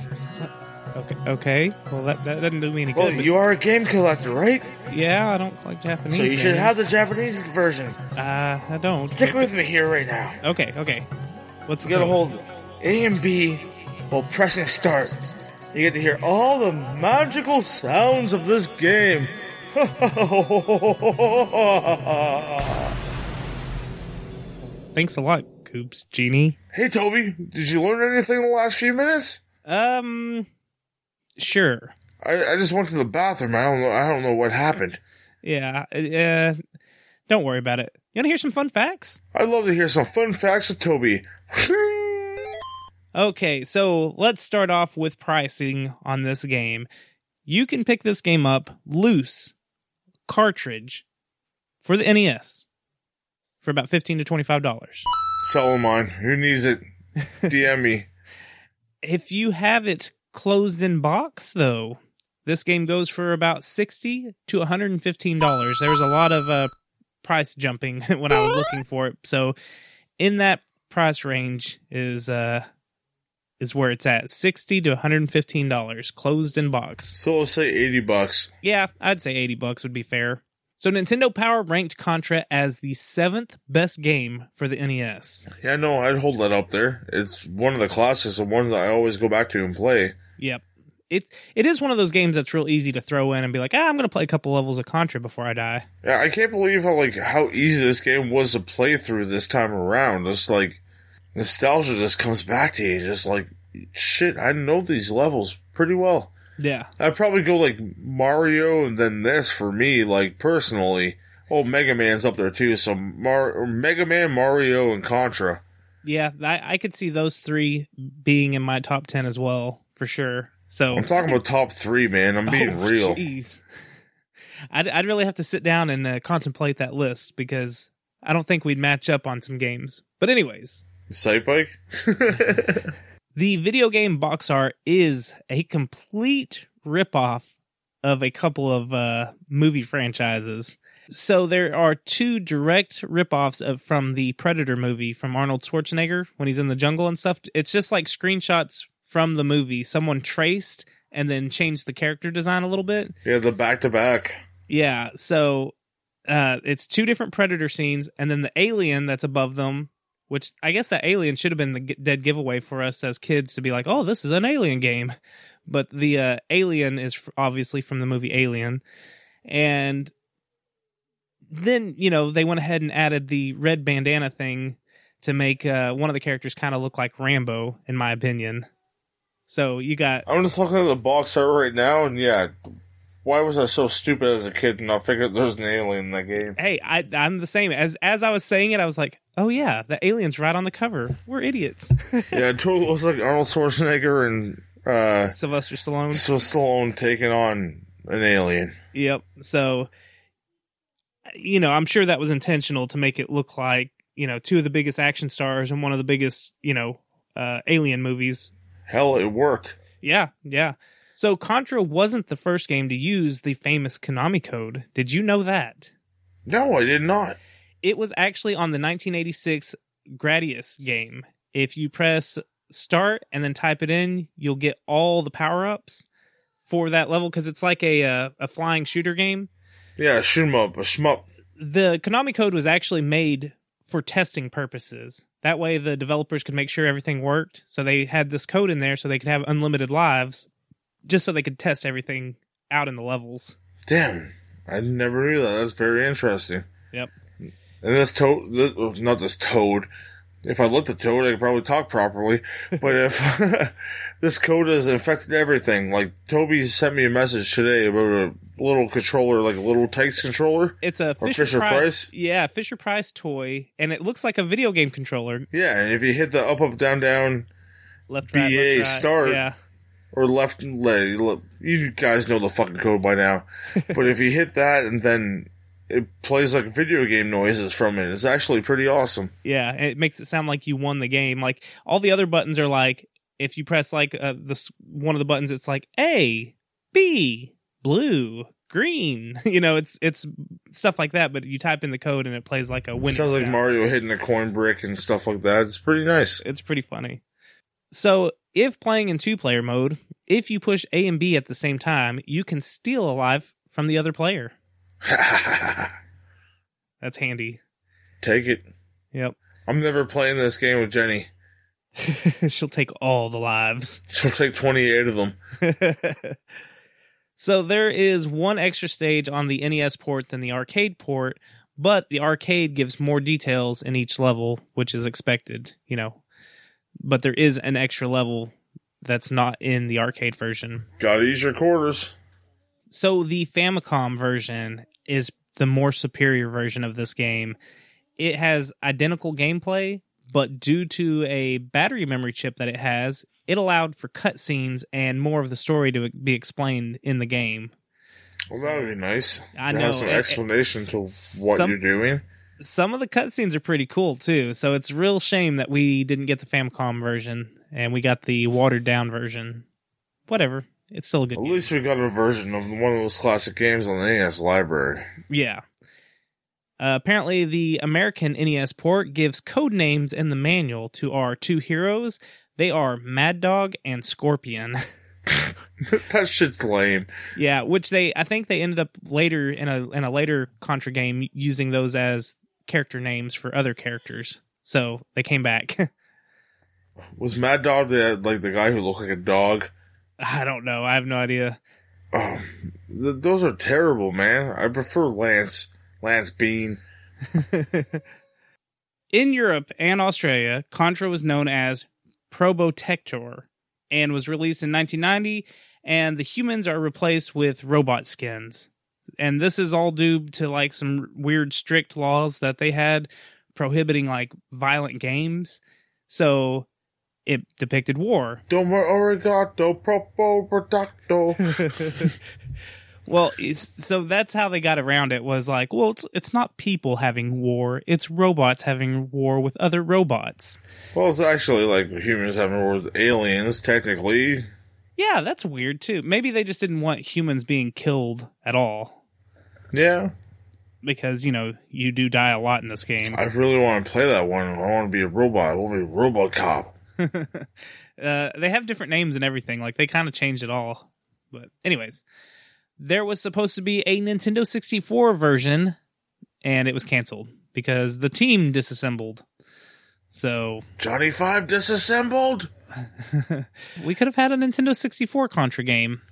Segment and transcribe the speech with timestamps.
[0.96, 1.72] okay, okay.
[1.92, 3.16] Well, that, that doesn't do me any Well, good.
[3.18, 4.61] but- you are a game collector, right?
[4.92, 6.16] yeah, I don't like Japanese.
[6.16, 7.87] So you should have the Japanese version.
[8.16, 9.07] Uh, I don't.
[9.07, 10.33] Stick with me here right now.
[10.42, 11.07] Okay, okay.
[11.68, 12.31] Let's gotta code?
[12.31, 12.42] hold
[12.83, 13.54] A and B
[14.11, 15.16] while pressing start.
[15.72, 19.28] You get to hear all the magical sounds of this game.
[24.94, 25.44] Thanks a lot,
[25.79, 26.59] Goobs Genie.
[26.75, 29.41] hey, Toby, did you learn anything in the last few minutes?
[29.64, 30.47] Um,
[31.38, 31.95] sure.
[32.25, 33.55] I, I just went to the bathroom.
[33.55, 33.91] I don't know.
[33.93, 34.99] I don't know what happened.
[35.43, 35.85] Yeah.
[35.95, 36.55] Uh,
[37.29, 37.91] don't worry about it.
[38.12, 39.21] You want to hear some fun facts?
[39.35, 41.23] I'd love to hear some fun facts with Toby.
[43.14, 46.87] Okay, so let's start off with pricing on this game.
[47.45, 49.55] You can pick this game up loose
[50.27, 51.07] cartridge
[51.81, 52.67] for the NES
[53.61, 54.62] for about fifteen to twenty five
[55.40, 55.53] dollars.
[55.53, 56.09] Sell mine.
[56.09, 56.81] Who needs it?
[57.42, 58.07] DM me.
[59.01, 61.98] If you have it closed in box, though,
[62.46, 65.79] this game goes for about sixty to one hundred and fifteen dollars.
[65.81, 66.66] There was a lot of uh,
[67.22, 69.55] price jumping when I was looking for it, so
[70.18, 72.64] in that price range is uh
[73.61, 77.20] is where it's at sixty to one hundred and fifteen dollars closed in box.
[77.20, 78.51] So let's say eighty bucks.
[78.62, 80.42] Yeah, I'd say 80 bucks would be fair.
[80.81, 85.49] So Nintendo Power ranked Contra as the seventh best game for the NES.
[85.64, 87.05] Yeah, no, I'd hold that up there.
[87.12, 90.14] It's one of the classics and one that I always go back to and play.
[90.38, 90.62] Yep.
[91.11, 91.25] It
[91.57, 93.73] it is one of those games that's real easy to throw in and be like,
[93.75, 95.87] ah, I'm gonna play a couple levels of Contra before I die.
[96.05, 99.49] Yeah, I can't believe how like how easy this game was to play through this
[99.49, 100.29] time around.
[100.29, 100.81] It's like
[101.35, 103.01] nostalgia just comes back to you.
[103.01, 103.49] Just like
[103.93, 106.31] shit, I know these levels pretty well.
[106.59, 106.87] Yeah.
[106.99, 111.16] I'd probably go like Mario and then this for me, like personally.
[111.51, 112.77] Oh, Mega Man's up there too.
[112.77, 115.62] So Mar- Mega Man, Mario, and Contra.
[116.05, 117.88] Yeah, I, I could see those three
[118.23, 120.51] being in my top ten as well, for sure.
[120.68, 122.37] So I'm talking about top three, man.
[122.37, 123.14] I'm being Oh, real.
[123.14, 123.61] Jeez.
[124.71, 127.88] I'd, I'd really have to sit down and uh, contemplate that list because
[128.23, 130.03] I don't think we'd match up on some games.
[130.18, 131.68] But anyways, Sight bike.
[133.38, 137.55] The video game box art is a complete ripoff
[138.03, 140.77] of a couple of uh, movie franchises.
[141.09, 146.48] So there are two direct ripoffs of from the Predator movie from Arnold Schwarzenegger when
[146.48, 147.38] he's in the jungle and stuff.
[147.55, 149.85] It's just like screenshots from the movie.
[149.85, 153.14] Someone traced and then changed the character design a little bit.
[153.24, 154.35] yeah, the back to back.
[154.66, 155.77] Yeah, so
[156.27, 159.90] uh, it's two different predator scenes, and then the alien that's above them.
[160.29, 163.55] Which I guess that alien should have been the dead giveaway for us as kids
[163.55, 165.14] to be like, "Oh, this is an alien game,"
[165.67, 168.83] but the uh, alien is obviously from the movie Alien,
[169.45, 170.11] and
[171.51, 174.77] then you know they went ahead and added the red bandana thing
[175.23, 178.67] to make uh, one of the characters kind of look like Rambo, in my opinion.
[179.47, 182.49] So you got I'm just looking at the box art right now, and yeah,
[183.29, 186.07] why was I so stupid as a kid and I figured there was an alien
[186.07, 186.55] in that game?
[186.59, 187.73] hey, I, I'm the same.
[187.73, 190.64] As as I was saying it, I was like, oh yeah, the alien's right on
[190.64, 191.14] the cover.
[191.27, 191.93] We're idiots.
[192.12, 196.14] yeah, it totally looks like Arnold Schwarzenegger and uh, Sylvester Stallone.
[196.14, 198.75] so Stallone taking on an alien.
[198.95, 199.23] Yep.
[199.43, 199.91] So,
[201.35, 204.57] you know, I'm sure that was intentional to make it look like you know two
[204.57, 207.01] of the biggest action stars and one of the biggest you know
[207.37, 208.53] uh, alien movies.
[208.87, 209.77] Hell, it worked.
[210.01, 210.75] Yeah, yeah.
[211.18, 214.85] So Contra wasn't the first game to use the famous Konami code.
[214.94, 215.90] Did you know that?
[216.46, 217.38] No, I did not.
[217.83, 219.74] it was actually on the 1986
[220.16, 221.27] Gradius game.
[221.52, 222.38] If you press
[222.71, 226.06] start and then type it in, you'll get all the power ups
[226.56, 229.48] for that level because it's like a uh, a flying shooter game.
[229.96, 231.25] Yeah, shoot 'em up, a shmup.
[231.56, 235.27] The Konami code was actually made for testing purposes.
[235.42, 237.64] That way, the developers could make sure everything worked.
[237.66, 240.48] So they had this code in there so they could have unlimited lives,
[241.07, 242.37] just so they could test everything
[242.71, 243.57] out in the levels.
[243.87, 244.33] Damn,
[244.67, 245.59] I never knew that.
[245.59, 246.65] That's very interesting.
[246.92, 247.11] Yep.
[247.40, 249.87] And this toad, this, oh, not this toad.
[250.44, 252.42] If I looked at toad, I could probably talk properly.
[252.71, 253.73] But if
[254.21, 258.88] this code has infected everything, like Toby sent me a message today about a little
[258.88, 260.77] controller, like a little Tikes controller.
[260.83, 262.11] It's a Fisher, Fisher Price, Price?
[262.13, 265.46] Yeah, Fisher Price toy, and it looks like a video game controller.
[265.53, 267.46] Yeah, and if you hit the up, up, down, down,
[268.09, 268.99] Left, right, BA left, right.
[268.99, 269.31] start.
[269.31, 269.53] Yeah,
[270.13, 273.44] or left leg, look, you guys know the fucking code by now.
[273.94, 275.48] but if you hit that and then
[275.88, 279.31] it plays like video game noises from it, it's actually pretty awesome.
[279.44, 279.73] yeah.
[279.73, 281.40] It makes it sound like you won the game.
[281.40, 285.21] Like all the other buttons are like, if you press like uh, this one of
[285.21, 286.54] the buttons, it's like A,
[286.92, 289.40] B, blue, green.
[289.44, 290.27] You know, it's it's
[290.73, 291.33] stuff like that.
[291.33, 293.17] But you type in the code and it plays like a winning.
[293.17, 293.52] Sounds like sound.
[293.52, 295.63] Mario hitting a coin brick and stuff like that.
[295.63, 296.42] It's pretty nice.
[296.44, 297.23] It's pretty funny.
[297.92, 298.33] So,
[298.63, 301.79] if playing in two player mode, if you push A and B at the same
[301.79, 304.52] time, you can steal a life from the other player.
[307.00, 307.61] That's handy.
[308.21, 308.65] Take it.
[309.13, 309.37] Yep.
[309.69, 311.29] I'm never playing this game with Jenny.
[312.48, 314.02] She'll take all the lives.
[314.09, 315.35] She'll take 28 of them.
[317.37, 321.38] so, there is one extra stage on the NES port than the arcade port,
[321.77, 326.23] but the arcade gives more details in each level, which is expected, you know.
[327.03, 328.53] But there is an extra level
[329.03, 330.87] that's not in the arcade version.
[330.99, 332.15] Gotta use your quarters.
[332.90, 337.57] So the Famicom version is the more superior version of this game.
[338.17, 340.01] It has identical gameplay,
[340.33, 345.21] but due to a battery memory chip that it has, it allowed for cutscenes and
[345.21, 347.71] more of the story to be explained in the game.
[348.51, 349.40] Well, that would be nice.
[349.59, 352.21] I know, Have some it- it- explanation to what some- you're doing.
[352.61, 356.04] Some of the cutscenes are pretty cool too, so it's a real shame that we
[356.04, 359.65] didn't get the Famicom version and we got the watered down version.
[360.29, 361.52] Whatever, it's still a good At game.
[361.52, 365.02] least we got a version of one of those classic games on the NES library.
[365.31, 365.61] Yeah.
[366.81, 371.59] Uh, apparently, the American NES port gives code names in the manual to our two
[371.59, 372.21] heroes.
[372.56, 374.77] They are Mad Dog and Scorpion.
[376.13, 377.06] that shit's lame.
[377.37, 380.90] yeah, which they I think they ended up later in a in a later Contra
[380.90, 382.35] game using those as
[382.69, 384.40] character names for other characters.
[384.62, 385.77] So they came back.
[387.16, 389.71] Was Mad Dog the like the guy who looked like a dog?
[390.19, 390.85] I don't know.
[390.85, 391.60] I have no idea.
[392.12, 392.38] Oh,
[392.88, 394.54] th- those are terrible, man.
[394.56, 395.69] I prefer Lance,
[396.02, 396.79] Lance Bean.
[399.12, 401.87] In Europe and Australia, Contra was known as
[402.31, 403.44] Probotector
[403.90, 405.46] and was released in 1990,
[405.83, 408.69] and the humans are replaced with robot skins.
[409.19, 413.08] And this is all due to like some weird strict laws that they had
[413.54, 415.60] prohibiting like violent games.
[416.06, 416.66] So
[417.27, 418.42] it depicted war.
[418.48, 422.12] Domo arigato, propo protacto.
[423.08, 426.58] Well, it's, so that's how they got around it was like, well, it's it's not
[426.58, 430.58] people having war, it's robots having war with other robots.
[430.94, 434.44] well, it's actually like humans having war with aliens, technically.
[434.98, 436.02] Yeah, that's weird too.
[436.02, 438.98] Maybe they just didn't want humans being killed at all
[439.73, 440.10] Yeah,
[440.83, 443.14] because, you know, you do die a lot in this game.
[443.16, 444.46] I really want to play that one.
[444.46, 445.50] I want to be a robot.
[445.50, 446.77] I want to be a robot cop.
[446.98, 449.60] uh, they have different names and everything.
[449.60, 450.92] Like they kind of changed it all.
[451.33, 452.02] But anyways,
[452.79, 455.77] there was supposed to be a Nintendo 64 version,
[456.42, 459.25] and it was canceled because the team disassembled.
[460.10, 462.48] So Johnny Five disassembled.
[463.85, 466.02] we could have had a Nintendo 64 Contra game.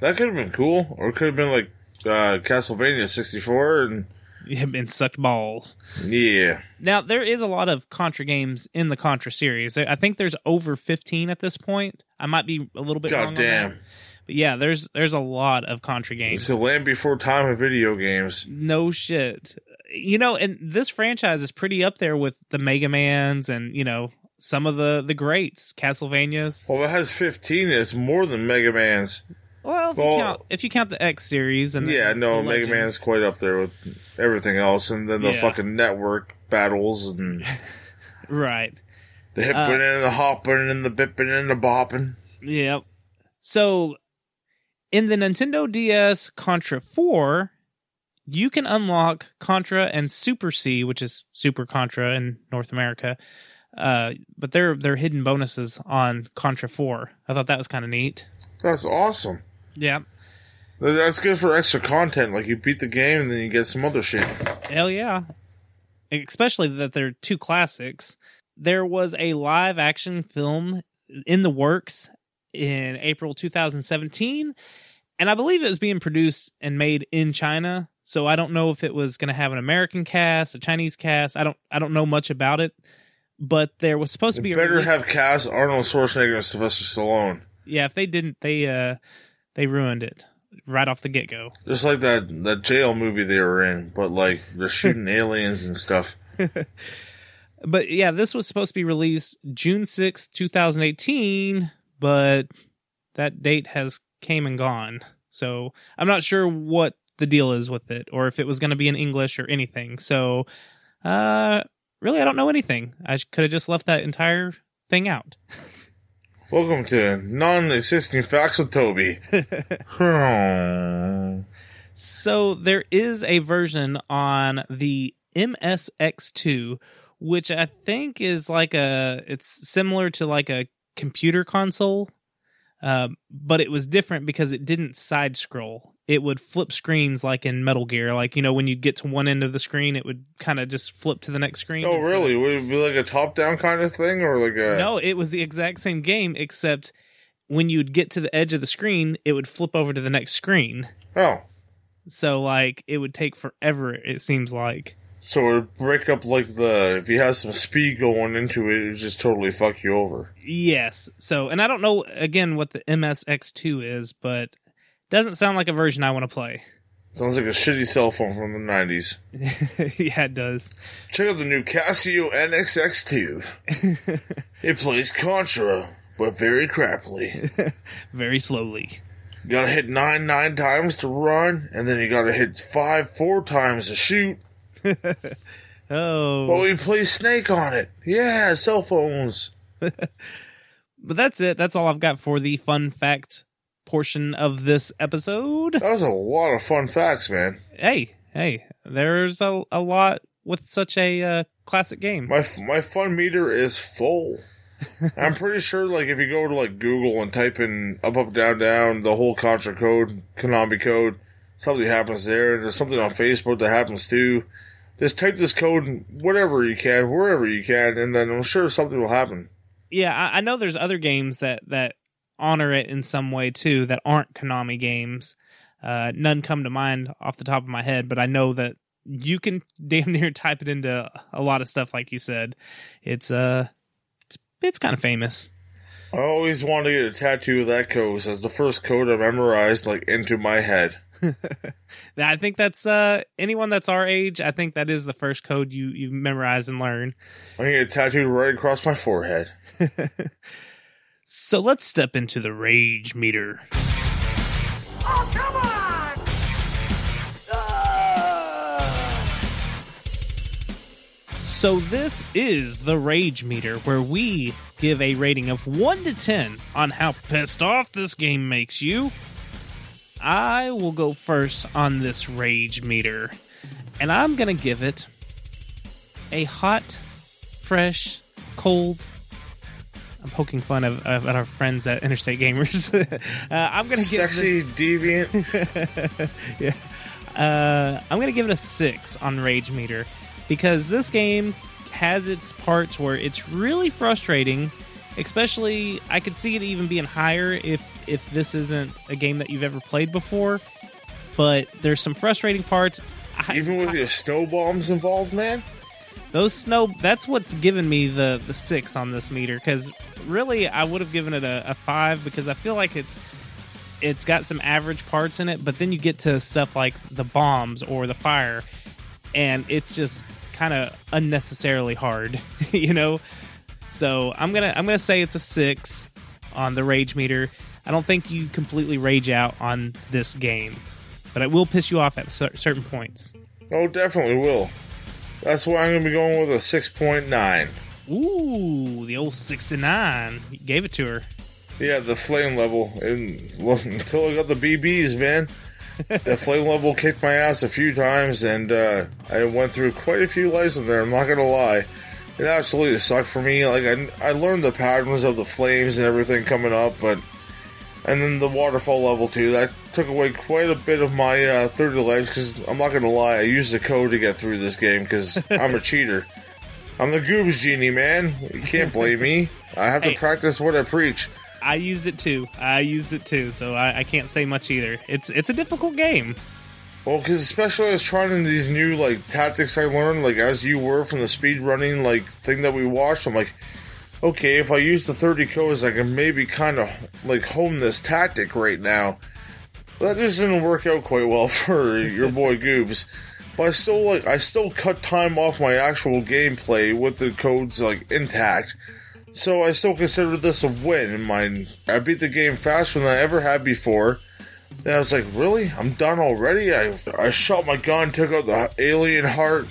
[0.00, 1.70] That could have been cool, or it could have been like
[2.06, 5.76] uh, Castlevania '64, and been sucked balls.
[6.04, 9.76] yeah, Now there is a lot of Contra games in the Contra series.
[9.78, 12.02] I think there's over 15 at this point.
[12.18, 13.34] I might be a little bit that.
[13.36, 13.78] goddamn,
[14.26, 16.40] But yeah, there's there's a lot of Contra games.
[16.40, 18.46] it's the land before time of video games.
[18.48, 19.56] No shit.
[19.94, 23.84] You know, and this franchise is pretty up there with the Mega Mans and, you
[23.84, 26.66] know, some of the the greats, Castlevanias.
[26.68, 27.68] Well, it has 15.
[27.70, 29.22] It's more than Mega Man's.
[29.62, 32.36] Well, if, Well- you, count, if you count the X series and the- Yeah, no,
[32.38, 32.70] the Mega Legends.
[32.70, 33.70] Man's quite up there with
[34.18, 35.40] everything else, and then the Yeah.
[35.40, 37.44] fucking network battles and
[38.28, 38.74] right.
[39.34, 42.16] the hipping Uh, and the hopping and the bipping and the bopping.
[42.42, 42.82] Yep.
[43.40, 43.96] So
[44.90, 47.50] in the Nintendo DS Contra 4,
[48.26, 53.16] you can unlock Contra and Super C, which is Super Contra in North America.
[53.76, 57.10] Uh, but they're they're hidden bonuses on Contra 4.
[57.26, 58.26] I thought that was kind of neat.
[58.62, 59.40] That's awesome.
[59.74, 60.00] Yeah.
[60.80, 62.32] That's good for extra content.
[62.32, 64.26] Like you beat the game and then you get some other shit.
[64.68, 65.22] Hell yeah.
[66.10, 68.16] Especially that they're two classics.
[68.56, 70.82] There was a live action film
[71.26, 72.10] in the works
[72.52, 74.54] in April 2017,
[75.18, 77.88] and I believe it was being produced and made in China.
[78.04, 80.96] So I don't know if it was going to have an American cast, a Chinese
[80.96, 81.36] cast.
[81.36, 82.74] I don't I don't know much about it,
[83.38, 87.42] but there was supposed to be a better have cast Arnold Schwarzenegger and Sylvester Stallone.
[87.64, 88.96] yeah, if they didn't, they uh
[89.54, 90.26] they ruined it.
[90.66, 91.52] right off the get go.
[91.66, 95.76] Just like that that jail movie they were in, but like they're shooting aliens and
[95.76, 96.16] stuff.
[97.64, 102.48] But yeah, this was supposed to be released June sixth, two 2018, but
[103.14, 105.00] that date has came and gone.
[105.30, 108.70] So I'm not sure what the deal is with it or if it was going
[108.70, 109.98] to be in English or anything.
[109.98, 110.44] So,
[111.04, 111.62] uh,
[112.00, 112.94] really, I don't know anything.
[113.06, 114.54] I could have just left that entire
[114.90, 115.36] thing out.
[116.52, 119.20] Welcome to non-existing facts with Toby.
[119.86, 121.44] Hmm.
[121.94, 126.76] So there is a version on the MSX2,
[127.18, 132.10] which I think is like a, it's similar to like a computer console,
[132.82, 135.91] um, but it was different because it didn't side scroll.
[136.12, 139.06] It would flip screens like in Metal Gear, like you know when you get to
[139.08, 141.84] one end of the screen, it would kind of just flip to the next screen.
[141.86, 142.36] oh, really?
[142.36, 144.76] Would it be like a top-down kind of thing, or like a?
[144.78, 146.92] No, it was the exact same game, except
[147.48, 150.10] when you'd get to the edge of the screen, it would flip over to the
[150.10, 150.88] next screen.
[151.16, 151.40] Oh,
[152.08, 153.94] So like it would take forever.
[153.94, 154.96] It seems like.
[155.18, 158.82] so it would break up like the if you had some speed going into it,
[158.82, 160.34] it would just totally fuck you over.
[160.44, 161.08] Yes.
[161.18, 164.56] So, and I don't know again what the MSX2 is, but
[165.12, 166.62] doesn't sound like a version I want to play.
[167.12, 169.18] Sounds like a shitty cell phone from the '90s.
[170.00, 170.70] yeah, it does.
[171.10, 174.32] Check out the new Casio NXX2.
[174.62, 177.74] it plays Contra, but very crappily.
[178.14, 179.00] Very slowly.
[179.44, 183.42] You gotta hit nine nine times to run, and then you gotta hit five four
[183.42, 184.38] times to shoot.
[185.90, 186.46] Oh.
[186.46, 187.90] But we play Snake on it.
[188.06, 189.50] Yeah, cell phones.
[189.78, 191.58] But that's it.
[191.58, 193.44] That's all I've got for the fun fact
[193.92, 195.74] portion of this episode.
[195.74, 197.60] That was a lot of fun facts, man.
[197.74, 202.26] Hey, hey, there's a, a lot with such a uh, classic game.
[202.26, 204.38] My my fun meter is full.
[205.16, 208.32] I'm pretty sure, like, if you go to like Google and type in up up
[208.32, 211.20] down down the whole Contra code, Konami code,
[211.58, 212.58] something happens there.
[212.58, 214.44] There's something on Facebook that happens too.
[214.98, 218.98] Just type this code whatever you can, wherever you can, and then I'm sure something
[218.98, 219.50] will happen.
[219.90, 221.96] Yeah, I, I know there's other games that that
[222.42, 225.36] honor it in some way too that aren't Konami games.
[225.82, 228.76] Uh, none come to mind off the top of my head, but I know that
[229.04, 232.56] you can damn near type it into a lot of stuff, like you said.
[233.02, 233.68] It's uh,
[234.26, 235.50] it's, it's kind of famous.
[236.12, 239.16] I always wanted to get a tattoo of that code as the first code I
[239.16, 240.96] memorized like into my head.
[242.18, 244.40] I think that's uh anyone that's our age.
[244.40, 247.14] I think that is the first code you you memorize and learn.
[247.58, 249.52] I'm gonna get tattooed right across my forehead.
[251.24, 253.60] So let's step into the rage meter.
[255.04, 256.18] Oh, come on!
[257.52, 258.12] Ah!
[261.30, 266.56] So this is the rage meter where we give a rating of 1 to 10
[266.74, 269.12] on how pissed off this game makes you.
[270.20, 273.30] I will go first on this rage meter
[274.00, 275.06] and I'm going to give it
[276.32, 276.98] a hot,
[277.60, 278.20] fresh,
[278.56, 279.00] cold
[280.22, 282.92] I'm poking fun of, of our friends at Interstate Gamers.
[283.50, 286.30] uh, I'm gonna give this- Sexy, deviant.
[286.60, 286.74] yeah.
[287.34, 290.04] Uh, I'm gonna give it a six on Rage Meter
[290.48, 291.54] because this game
[291.90, 294.70] has its parts where it's really frustrating.
[295.18, 299.50] Especially, I could see it even being higher if if this isn't a game that
[299.50, 300.60] you've ever played before.
[301.36, 303.00] But there's some frustrating parts.
[303.48, 305.62] I, Even with your snow bombs involved, man.
[306.32, 309.92] Those snow that's what's given me the the six on this meter because
[310.26, 313.18] really i would have given it a, a five because i feel like it's
[314.00, 317.24] it's got some average parts in it but then you get to stuff like the
[317.24, 318.62] bombs or the fire
[319.34, 322.40] and it's just kind of unnecessarily hard
[322.72, 323.20] you know?
[323.90, 326.08] So i'm gonna i'm gonna say it's a six
[326.54, 327.50] on the rage meter.
[327.84, 330.76] I don't think you completely rage out on this game
[331.32, 333.32] but it will piss you off at certain points.
[333.72, 334.68] Oh, definitely will.
[335.42, 337.68] That's why I'm gonna be going with a six point nine.
[338.10, 340.40] Ooh, the old 69.
[340.50, 341.22] You gave it to her.
[341.78, 345.48] Yeah, the flame level, and well, until I got the BBs, man,
[346.08, 350.22] the flame level kicked my ass a few times, and uh, I went through quite
[350.22, 351.02] a few lives in there.
[351.02, 351.84] I'm not gonna lie,
[352.38, 353.66] it absolutely sucked for me.
[353.66, 357.18] Like I, I learned the patterns of the flames and everything coming up, but
[358.04, 359.52] and then the waterfall level too.
[359.52, 363.10] That took away quite a bit of my uh, 30 lives because I'm not gonna
[363.10, 366.26] lie, I used the code to get through this game because I'm a cheater.
[366.98, 368.34] I'm the goobs genie, man.
[368.54, 369.48] You can't blame me.
[369.76, 371.28] I have to practice what I preach.
[371.62, 372.46] I used it too.
[372.58, 374.98] I used it too, so I, I can't say much either.
[375.08, 376.34] It's it's a difficult game.
[377.04, 380.78] Well, because especially I was trying these new like tactics I learned, like as you
[380.78, 383.26] were from the speed running like thing that we watched.
[383.26, 383.52] I'm like,
[384.22, 386.90] okay, if I use the 30 codes, I can maybe kind of
[387.24, 389.18] like hone this tactic right now.
[389.98, 393.04] that just didn't work out quite well for your boy Goobs.
[393.56, 397.82] But I still like I still cut time off my actual gameplay with the codes
[397.82, 398.76] like intact.
[399.32, 401.68] So I still consider this a win in mine.
[401.86, 404.20] I beat the game faster than I ever had before.
[404.84, 405.70] And I was like, really?
[405.78, 406.74] I'm done already?
[406.74, 409.68] I I shot my gun, took out the alien heart,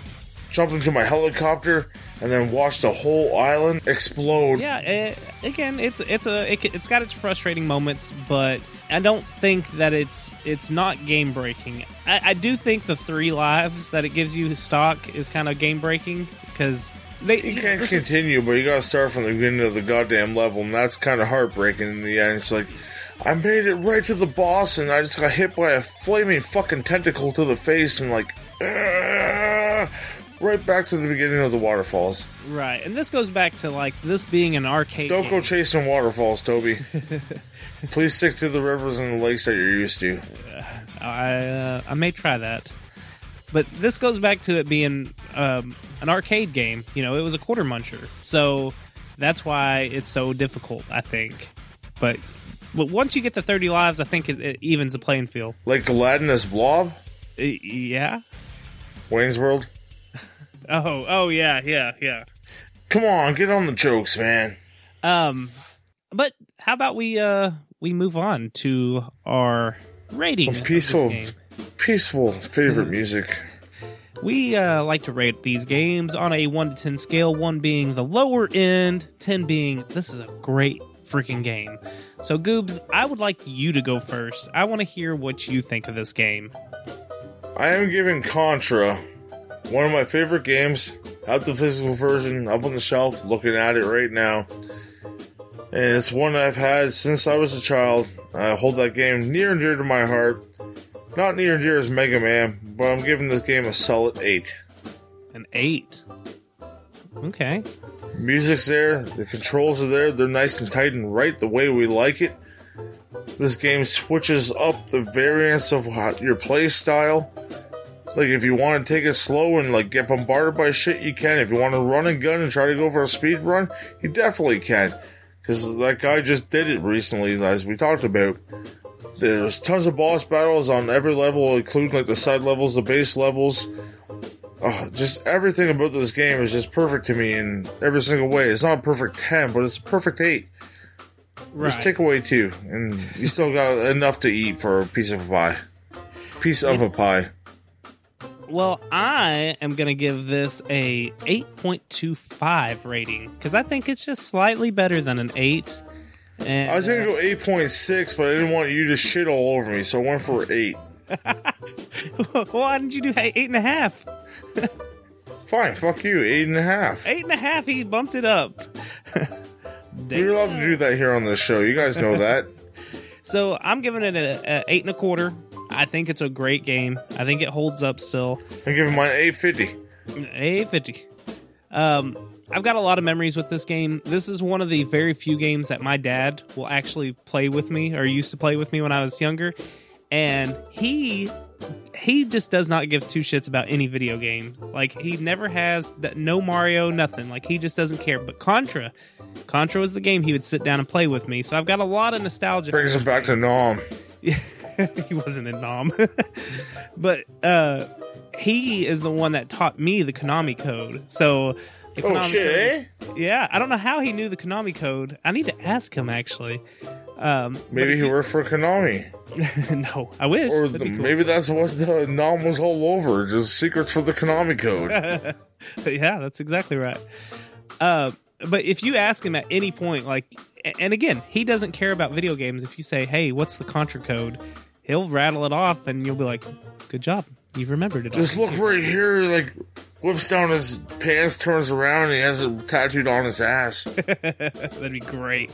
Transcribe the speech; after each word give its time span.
jumped 0.51 0.73
into 0.73 0.91
my 0.91 1.03
helicopter, 1.03 1.91
and 2.21 2.31
then 2.31 2.51
watch 2.51 2.81
the 2.81 2.91
whole 2.91 3.37
island 3.37 3.81
explode. 3.87 4.59
Yeah, 4.59 4.81
eh, 4.83 5.15
again, 5.43 5.79
it's 5.79 5.99
it's 6.01 6.27
a 6.27 6.51
it, 6.51 6.63
it's 6.75 6.87
got 6.87 7.01
its 7.01 7.13
frustrating 7.13 7.67
moments, 7.67 8.13
but 8.29 8.61
I 8.89 8.99
don't 8.99 9.25
think 9.25 9.69
that 9.73 9.93
it's 9.93 10.33
it's 10.45 10.69
not 10.69 11.05
game 11.05 11.33
breaking. 11.33 11.85
I, 12.05 12.21
I 12.23 12.33
do 12.33 12.55
think 12.55 12.85
the 12.85 12.95
three 12.95 13.31
lives 13.31 13.89
that 13.89 14.05
it 14.05 14.09
gives 14.09 14.35
you 14.35 14.53
stock 14.55 15.15
is 15.15 15.29
kind 15.29 15.49
of 15.49 15.57
game 15.59 15.79
breaking 15.79 16.27
because 16.45 16.91
they 17.21 17.41
You 17.41 17.61
can't 17.61 17.81
is- 17.81 17.89
continue, 17.89 18.41
but 18.41 18.53
you 18.53 18.65
gotta 18.65 18.81
start 18.81 19.11
from 19.11 19.23
the 19.23 19.33
beginning 19.33 19.61
of 19.61 19.73
the 19.73 19.81
goddamn 19.81 20.35
level, 20.35 20.61
and 20.61 20.73
that's 20.73 20.95
kind 20.95 21.21
of 21.21 21.27
heartbreaking 21.27 21.87
in 21.87 22.03
the 22.03 22.19
end. 22.19 22.37
It's 22.39 22.51
like, 22.51 22.67
I 23.23 23.35
made 23.35 23.65
it 23.67 23.75
right 23.75 24.03
to 24.05 24.15
the 24.15 24.25
boss, 24.25 24.77
and 24.79 24.91
I 24.91 25.01
just 25.01 25.19
got 25.19 25.31
hit 25.31 25.55
by 25.55 25.71
a 25.73 25.81
flaming 25.81 26.41
fucking 26.41 26.83
tentacle 26.83 27.31
to 27.33 27.45
the 27.45 27.55
face, 27.55 27.99
and 27.99 28.09
like, 28.11 28.33
right 30.41 30.63
back 30.65 30.87
to 30.87 30.97
the 30.97 31.07
beginning 31.07 31.39
of 31.39 31.51
the 31.51 31.57
waterfalls. 31.57 32.25
right, 32.49 32.83
and 32.83 32.95
this 32.97 33.09
goes 33.09 33.29
back 33.29 33.55
to 33.57 33.69
like 33.71 33.93
this 34.01 34.25
being 34.25 34.55
an 34.55 34.65
arcade. 34.65 35.09
Don't 35.09 35.23
game. 35.23 35.31
go 35.31 35.41
chasing 35.41 35.85
waterfalls, 35.85 36.41
Toby. 36.41 36.77
Please 37.91 38.13
stick 38.15 38.35
to 38.37 38.49
the 38.49 38.61
rivers 38.61 38.99
and 38.99 39.15
the 39.15 39.23
lakes 39.23 39.45
that 39.45 39.55
you're 39.55 39.71
used 39.71 39.99
to. 40.01 40.19
I 40.99 41.33
uh, 41.47 41.81
I 41.89 41.93
may 41.95 42.11
try 42.11 42.37
that. 42.37 42.71
But 43.53 43.65
this 43.79 43.97
goes 43.97 44.17
back 44.19 44.43
to 44.43 44.57
it 44.59 44.69
being 44.69 45.13
um, 45.35 45.75
an 45.99 46.07
arcade 46.09 46.53
game. 46.53 46.85
You 46.95 47.03
know, 47.03 47.15
it 47.15 47.21
was 47.21 47.33
a 47.33 47.37
quarter 47.39 47.63
muncher, 47.63 48.07
so 48.21 48.73
that's 49.17 49.43
why 49.43 49.81
it's 49.91 50.09
so 50.09 50.31
difficult. 50.33 50.83
I 50.89 51.01
think, 51.01 51.49
but 51.99 52.17
but 52.73 52.89
once 52.89 53.15
you 53.15 53.21
get 53.21 53.33
to 53.33 53.41
thirty 53.41 53.69
lives, 53.69 53.99
I 53.99 54.03
think 54.05 54.29
it, 54.29 54.39
it 54.39 54.57
evens 54.61 54.93
the 54.93 54.99
playing 54.99 55.27
field. 55.27 55.55
Like 55.65 55.89
Aladdin 55.89 56.29
as 56.29 56.45
Blob, 56.45 56.93
Uh, 57.37 57.43
yeah. 57.43 58.21
Wayne's 59.09 59.37
World. 59.37 59.65
Oh 60.71 61.05
oh 61.07 61.29
yeah 61.29 61.61
yeah 61.63 61.91
yeah. 62.01 62.23
Come 62.89 63.03
on, 63.05 63.33
get 63.35 63.49
on 63.49 63.65
the 63.65 63.71
jokes, 63.73 64.17
man. 64.17 64.57
Um, 65.03 65.49
but 66.11 66.33
how 66.59 66.73
about 66.73 66.95
we 66.95 67.19
uh 67.19 67.51
we 67.79 67.93
move 67.93 68.15
on 68.17 68.51
to 68.55 69.03
our 69.25 69.77
rating 70.11 70.45
Some 70.45 70.55
of 70.57 70.63
peaceful- 70.63 71.09
this 71.09 71.11
game. 71.11 71.33
Peaceful 71.77 72.31
favorite 72.33 72.87
music. 72.89 73.37
We 74.23 74.55
uh, 74.55 74.83
like 74.83 75.03
to 75.03 75.11
rate 75.11 75.41
these 75.41 75.65
games 75.65 76.13
on 76.13 76.31
a 76.31 76.45
1 76.45 76.75
to 76.75 76.81
10 76.83 76.99
scale, 76.99 77.33
1 77.33 77.59
being 77.59 77.95
the 77.95 78.03
lower 78.03 78.47
end, 78.53 79.07
10 79.17 79.45
being 79.45 79.83
this 79.89 80.13
is 80.13 80.19
a 80.19 80.27
great 80.43 80.79
freaking 81.03 81.43
game. 81.43 81.79
So, 82.21 82.37
Goobs, 82.37 82.77
I 82.93 83.05
would 83.07 83.17
like 83.17 83.41
you 83.45 83.71
to 83.71 83.81
go 83.81 83.99
first. 83.99 84.47
I 84.53 84.65
want 84.65 84.79
to 84.79 84.83
hear 84.85 85.15
what 85.15 85.47
you 85.47 85.63
think 85.63 85.87
of 85.87 85.95
this 85.95 86.13
game. 86.13 86.51
I 87.57 87.69
am 87.73 87.89
giving 87.89 88.21
Contra 88.21 88.99
one 89.69 89.85
of 89.85 89.91
my 89.91 90.05
favorite 90.05 90.43
games. 90.43 90.93
Have 91.27 91.45
the 91.45 91.55
physical 91.55 91.93
version 91.93 92.47
up 92.47 92.65
on 92.65 92.73
the 92.73 92.79
shelf, 92.79 93.23
looking 93.25 93.55
at 93.55 93.77
it 93.77 93.85
right 93.85 94.11
now. 94.11 94.47
And 95.71 95.83
it's 95.95 96.11
one 96.11 96.35
I've 96.35 96.57
had 96.57 96.93
since 96.93 97.27
I 97.27 97.37
was 97.37 97.57
a 97.57 97.61
child. 97.61 98.09
I 98.33 98.55
hold 98.55 98.75
that 98.77 98.93
game 98.93 99.31
near 99.31 99.51
and 99.51 99.59
dear 99.59 99.75
to 99.75 99.83
my 99.83 100.05
heart. 100.05 100.43
Not 101.15 101.35
near 101.35 101.55
and 101.55 101.63
dear 101.63 101.77
as 101.77 101.89
Mega 101.89 102.19
Man, 102.19 102.59
but 102.63 102.91
I'm 102.91 103.03
giving 103.03 103.27
this 103.27 103.41
game 103.41 103.65
a 103.65 103.73
solid 103.73 104.17
8. 104.17 104.55
An 105.33 105.45
8. 105.53 106.03
Okay. 107.17 107.63
Music's 108.17 108.65
there, 108.65 109.03
the 109.03 109.25
controls 109.25 109.81
are 109.81 109.87
there, 109.87 110.11
they're 110.11 110.27
nice 110.27 110.59
and 110.59 110.71
tight 110.71 110.93
and 110.93 111.13
right 111.13 111.39
the 111.39 111.47
way 111.47 111.69
we 111.69 111.87
like 111.87 112.21
it. 112.21 112.35
This 113.37 113.55
game 113.55 113.85
switches 113.85 114.51
up 114.51 114.89
the 114.89 115.01
variance 115.01 115.71
of 115.71 115.87
your 116.21 116.35
play 116.35 116.69
style. 116.69 117.31
Like 118.15 118.27
if 118.27 118.43
you 118.43 118.55
want 118.55 118.85
to 118.85 118.93
take 118.93 119.05
it 119.05 119.13
slow 119.13 119.57
and 119.57 119.71
like 119.71 119.89
get 119.89 120.07
bombarded 120.07 120.55
by 120.55 120.71
shit, 120.71 121.01
you 121.01 121.13
can. 121.13 121.39
If 121.39 121.51
you 121.51 121.59
want 121.59 121.73
to 121.73 121.79
run 121.79 122.07
and 122.07 122.21
gun 122.21 122.41
and 122.41 122.51
try 122.51 122.65
to 122.67 122.75
go 122.75 122.89
for 122.89 123.03
a 123.03 123.07
speed 123.07 123.39
run, 123.39 123.69
you 124.01 124.09
definitely 124.09 124.59
can. 124.59 124.93
Because 125.41 125.65
that 125.65 125.99
guy 125.99 126.21
just 126.21 126.49
did 126.49 126.69
it 126.69 126.79
recently, 126.81 127.41
as 127.43 127.65
we 127.65 127.75
talked 127.75 128.03
about. 128.03 128.37
There's 129.19 129.59
tons 129.59 129.85
of 129.85 129.95
boss 129.95 130.23
battles 130.23 130.69
on 130.69 130.89
every 130.89 131.13
level, 131.13 131.55
including 131.55 131.91
like 131.91 132.07
the 132.07 132.15
side 132.15 132.41
levels, 132.41 132.75
the 132.75 132.81
base 132.81 133.15
levels. 133.15 133.67
Oh, 134.61 134.89
just 134.91 135.25
everything 135.25 135.69
about 135.69 135.93
this 135.93 136.11
game 136.11 136.39
is 136.41 136.51
just 136.51 136.71
perfect 136.71 137.07
to 137.07 137.15
me 137.15 137.33
in 137.33 137.67
every 137.81 138.01
single 138.01 138.27
way. 138.27 138.49
It's 138.49 138.61
not 138.61 138.79
a 138.79 138.81
perfect 138.81 139.17
10, 139.17 139.53
but 139.53 139.63
it's 139.63 139.77
a 139.77 139.81
perfect 139.81 140.21
8. 140.21 140.47
Just 141.59 141.81
take 141.81 141.97
away 141.99 142.21
2, 142.21 142.51
and 142.69 143.01
you 143.15 143.27
still 143.27 143.51
got 143.51 143.77
enough 143.85 144.19
to 144.21 144.27
eat 144.27 144.61
for 144.61 144.79
a 144.79 144.85
piece 144.85 145.11
of 145.11 145.27
a 145.27 145.29
pie. 145.29 145.57
Piece 146.39 146.63
of 146.63 146.81
a 146.81 146.89
pie. 146.89 147.29
Well, 148.51 148.81
I 148.91 149.55
am 149.61 149.75
going 149.75 149.87
to 149.87 149.93
give 149.93 150.25
this 150.25 150.61
a 150.69 151.11
8.25 151.11 152.85
rating 152.85 153.31
because 153.31 153.55
I 153.55 153.63
think 153.63 153.87
it's 153.87 154.05
just 154.05 154.23
slightly 154.23 154.71
better 154.71 155.01
than 155.01 155.19
an 155.19 155.31
8. 155.35 155.83
And, 156.39 156.71
I 156.71 156.75
was 156.75 156.87
gonna 156.87 157.05
go 157.05 157.13
8.6, 157.13 158.17
but 158.17 158.27
I 158.27 158.31
didn't 158.31 158.49
want 158.49 158.71
you 158.71 158.87
to 158.87 158.95
shit 158.95 159.27
all 159.27 159.57
over 159.57 159.69
me, 159.69 159.83
so 159.83 160.01
I 160.01 160.05
went 160.05 160.23
for 160.23 160.51
8. 160.51 160.75
Why 162.51 162.77
didn't 162.79 162.95
you 162.95 163.01
do 163.01 163.13
eight, 163.15 163.33
eight 163.35 163.47
and 163.47 163.55
a 163.55 163.61
half? 163.61 164.05
Fine, 165.45 165.75
fuck 165.75 166.03
you, 166.03 166.19
8.5. 166.19 167.05
Eight 167.05 167.23
and 167.23 167.31
a 167.31 167.37
half, 167.37 167.65
he 167.65 167.83
bumped 167.83 168.15
it 168.15 168.25
up. 168.25 168.59
You're 170.09 170.31
allowed 170.31 170.55
to 170.55 170.59
do 170.59 170.77
that 170.77 170.95
here 170.95 171.13
on 171.13 171.25
this 171.25 171.39
show. 171.39 171.59
You 171.59 171.75
guys 171.75 171.95
know 171.95 172.17
that. 172.17 172.47
So 173.23 173.57
I'm 173.61 173.81
giving 173.81 174.03
it 174.03 174.15
a, 174.15 174.59
a 174.59 174.63
eight 174.67 174.81
and 174.81 174.89
a 174.89 174.93
quarter. 174.93 175.33
I 175.71 175.85
think 175.85 176.09
it's 176.09 176.21
a 176.21 176.29
great 176.29 176.65
game. 176.65 176.99
I 177.11 177.25
think 177.25 177.41
it 177.41 177.49
holds 177.49 177.83
up 177.83 177.99
still. 177.99 178.39
I'm 178.65 178.75
giving 178.75 178.95
mine 178.95 179.11
850. 179.11 179.75
A 180.33 180.65
fifty. 180.65 181.05
Um, 181.69 182.17
I've 182.51 182.63
got 182.63 182.75
a 182.75 182.81
lot 182.81 182.97
of 182.97 183.03
memories 183.03 183.37
with 183.37 183.49
this 183.49 183.63
game. 183.63 184.01
This 184.03 184.27
is 184.27 184.43
one 184.43 184.61
of 184.61 184.69
the 184.69 184.83
very 184.83 185.13
few 185.13 185.37
games 185.37 185.69
that 185.69 185.81
my 185.81 185.97
dad 185.97 186.43
will 186.55 186.67
actually 186.67 187.13
play 187.13 187.49
with 187.49 187.69
me, 187.71 187.95
or 187.95 188.03
used 188.03 188.31
to 188.31 188.37
play 188.37 188.55
with 188.57 188.71
me 188.71 188.81
when 188.81 188.91
I 188.91 189.01
was 189.01 189.21
younger, 189.21 189.53
and 190.11 190.55
he 190.71 191.31
he 191.95 192.25
just 192.25 192.49
does 192.49 192.67
not 192.67 192.89
give 192.89 193.07
two 193.07 193.19
shits 193.19 193.47
about 193.47 193.65
any 193.69 193.87
video 193.87 194.17
games. 194.17 194.59
Like 194.59 194.99
he 194.99 195.17
never 195.17 195.47
has 195.47 195.91
that 195.99 196.17
no 196.17 196.41
Mario, 196.41 196.89
nothing. 196.89 197.29
Like 197.29 197.45
he 197.45 197.57
just 197.57 197.77
doesn't 197.77 197.99
care. 197.99 198.19
But 198.19 198.39
Contra, 198.39 198.91
Contra 199.47 199.79
was 199.79 199.93
the 199.93 200.01
game 200.01 200.23
he 200.23 200.33
would 200.33 200.45
sit 200.45 200.63
down 200.63 200.79
and 200.79 200.89
play 200.89 201.07
with 201.07 201.27
me. 201.27 201.43
So 201.43 201.57
I've 201.57 201.65
got 201.65 201.79
a 201.79 201.85
lot 201.85 202.13
of 202.13 202.21
nostalgia. 202.21 202.71
Brings 202.71 202.95
us 202.95 203.05
back 203.05 203.23
to 203.25 203.35
Nam. 203.35 203.79
he 205.07 205.13
wasn't 205.13 205.47
in 205.47 205.59
Nam. 205.61 205.91
but 206.97 207.25
uh 207.43 207.85
he 208.39 208.87
is 208.87 209.01
the 209.01 209.11
one 209.11 209.33
that 209.33 209.49
taught 209.49 209.77
me 209.79 210.03
the 210.03 210.13
Konami 210.13 210.57
code. 210.57 211.03
So 211.07 211.53
the 211.95 212.03
Oh 212.03 212.11
Konami 212.11 212.21
shit, 212.23 212.87
code 212.99 213.09
eh? 213.09 213.13
Yeah, 213.17 213.47
I 213.51 213.59
don't 213.59 213.69
know 213.69 213.77
how 213.77 213.99
he 213.99 214.13
knew 214.13 214.29
the 214.29 214.37
Konami 214.37 214.73
code. 214.73 215.17
I 215.23 215.31
need 215.31 215.45
to 215.47 215.61
ask 215.61 215.93
him 215.95 216.09
actually. 216.09 216.61
Um 217.17 217.57
Maybe 217.71 217.97
he 217.97 218.03
worked 218.03 218.29
for 218.29 218.43
Konami. 218.43 219.11
no, 219.95 220.11
I 220.19 220.25
wish. 220.27 220.51
Or 220.51 220.67
the, 220.67 220.79
cool. 220.79 220.89
maybe 220.89 221.23
that's 221.23 221.49
what 221.49 221.77
the 221.77 222.07
Nam 222.07 222.43
was 222.43 222.59
all 222.59 222.93
over. 222.93 223.25
Just 223.25 223.57
secrets 223.57 223.91
for 223.93 224.01
the 224.01 224.13
Konami 224.13 224.57
code. 224.57 224.91
yeah, 225.85 226.19
that's 226.19 226.39
exactly 226.39 226.77
right. 226.77 226.97
Uh, 227.79 228.11
but 228.47 228.65
if 228.65 228.83
you 228.83 228.95
ask 228.95 229.25
him 229.25 229.35
at 229.35 229.45
any 229.49 229.71
point, 229.71 230.05
like, 230.05 230.25
and 230.79 230.93
again, 230.93 231.21
he 231.29 231.43
doesn't 231.43 231.71
care 231.71 231.91
about 231.91 232.11
video 232.11 232.35
games. 232.35 232.63
If 232.63 232.77
you 232.77 232.83
say, 232.83 233.05
"Hey, 233.05 233.31
what's 233.31 233.57
the 233.57 233.63
Contra 233.63 234.01
code?" 234.01 234.39
He'll 234.83 235.07
rattle 235.07 235.45
it 235.45 235.53
off, 235.53 235.87
and 235.87 236.05
you'll 236.05 236.15
be 236.15 236.23
like, 236.23 236.43
"Good 236.89 237.01
job, 237.01 237.25
you've 237.55 237.69
remembered 237.69 238.05
it." 238.05 238.13
Just 238.13 238.35
look 238.35 238.55
right 238.57 238.83
here, 238.83 239.21
like 239.21 239.53
whips 240.01 240.27
down 240.27 240.49
his 240.49 240.77
pants, 240.99 241.37
turns 241.37 241.69
around, 241.71 242.05
and 242.05 242.13
he 242.13 242.19
has 242.19 242.41
it 242.41 242.67
tattooed 242.67 243.07
on 243.07 243.25
his 243.25 243.39
ass. 243.39 243.83
That'd 243.95 244.91
be 244.91 244.99
great. 244.99 245.51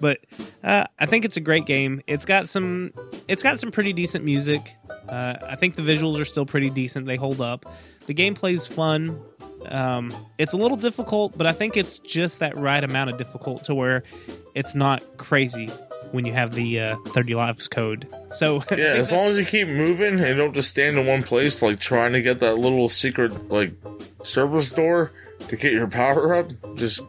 But 0.00 0.18
uh, 0.64 0.84
I 0.98 1.06
think 1.06 1.24
it's 1.24 1.36
a 1.36 1.40
great 1.40 1.66
game. 1.66 2.02
It's 2.06 2.24
got 2.24 2.48
some. 2.48 2.92
It's 3.28 3.42
got 3.42 3.58
some 3.58 3.70
pretty 3.70 3.92
decent 3.92 4.24
music. 4.24 4.74
Uh, 5.08 5.36
I 5.42 5.56
think 5.56 5.74
the 5.76 5.82
visuals 5.82 6.20
are 6.20 6.24
still 6.24 6.46
pretty 6.46 6.70
decent. 6.70 7.06
They 7.06 7.16
hold 7.16 7.40
up. 7.40 7.66
The 8.06 8.14
gameplay's 8.14 8.66
fun. 8.66 9.20
Um, 9.66 10.14
it's 10.38 10.52
a 10.52 10.56
little 10.56 10.76
difficult, 10.76 11.36
but 11.36 11.46
I 11.46 11.52
think 11.52 11.76
it's 11.76 11.98
just 11.98 12.40
that 12.40 12.56
right 12.56 12.82
amount 12.82 13.10
of 13.10 13.18
difficult 13.18 13.64
to 13.64 13.74
where 13.74 14.02
it's 14.54 14.74
not 14.74 15.02
crazy 15.18 15.68
when 16.12 16.24
you 16.26 16.32
have 16.32 16.54
the 16.54 16.80
uh, 16.80 16.96
30 17.08 17.34
lives 17.34 17.68
code. 17.68 18.08
So 18.32 18.62
Yeah, 18.70 18.94
as 18.94 19.12
long 19.12 19.26
as 19.26 19.38
you 19.38 19.44
keep 19.44 19.68
moving 19.68 20.18
and 20.18 20.36
don't 20.38 20.52
just 20.54 20.70
stand 20.70 20.98
in 20.98 21.06
one 21.06 21.22
place, 21.22 21.62
like 21.62 21.78
trying 21.78 22.12
to 22.14 22.22
get 22.22 22.40
that 22.40 22.56
little 22.58 22.88
secret 22.88 23.50
like 23.50 23.72
service 24.24 24.70
door 24.70 25.12
to 25.48 25.56
get 25.56 25.72
your 25.72 25.86
power 25.86 26.34
up. 26.34 26.50
Just 26.74 27.00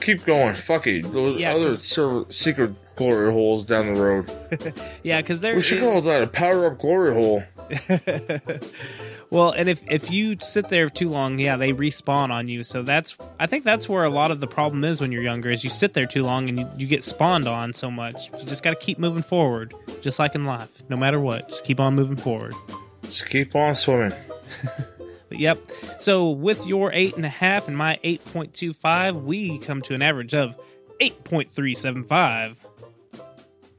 keep 0.00 0.24
going. 0.24 0.54
Fuck 0.54 0.86
it. 0.88 1.10
Those 1.12 1.40
Yeah, 1.40 1.54
other 1.54 1.76
server, 1.76 2.24
secret 2.30 2.72
glory 2.96 3.30
holes 3.32 3.62
down 3.64 3.92
the 3.94 4.00
road. 4.00 4.32
Yeah, 5.02 5.20
because 5.20 5.40
there 5.40 5.54
We 5.54 5.62
should 5.62 5.78
is- 5.78 5.84
call 5.84 6.00
that 6.02 6.22
a 6.22 6.26
power 6.26 6.66
up 6.66 6.78
glory 6.80 7.12
hole. 7.14 7.44
well, 9.30 9.50
and 9.50 9.68
if 9.68 9.82
if 9.90 10.10
you 10.10 10.36
sit 10.40 10.68
there 10.68 10.88
too 10.88 11.08
long, 11.08 11.38
yeah, 11.38 11.56
they 11.56 11.72
respawn 11.72 12.30
on 12.30 12.48
you. 12.48 12.62
So 12.64 12.82
that's 12.82 13.16
I 13.40 13.46
think 13.46 13.64
that's 13.64 13.88
where 13.88 14.04
a 14.04 14.10
lot 14.10 14.30
of 14.30 14.40
the 14.40 14.46
problem 14.46 14.84
is 14.84 15.00
when 15.00 15.12
you're 15.12 15.22
younger 15.22 15.50
is 15.50 15.64
you 15.64 15.70
sit 15.70 15.94
there 15.94 16.06
too 16.06 16.22
long 16.24 16.48
and 16.48 16.60
you, 16.60 16.68
you 16.76 16.86
get 16.86 17.04
spawned 17.04 17.48
on 17.48 17.72
so 17.72 17.90
much. 17.90 18.30
You 18.38 18.44
just 18.46 18.62
got 18.62 18.70
to 18.70 18.84
keep 18.84 18.98
moving 18.98 19.22
forward, 19.22 19.74
just 20.00 20.18
like 20.18 20.34
in 20.34 20.44
life. 20.44 20.82
No 20.88 20.96
matter 20.96 21.18
what, 21.20 21.48
just 21.48 21.64
keep 21.64 21.80
on 21.80 21.94
moving 21.94 22.16
forward. 22.16 22.54
Just 23.02 23.28
keep 23.28 23.54
on 23.54 23.74
swimming. 23.74 24.12
But 25.28 25.40
yep. 25.40 25.58
So 25.98 26.30
with 26.30 26.68
your 26.68 26.92
eight 26.92 27.16
and 27.16 27.26
a 27.26 27.28
half 27.28 27.66
and 27.66 27.76
my 27.76 27.98
eight 28.04 28.24
point 28.26 28.54
two 28.54 28.72
five, 28.72 29.16
we 29.16 29.58
come 29.58 29.82
to 29.82 29.94
an 29.94 30.00
average 30.00 30.34
of 30.34 30.56
eight 31.00 31.24
point 31.24 31.50
three 31.50 31.74
seven 31.74 32.04
five. 32.04 32.64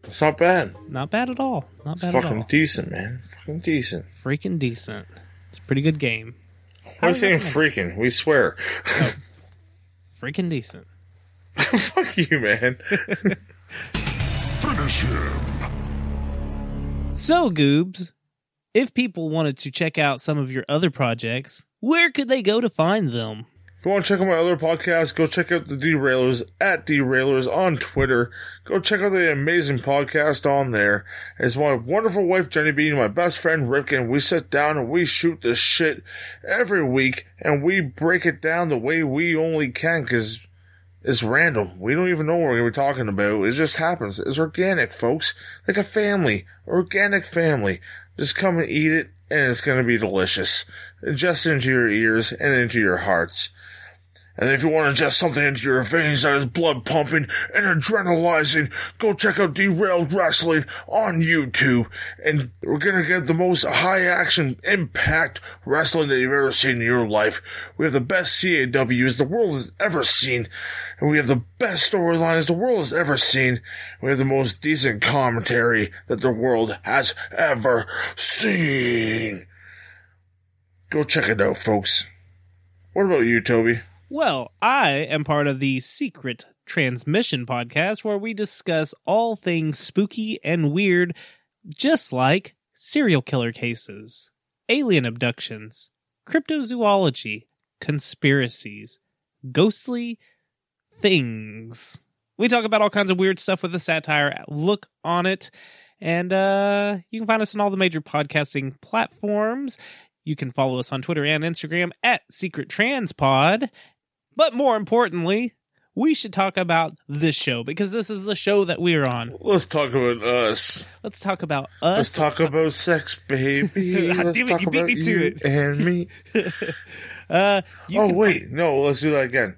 It's 0.04 0.20
not 0.20 0.38
bad. 0.38 0.76
Not 0.90 1.10
bad 1.10 1.30
at 1.30 1.40
all. 1.40 1.66
Not 1.86 1.94
It's 1.96 2.02
bad 2.04 2.16
at 2.16 2.26
all. 2.26 2.32
fucking 2.32 2.46
decent, 2.50 2.92
man. 2.92 3.22
Fucking 3.40 3.60
decent. 3.60 4.08
Freaking 4.08 4.60
decent. 4.60 5.08
It's 5.58 5.64
a 5.64 5.68
pretty 5.68 5.82
good 5.82 5.98
game. 5.98 6.36
Why 7.00 7.10
are 7.10 7.14
saying 7.16 7.40
freaking? 7.40 7.98
We 7.98 8.12
swear. 8.12 8.56
Oh, 8.86 9.16
freaking 10.22 10.50
decent. 10.50 10.86
Fuck 11.56 12.16
you, 12.16 12.40
man. 12.40 12.78
Finish 14.62 15.02
him. 15.02 15.40
So, 17.16 17.50
Goobs, 17.50 18.12
if 18.76 18.94
people 18.94 19.30
wanted 19.30 19.58
to 19.60 19.72
check 19.72 19.98
out 19.98 20.22
some 20.22 20.38
of 20.38 20.52
your 20.52 20.64
other 20.70 20.92
projects, 20.92 21.64
where 21.80 22.12
could 22.12 22.30
they 22.30 22.44
go 22.44 22.62
to 22.62 22.70
find 22.70 23.10
them? 23.10 23.48
If 23.80 23.86
you 23.86 23.92
want 23.92 24.08
to 24.08 24.14
check 24.14 24.22
out 24.22 24.28
my 24.28 24.34
other 24.34 24.58
podcasts, 24.58 25.14
go 25.14 25.28
check 25.28 25.52
out 25.52 25.68
the 25.68 25.76
Derailers 25.78 26.42
at 26.60 26.88
Derailers 26.88 27.46
on 27.46 27.78
Twitter. 27.78 28.32
Go 28.64 28.80
check 28.80 29.02
out 29.02 29.12
the 29.12 29.32
amazing 29.32 29.80
podcast 29.80 30.50
on 30.50 30.72
there. 30.72 31.06
It's 31.38 31.56
my 31.56 31.74
wonderful 31.74 32.26
wife 32.26 32.50
Jenny 32.50 32.72
Bean, 32.72 32.96
my 32.96 33.08
best 33.08 33.38
friend 33.38 33.70
Ripkin. 33.70 34.10
We 34.10 34.20
sit 34.20 34.50
down 34.50 34.78
and 34.78 34.90
we 34.90 35.06
shoot 35.06 35.42
this 35.42 35.60
shit 35.60 36.02
every 36.44 36.84
week 36.84 37.28
and 37.40 37.62
we 37.62 37.80
break 37.80 38.26
it 38.26 38.42
down 38.42 38.70
the 38.70 38.80
way 38.80 39.04
we 39.04 39.36
only 39.36 39.70
can 39.70 40.02
because 40.02 40.48
it's 41.04 41.22
random. 41.22 41.80
We 41.80 41.94
don't 41.94 42.10
even 42.10 42.26
know 42.26 42.38
what 42.38 42.50
we're 42.50 42.72
talking 42.72 43.08
about. 43.08 43.44
It 43.44 43.52
just 43.52 43.76
happens. 43.76 44.18
It's 44.18 44.40
organic, 44.40 44.92
folks. 44.92 45.36
Like 45.68 45.78
a 45.78 45.84
family. 45.84 46.48
Organic 46.68 47.28
family. 47.28 47.80
Just 48.18 48.36
come 48.36 48.58
and 48.58 48.68
eat 48.68 48.92
it 48.92 49.12
and 49.30 49.52
it's 49.52 49.62
going 49.62 49.78
to 49.78 49.84
be 49.84 50.00
delicious. 50.00 50.66
Just 51.14 51.46
into 51.46 51.70
your 51.70 51.88
ears 51.88 52.32
and 52.32 52.56
into 52.56 52.80
your 52.80 52.98
hearts. 52.98 53.50
And 54.38 54.52
if 54.52 54.62
you 54.62 54.70
want 54.70 54.96
to 54.96 55.04
ingest 55.04 55.14
something 55.14 55.44
into 55.44 55.64
your 55.64 55.82
veins 55.82 56.22
that 56.22 56.36
is 56.36 56.46
blood 56.46 56.86
pumping 56.86 57.28
and 57.56 57.66
adrenalizing, 57.66 58.72
go 59.00 59.14
check 59.14 59.40
out 59.40 59.56
Derailed 59.56 60.14
Wrestling 60.14 60.66
on 60.88 61.22
YouTube. 61.22 61.88
And 62.24 62.52
we're 62.62 62.78
gonna 62.78 63.04
get 63.04 63.26
the 63.26 63.34
most 63.34 63.66
high 63.66 64.06
action 64.06 64.60
impact 64.64 65.42
wrestling 65.66 66.10
that 66.10 66.20
you've 66.20 66.32
ever 66.32 66.52
seen 66.52 66.76
in 66.76 66.82
your 66.82 67.08
life. 67.08 67.42
We 67.78 67.86
have 67.86 67.94
the 67.94 68.00
best 68.00 68.40
CAWs 68.40 69.18
the 69.18 69.28
world 69.28 69.54
has 69.54 69.72
ever 69.80 70.04
seen. 70.04 70.48
And 71.00 71.10
we 71.10 71.18
have 71.18 71.28
the 71.28 71.44
best 71.58 71.92
storylines 71.92 72.46
the 72.46 72.54
world 72.54 72.80
has 72.80 72.94
ever 72.94 73.18
seen. 73.18 73.62
We 74.02 74.10
have 74.10 74.20
the 74.20 74.26
most 74.26 74.62
decent 74.62 75.02
commentary 75.02 75.92
that 76.08 76.22
the 76.22 76.32
world 76.32 76.78
has 76.84 77.16
ever 77.36 77.88
seen. 78.16 79.48
Go 80.90 81.04
check 81.04 81.28
it 81.28 81.42
out, 81.42 81.58
folks. 81.58 82.06
What 82.94 83.08
about 83.08 83.26
you, 83.26 83.42
Toby? 83.42 83.82
Well, 84.10 84.54
I 84.62 84.92
am 84.92 85.26
part 85.26 85.48
of 85.48 85.60
the 85.60 85.82
Secret 85.82 86.46
Transmission 86.66 87.46
podcast 87.46 88.06
where 88.06 88.18
we 88.18 88.34
discuss 88.34 88.96
all 89.06 89.36
things 89.36 89.80
spooky 89.80 90.40
and 90.46 90.72
weird, 90.72 91.14
just 91.68 92.14
like 92.14 92.56
serial 92.74 93.22
killer 93.22 93.52
cases, 93.52 94.30
alien 94.70 95.04
abductions, 95.04 95.90
cryptozoology, 96.26 97.48
conspiracies, 97.82 99.00
ghostly 99.52 100.20
things. 101.02 102.02
We 102.38 102.48
talk 102.48 102.64
about 102.64 102.82
all 102.82 102.90
kinds 102.90 103.12
of 103.12 103.20
weird 103.20 103.40
stuff 103.40 103.62
with 103.62 103.76
a 103.76 103.80
satire 103.80 104.46
look 104.48 104.88
on 105.04 105.26
it. 105.26 105.52
And 106.00 106.32
uh, 106.32 107.00
you 107.12 107.20
can 107.20 107.28
find 107.28 107.42
us 107.42 107.54
on 107.54 107.60
all 107.60 107.72
the 107.72 107.76
major 107.76 108.00
podcasting 108.00 108.80
platforms. 108.80 109.78
You 110.24 110.38
can 110.38 110.52
follow 110.52 110.80
us 110.80 110.94
on 110.94 111.02
Twitter 111.02 111.26
and 111.26 111.44
Instagram 111.44 111.92
at 112.04 112.22
Secret 112.32 112.70
Transpod. 112.70 113.70
But 114.38 114.54
more 114.54 114.78
importantly, 114.78 115.56
we 115.96 116.14
should 116.14 116.32
talk 116.32 116.58
about 116.58 116.94
this 117.10 117.36
show 117.36 117.64
because 117.64 117.92
this 117.92 118.10
is 118.12 118.22
the 118.22 118.36
show 118.36 118.64
that 118.66 118.80
we're 118.80 119.04
on. 119.04 119.36
Let's 119.42 119.66
talk 119.66 119.90
about 119.90 120.24
us. 120.24 120.86
Let's 121.04 121.20
talk 121.20 121.42
about 121.42 121.66
us. 121.82 121.98
Let's 121.98 122.14
talk 122.14 122.40
about 122.40 122.74
sex, 122.76 123.20
baby. 123.28 124.08
God 124.16 124.26
Let's 124.28 124.38
damn 124.38 124.48
it, 124.48 124.52
talk 124.52 124.62
you 124.62 124.70
beat 124.70 124.84
me 124.86 124.96
to 125.04 125.28
it. 125.28 125.42
and 125.44 125.84
me. 125.84 126.08
Uh, 127.30 127.62
you 127.90 128.00
oh 128.00 128.14
wait, 128.14 128.50
no. 128.52 128.80
Let's 128.80 129.02
do 129.02 129.12
that 129.12 129.26
again. 129.26 129.58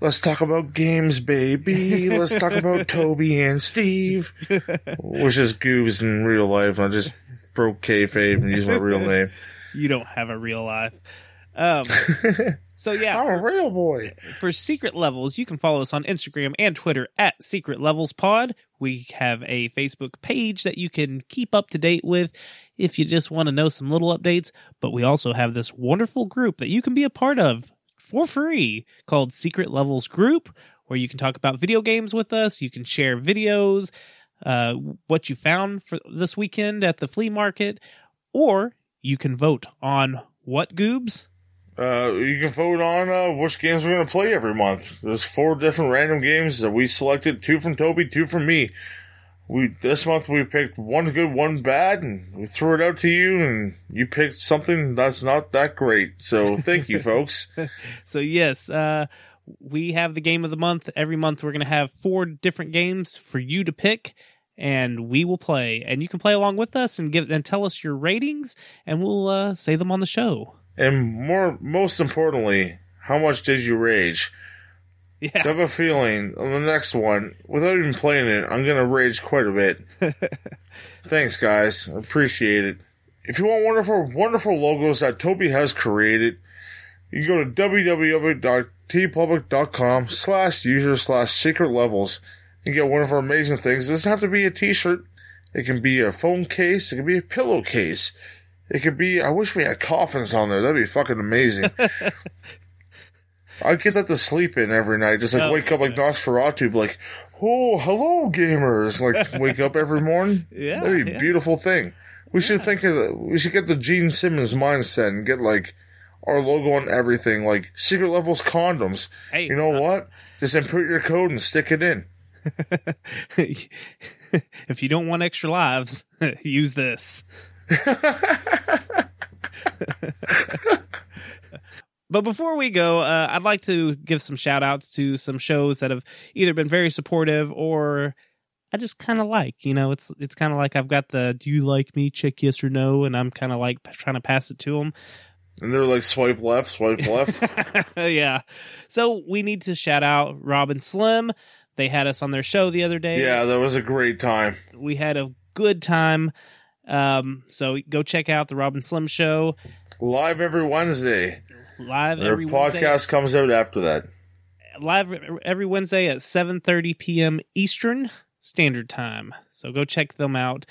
Let's 0.00 0.20
talk 0.20 0.42
about 0.42 0.74
games, 0.74 1.20
baby. 1.20 2.10
Let's 2.10 2.32
talk 2.38 2.52
about 2.52 2.86
Toby 2.88 3.40
and 3.40 3.62
Steve, 3.62 4.34
which 4.98 5.38
is 5.38 5.54
Goobs 5.54 6.02
in 6.02 6.26
real 6.26 6.46
life. 6.48 6.78
I 6.78 6.88
just 6.88 7.14
broke 7.54 7.80
kayfabe 7.80 8.42
and 8.42 8.50
used 8.50 8.68
my 8.68 8.74
real 8.74 8.98
name. 8.98 9.30
you 9.74 9.88
don't 9.88 10.06
have 10.06 10.28
a 10.28 10.36
real 10.36 10.64
life. 10.64 10.92
Um, 11.54 11.86
so 12.82 12.90
yeah, 12.90 13.16
I'm 13.16 13.28
a 13.28 13.40
real 13.40 13.70
boy. 13.70 14.12
for 14.40 14.50
secret 14.50 14.96
levels, 14.96 15.38
you 15.38 15.46
can 15.46 15.56
follow 15.56 15.82
us 15.82 15.94
on 15.94 16.02
Instagram 16.02 16.52
and 16.58 16.74
Twitter 16.74 17.06
at 17.16 17.40
Secret 17.40 17.80
Levels 17.80 18.12
Pod. 18.12 18.56
We 18.80 19.06
have 19.14 19.44
a 19.46 19.68
Facebook 19.68 20.20
page 20.20 20.64
that 20.64 20.78
you 20.78 20.90
can 20.90 21.22
keep 21.28 21.54
up 21.54 21.70
to 21.70 21.78
date 21.78 22.00
with 22.02 22.32
if 22.76 22.98
you 22.98 23.04
just 23.04 23.30
want 23.30 23.46
to 23.46 23.52
know 23.52 23.68
some 23.68 23.88
little 23.88 24.18
updates. 24.18 24.50
But 24.80 24.90
we 24.90 25.04
also 25.04 25.32
have 25.32 25.54
this 25.54 25.72
wonderful 25.72 26.24
group 26.24 26.58
that 26.58 26.70
you 26.70 26.82
can 26.82 26.92
be 26.92 27.04
a 27.04 27.10
part 27.10 27.38
of 27.38 27.70
for 27.96 28.26
free 28.26 28.84
called 29.06 29.32
Secret 29.32 29.70
Levels 29.70 30.08
Group, 30.08 30.52
where 30.86 30.98
you 30.98 31.08
can 31.08 31.18
talk 31.18 31.36
about 31.36 31.60
video 31.60 31.82
games 31.82 32.12
with 32.12 32.32
us. 32.32 32.60
You 32.60 32.68
can 32.68 32.82
share 32.82 33.16
videos, 33.16 33.92
uh, 34.44 34.74
what 35.06 35.30
you 35.30 35.36
found 35.36 35.84
for 35.84 36.00
this 36.12 36.36
weekend 36.36 36.82
at 36.82 36.96
the 36.96 37.06
flea 37.06 37.30
market, 37.30 37.78
or 38.32 38.74
you 39.02 39.16
can 39.16 39.36
vote 39.36 39.66
on 39.80 40.20
what 40.42 40.74
goobs. 40.74 41.28
Uh, 41.78 42.12
you 42.12 42.38
can 42.38 42.52
vote 42.52 42.80
on 42.80 43.08
uh, 43.08 43.32
which 43.32 43.58
games 43.58 43.84
we're 43.84 43.94
going 43.94 44.06
to 44.06 44.12
play 44.12 44.34
every 44.34 44.54
month. 44.54 44.98
There's 45.02 45.24
four 45.24 45.54
different 45.54 45.90
random 45.90 46.20
games 46.20 46.58
that 46.60 46.70
we 46.70 46.86
selected: 46.86 47.42
two 47.42 47.60
from 47.60 47.76
Toby, 47.76 48.06
two 48.06 48.26
from 48.26 48.46
me. 48.46 48.70
We 49.48 49.74
this 49.80 50.06
month 50.06 50.28
we 50.28 50.44
picked 50.44 50.78
one 50.78 51.10
good, 51.10 51.32
one 51.32 51.62
bad, 51.62 52.02
and 52.02 52.34
we 52.34 52.46
threw 52.46 52.74
it 52.74 52.80
out 52.80 52.98
to 52.98 53.08
you, 53.08 53.40
and 53.40 53.74
you 53.90 54.06
picked 54.06 54.36
something 54.36 54.94
that's 54.94 55.22
not 55.22 55.52
that 55.52 55.74
great. 55.74 56.20
So 56.20 56.58
thank 56.58 56.88
you, 56.88 56.98
folks. 57.02 57.48
So 58.04 58.18
yes, 58.18 58.68
uh, 58.68 59.06
we 59.58 59.92
have 59.92 60.14
the 60.14 60.20
game 60.20 60.44
of 60.44 60.50
the 60.50 60.56
month. 60.56 60.90
Every 60.94 61.16
month 61.16 61.42
we're 61.42 61.52
going 61.52 61.60
to 61.60 61.66
have 61.66 61.90
four 61.90 62.26
different 62.26 62.72
games 62.72 63.16
for 63.16 63.38
you 63.38 63.64
to 63.64 63.72
pick, 63.72 64.14
and 64.58 65.08
we 65.08 65.24
will 65.24 65.38
play. 65.38 65.82
And 65.86 66.02
you 66.02 66.08
can 66.08 66.18
play 66.18 66.34
along 66.34 66.56
with 66.56 66.76
us 66.76 66.98
and 66.98 67.10
give 67.10 67.30
and 67.30 67.44
tell 67.44 67.64
us 67.64 67.82
your 67.82 67.96
ratings, 67.96 68.54
and 68.86 69.02
we'll 69.02 69.28
uh, 69.28 69.54
say 69.54 69.74
them 69.74 69.90
on 69.90 70.00
the 70.00 70.06
show. 70.06 70.56
And 70.76 71.14
more, 71.14 71.58
most 71.60 72.00
importantly, 72.00 72.78
how 73.00 73.18
much 73.18 73.42
did 73.42 73.60
you 73.60 73.76
rage? 73.76 74.32
So 75.22 75.30
I 75.34 75.38
have 75.40 75.58
a 75.58 75.68
feeling 75.68 76.34
on 76.36 76.50
the 76.50 76.60
next 76.60 76.94
one, 76.94 77.36
without 77.46 77.76
even 77.76 77.94
playing 77.94 78.26
it, 78.26 78.44
I'm 78.50 78.66
gonna 78.66 78.84
rage 78.84 79.22
quite 79.22 79.46
a 79.46 79.52
bit. 79.52 79.80
Thanks, 81.06 81.36
guys. 81.36 81.88
I 81.88 81.98
appreciate 81.98 82.64
it. 82.64 82.78
If 83.24 83.38
you 83.38 83.46
want 83.46 83.64
wonderful, 83.64 84.10
wonderful 84.12 84.58
logos 84.58 84.98
that 85.00 85.20
Toby 85.20 85.50
has 85.50 85.72
created, 85.72 86.38
you 87.12 87.24
can 87.24 87.28
go 87.28 87.44
to 87.44 87.50
www.teepublic.com 87.50 90.08
slash 90.08 90.64
user 90.64 90.96
slash 90.96 91.32
secret 91.32 91.70
levels 91.70 92.20
and 92.64 92.74
get 92.74 92.88
one 92.88 93.02
of 93.02 93.12
our 93.12 93.18
amazing 93.18 93.58
things. 93.58 93.88
It 93.88 93.92
doesn't 93.92 94.10
have 94.10 94.18
to 94.20 94.28
be 94.28 94.44
a 94.44 94.50
t-shirt. 94.50 95.04
It 95.54 95.62
can 95.64 95.80
be 95.80 96.00
a 96.00 96.10
phone 96.10 96.46
case. 96.46 96.90
It 96.90 96.96
can 96.96 97.06
be 97.06 97.18
a 97.18 97.22
pillowcase. 97.22 98.10
It 98.70 98.80
could 98.80 98.96
be, 98.96 99.20
I 99.20 99.28
wish 99.30 99.54
we 99.54 99.64
had 99.64 99.80
coffins 99.80 100.32
on 100.32 100.48
there. 100.48 100.62
That'd 100.62 100.82
be 100.82 100.86
fucking 100.86 101.20
amazing. 101.20 101.70
I'd 103.64 103.82
get 103.82 103.94
that 103.94 104.06
to 104.08 104.16
sleep 104.16 104.56
in 104.56 104.70
every 104.72 104.98
night. 104.98 105.20
Just 105.20 105.34
like 105.34 105.42
Oh, 105.42 105.52
wake 105.52 105.70
up 105.70 105.80
like 105.80 105.94
Nosferatu, 105.94 106.74
like, 106.74 106.98
oh, 107.40 107.78
hello, 107.78 108.30
gamers. 108.30 109.00
Like 109.00 109.32
wake 109.40 109.60
up 109.60 109.76
every 109.76 110.00
morning. 110.00 110.46
Yeah, 110.50 110.80
That'd 110.80 111.04
be 111.06 111.12
a 111.12 111.18
beautiful 111.18 111.56
thing. 111.58 111.92
We 112.32 112.40
should 112.40 112.62
think 112.64 112.82
of, 112.82 112.94
the- 112.94 113.14
we 113.14 113.38
should 113.38 113.52
get 113.52 113.66
the 113.68 113.76
Gene 113.76 114.10
Simmons 114.10 114.54
mindset 114.54 115.08
and 115.08 115.26
get 115.26 115.38
like 115.38 115.74
our 116.26 116.40
logo 116.40 116.72
on 116.72 116.88
everything, 116.88 117.44
like 117.44 117.72
Secret 117.74 118.08
Levels 118.08 118.40
condoms. 118.42 119.08
Hey, 119.30 119.46
You 119.48 119.56
know 119.56 119.76
uh, 119.76 119.80
what? 119.80 120.08
Just 120.40 120.54
input 120.54 120.88
your 120.88 121.00
code 121.00 121.30
and 121.30 121.42
stick 121.42 121.70
it 121.70 121.82
in. 121.82 122.06
if 123.36 124.82
you 124.82 124.88
don't 124.88 125.06
want 125.08 125.22
extra 125.22 125.50
lives, 125.50 126.04
use 126.42 126.74
this. 126.74 127.22
But 132.10 132.22
before 132.22 132.56
we 132.56 132.70
go, 132.70 133.00
uh, 133.00 133.28
I'd 133.30 133.42
like 133.42 133.62
to 133.62 133.96
give 133.96 134.22
some 134.22 134.36
shout 134.36 134.62
outs 134.62 134.92
to 134.92 135.16
some 135.16 135.38
shows 135.38 135.78
that 135.80 135.90
have 135.90 136.04
either 136.34 136.54
been 136.54 136.68
very 136.68 136.90
supportive 136.90 137.50
or 137.52 138.14
I 138.72 138.78
just 138.78 138.98
kind 138.98 139.20
of 139.20 139.26
like. 139.26 139.64
You 139.64 139.74
know, 139.74 139.90
it's 139.92 140.10
it's 140.18 140.34
kind 140.34 140.52
of 140.52 140.58
like 140.58 140.76
I've 140.76 140.88
got 140.88 141.08
the 141.08 141.34
"Do 141.38 141.50
you 141.50 141.64
like 141.64 141.94
me?" 141.94 142.10
check 142.10 142.42
yes 142.42 142.64
or 142.64 142.70
no, 142.70 143.04
and 143.04 143.16
I'm 143.16 143.30
kind 143.30 143.52
of 143.52 143.58
like 143.58 143.82
trying 143.92 144.14
to 144.14 144.20
pass 144.20 144.50
it 144.50 144.58
to 144.60 144.78
them. 144.78 144.92
And 145.60 145.72
they're 145.72 145.84
like 145.84 146.02
swipe 146.02 146.40
left, 146.40 146.70
swipe 146.70 147.06
left. 147.06 147.42
yeah. 147.96 148.40
So 148.88 149.22
we 149.28 149.42
need 149.42 149.62
to 149.62 149.74
shout 149.74 150.02
out 150.02 150.36
Robin 150.40 150.78
Slim. 150.80 151.32
They 151.76 151.88
had 151.88 152.06
us 152.06 152.22
on 152.22 152.30
their 152.30 152.42
show 152.42 152.70
the 152.70 152.82
other 152.84 152.98
day. 152.98 153.20
yeah, 153.20 153.44
that 153.44 153.58
was 153.58 153.74
a 153.74 153.82
great 153.82 154.18
time. 154.18 154.56
We 154.74 154.96
had 154.96 155.16
a 155.16 155.32
good 155.54 155.82
time. 155.82 156.32
Um, 156.86 157.44
so 157.48 157.78
go 157.88 158.02
check 158.02 158.28
out 158.28 158.48
the 158.48 158.56
Robin 158.56 158.82
Slim 158.82 159.06
show 159.06 159.56
Live 160.00 160.40
every 160.40 160.64
Wednesday. 160.66 161.42
live 161.78 162.18
Their 162.18 162.32
every 162.32 162.46
podcast 162.46 162.82
Wednesday. 162.82 163.10
comes 163.10 163.34
out 163.34 163.50
after 163.50 163.80
that. 163.82 164.04
Live 164.80 165.12
every 165.42 165.66
Wednesday 165.66 166.08
at 166.08 166.18
7:30 166.18 166.98
p.m. 166.98 167.40
Eastern 167.54 168.10
Standard 168.40 168.88
Time. 168.88 169.34
So 169.50 169.70
go 169.70 169.84
check 169.84 170.14
them 170.14 170.34
out. 170.34 170.66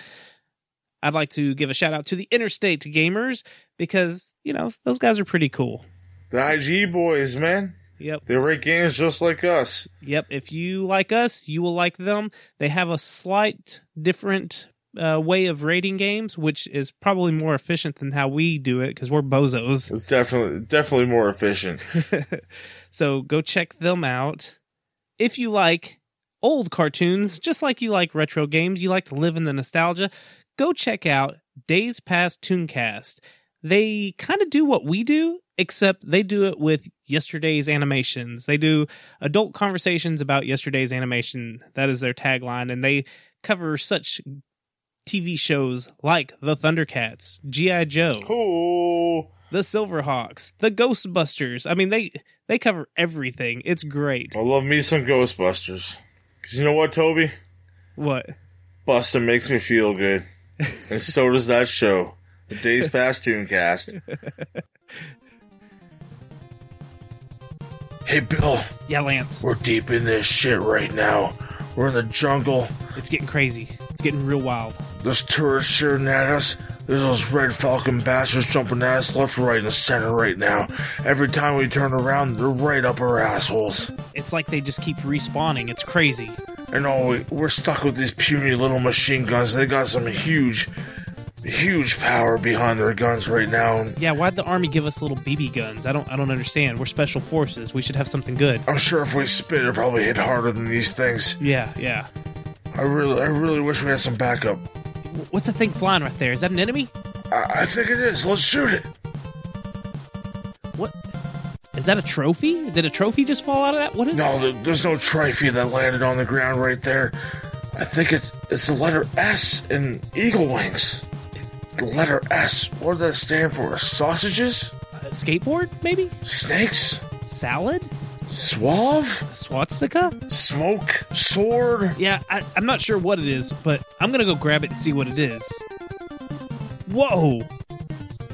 I'd 1.04 1.14
like 1.14 1.30
to 1.32 1.56
give 1.56 1.70
a 1.70 1.74
shout 1.74 1.94
out 1.94 2.06
to 2.08 2.16
the 2.16 2.28
Interstate 2.32 2.82
Gamers 2.82 3.44
because, 3.78 4.34
you 4.44 4.54
know, 4.54 4.70
those 4.86 5.00
guys 5.00 5.20
are 5.20 5.26
pretty 5.26 5.50
cool. 5.50 5.86
The 6.32 6.54
IG 6.54 6.92
boys, 6.94 7.36
man. 7.36 7.76
Yep. 8.00 8.24
They 8.26 8.36
rate 8.36 8.62
games 8.62 8.96
just 8.96 9.22
like 9.22 9.44
us. 9.44 9.88
Yep. 10.02 10.28
If 10.30 10.52
you 10.52 10.86
like 10.86 11.12
us, 11.12 11.48
you 11.48 11.62
will 11.62 11.74
like 11.74 11.98
them. 11.98 12.32
They 12.60 12.70
have 12.70 12.90
a 12.90 12.98
slight 12.98 13.82
different 14.00 14.68
uh, 14.98 15.20
way 15.20 15.46
of 15.46 15.64
rating 15.64 15.98
games, 15.98 16.38
which 16.38 16.68
is 16.68 16.92
probably 16.92 17.32
more 17.32 17.54
efficient 17.54 17.98
than 17.98 18.12
how 18.12 18.28
we 18.28 18.58
do 18.58 18.82
it 18.82 18.90
because 18.90 19.10
we're 19.10 19.22
bozos. 19.22 19.92
It's 19.92 20.06
definitely 20.06 20.66
definitely 20.66 21.08
more 21.08 21.30
efficient. 21.30 21.82
so 22.90 23.22
go 23.22 23.42
check 23.42 23.80
them 23.80 24.04
out. 24.04 24.58
If 25.18 25.38
you 25.38 25.50
like 25.52 26.00
old 26.42 26.72
cartoons, 26.72 27.40
just 27.40 27.62
like 27.62 27.82
you 27.82 27.92
like 27.92 28.16
retro 28.16 28.48
games, 28.48 28.82
you 28.82 28.90
like 28.90 29.06
to 29.06 29.16
live 29.16 29.36
in 29.36 29.46
the 29.46 29.54
nostalgia, 29.54 30.10
go 30.58 30.74
check 30.74 31.06
out 31.06 31.38
Days 31.68 32.00
Past 32.00 32.42
Tooncast. 32.42 33.20
They 33.64 34.16
kind 34.18 34.42
of 34.42 34.50
do 34.50 34.66
what 34.66 34.86
we 34.86 35.04
do, 35.04 35.40
except 35.58 36.10
they 36.10 36.24
do 36.24 36.46
it 36.46 36.60
with 36.60 36.88
yesterday's 37.06 37.70
animations. 37.70 38.46
They 38.48 38.58
do 38.58 38.88
adult 39.22 39.54
conversations 39.54 40.20
about 40.20 40.48
yesterday's 40.48 40.92
animation. 40.92 41.60
That 41.76 41.90
is 41.90 42.00
their 42.00 42.16
tagline, 42.16 42.72
and 42.72 42.84
they 42.84 43.06
cover 43.44 43.78
such 43.78 44.20
TV 45.06 45.38
shows 45.40 45.90
like 46.04 46.34
The 46.42 46.56
Thundercats, 46.56 47.40
G.I. 47.50 47.86
Joe, 47.86 48.22
Cool. 48.26 49.32
The 49.52 49.60
Silverhawks, 49.60 50.52
The 50.60 50.72
Ghostbusters. 50.72 51.70
I 51.70 51.74
mean, 51.74 51.90
they 51.90 52.12
they 52.48 52.58
cover 52.60 52.88
everything. 52.96 53.62
It's 53.66 53.84
great. 53.84 54.36
I 54.36 54.40
love 54.42 54.64
me 54.64 54.82
some 54.82 55.06
Ghostbusters. 55.06 55.96
Cause 56.44 56.54
you 56.54 56.64
know 56.64 56.74
what, 56.74 56.94
Toby? 56.94 57.32
What? 57.96 58.28
Buster 58.86 59.20
makes 59.20 59.50
me 59.50 59.60
feel 59.60 59.94
good. 59.94 60.26
and 60.90 61.02
so 61.02 61.30
does 61.30 61.48
that 61.48 61.68
show. 61.68 62.16
The 62.50 62.56
Days 62.56 62.88
Past 62.90 63.24
Tooncast. 63.24 64.02
hey 68.06 68.20
Bill, 68.22 68.60
Yeah, 68.88 69.02
Lance. 69.02 69.44
we're 69.44 69.56
deep 69.56 69.90
in 69.90 70.06
this 70.06 70.26
shit 70.26 70.60
right 70.62 70.94
now. 70.94 71.34
We're 71.76 71.88
in 71.88 71.94
the 71.94 72.04
jungle. 72.04 72.68
It's 72.98 73.10
getting 73.10 73.28
crazy. 73.28 73.68
It's 73.90 74.02
getting 74.02 74.26
real 74.26 74.42
wild. 74.42 74.74
There's 75.04 75.22
tourists 75.24 75.72
shooting 75.72 76.08
at 76.08 76.28
us. 76.30 76.58
There's 76.88 77.02
those 77.02 77.32
red 77.32 77.54
falcon 77.54 78.02
bastards 78.02 78.48
jumping 78.48 78.82
at 78.82 78.98
us 78.98 79.16
left, 79.16 79.38
right, 79.38 79.60
and 79.62 79.72
center 79.72 80.14
right 80.14 80.38
now. 80.38 80.68
Every 81.06 81.30
time 81.30 81.56
we 81.56 81.68
turn 81.68 81.94
around, 81.94 82.36
they're 82.38 82.48
right 82.50 82.84
up 82.84 83.00
our 83.00 83.20
assholes. 83.20 83.90
It's 84.14 84.34
like 84.34 84.48
they 84.48 84.60
just 84.62 84.82
keep 84.82 84.98
respawning. 84.98 85.70
It's 85.70 85.84
crazy. 85.84 86.30
And 86.74 86.86
oh, 86.86 87.08
we- 87.10 87.26
we're 87.30 87.50
stuck 87.50 87.84
with 87.84 87.96
these 87.96 88.12
puny 88.12 88.56
little 88.56 88.80
machine 88.80 89.26
guns. 89.26 89.54
They 89.54 89.66
got 89.66 89.88
some 89.88 90.08
huge, 90.08 90.68
huge 91.44 92.00
power 92.00 92.38
behind 92.38 92.80
their 92.80 92.94
guns 92.94 93.28
right 93.28 93.50
now. 93.50 93.86
Yeah, 93.98 94.12
why'd 94.12 94.36
the 94.36 94.44
army 94.44 94.68
give 94.68 94.86
us 94.86 95.02
little 95.02 95.18
BB 95.18 95.54
guns? 95.54 95.86
I 95.86 95.92
don't 95.92 96.08
I 96.12 96.16
don't 96.16 96.32
understand. 96.32 96.80
We're 96.80 96.86
special 96.86 97.22
forces. 97.22 97.74
We 97.74 97.82
should 97.82 97.96
have 97.96 98.08
something 98.08 98.36
good. 98.36 98.62
I'm 98.68 98.78
sure 98.78 99.02
if 99.02 99.14
we 99.16 99.26
spit, 99.26 99.62
it'll 99.62 99.74
probably 99.74 100.04
hit 100.04 100.18
harder 100.18 100.52
than 100.52 100.66
these 100.66 100.92
things. 100.94 101.36
Yeah, 101.42 101.72
yeah. 101.78 102.08
I 102.76 102.82
really, 102.84 103.22
I 103.22 103.26
really 103.26 103.60
wish 103.60 103.82
we 103.84 103.90
had 103.90 104.00
some 104.00 104.16
backup. 104.16 104.58
What's 105.32 105.48
that 105.48 105.56
thing 105.56 105.72
flying 105.72 106.04
right 106.04 106.18
there? 106.20 106.32
Is 106.32 106.42
that 106.42 106.52
an 106.52 106.60
enemy? 106.60 106.88
I, 107.32 107.44
I 107.62 107.66
think 107.66 107.90
it 107.90 108.00
is. 108.00 108.26
Let's 108.26 108.42
shoot 108.42 108.70
it. 108.74 108.86
What? 110.78 110.94
Is 111.76 111.86
that 111.86 111.98
a 111.98 112.02
trophy? 112.02 112.70
Did 112.72 112.86
a 112.86 112.90
trophy 112.90 113.26
just 113.26 113.44
fall 113.44 113.64
out 113.66 113.74
of 113.74 113.80
that? 113.80 113.96
What 113.96 114.08
is 114.08 114.16
that? 114.18 114.40
No, 114.40 114.52
there- 114.52 114.64
there's 114.64 114.84
no 114.84 114.96
trophy 114.96 115.50
that 115.50 115.66
landed 115.72 116.02
on 116.02 116.18
the 116.18 116.26
ground 116.26 116.62
right 116.62 116.82
there. 116.82 117.12
I 117.78 117.86
think 117.86 118.12
it's 118.14 118.32
it's 118.50 118.68
the 118.68 118.74
letter 118.74 119.06
S 119.18 119.64
in 119.70 120.02
eagle 120.16 120.48
wings. 120.48 121.02
The 121.78 121.86
letter 121.86 122.22
S. 122.30 122.68
What 122.80 122.98
does 122.98 123.00
that 123.00 123.16
stand 123.16 123.54
for? 123.54 123.78
Sausages? 123.78 124.72
A 124.94 125.06
skateboard, 125.08 125.70
maybe? 125.84 126.10
Snakes? 126.22 127.00
Salad? 127.26 127.82
Suave? 128.30 129.08
Swastika? 129.34 130.12
Smoke? 130.30 131.06
Sword? 131.14 131.98
Yeah, 131.98 132.22
I, 132.30 132.44
I'm 132.56 132.66
not 132.66 132.82
sure 132.82 132.98
what 132.98 133.20
it 133.20 133.28
is, 133.28 133.52
but 133.52 133.84
I'm 134.00 134.12
gonna 134.12 134.26
go 134.26 134.36
grab 134.36 134.64
it 134.64 134.70
and 134.72 134.80
see 134.80 134.94
what 134.94 135.08
it 135.08 135.18
is. 135.20 135.44
Whoa! 136.88 137.42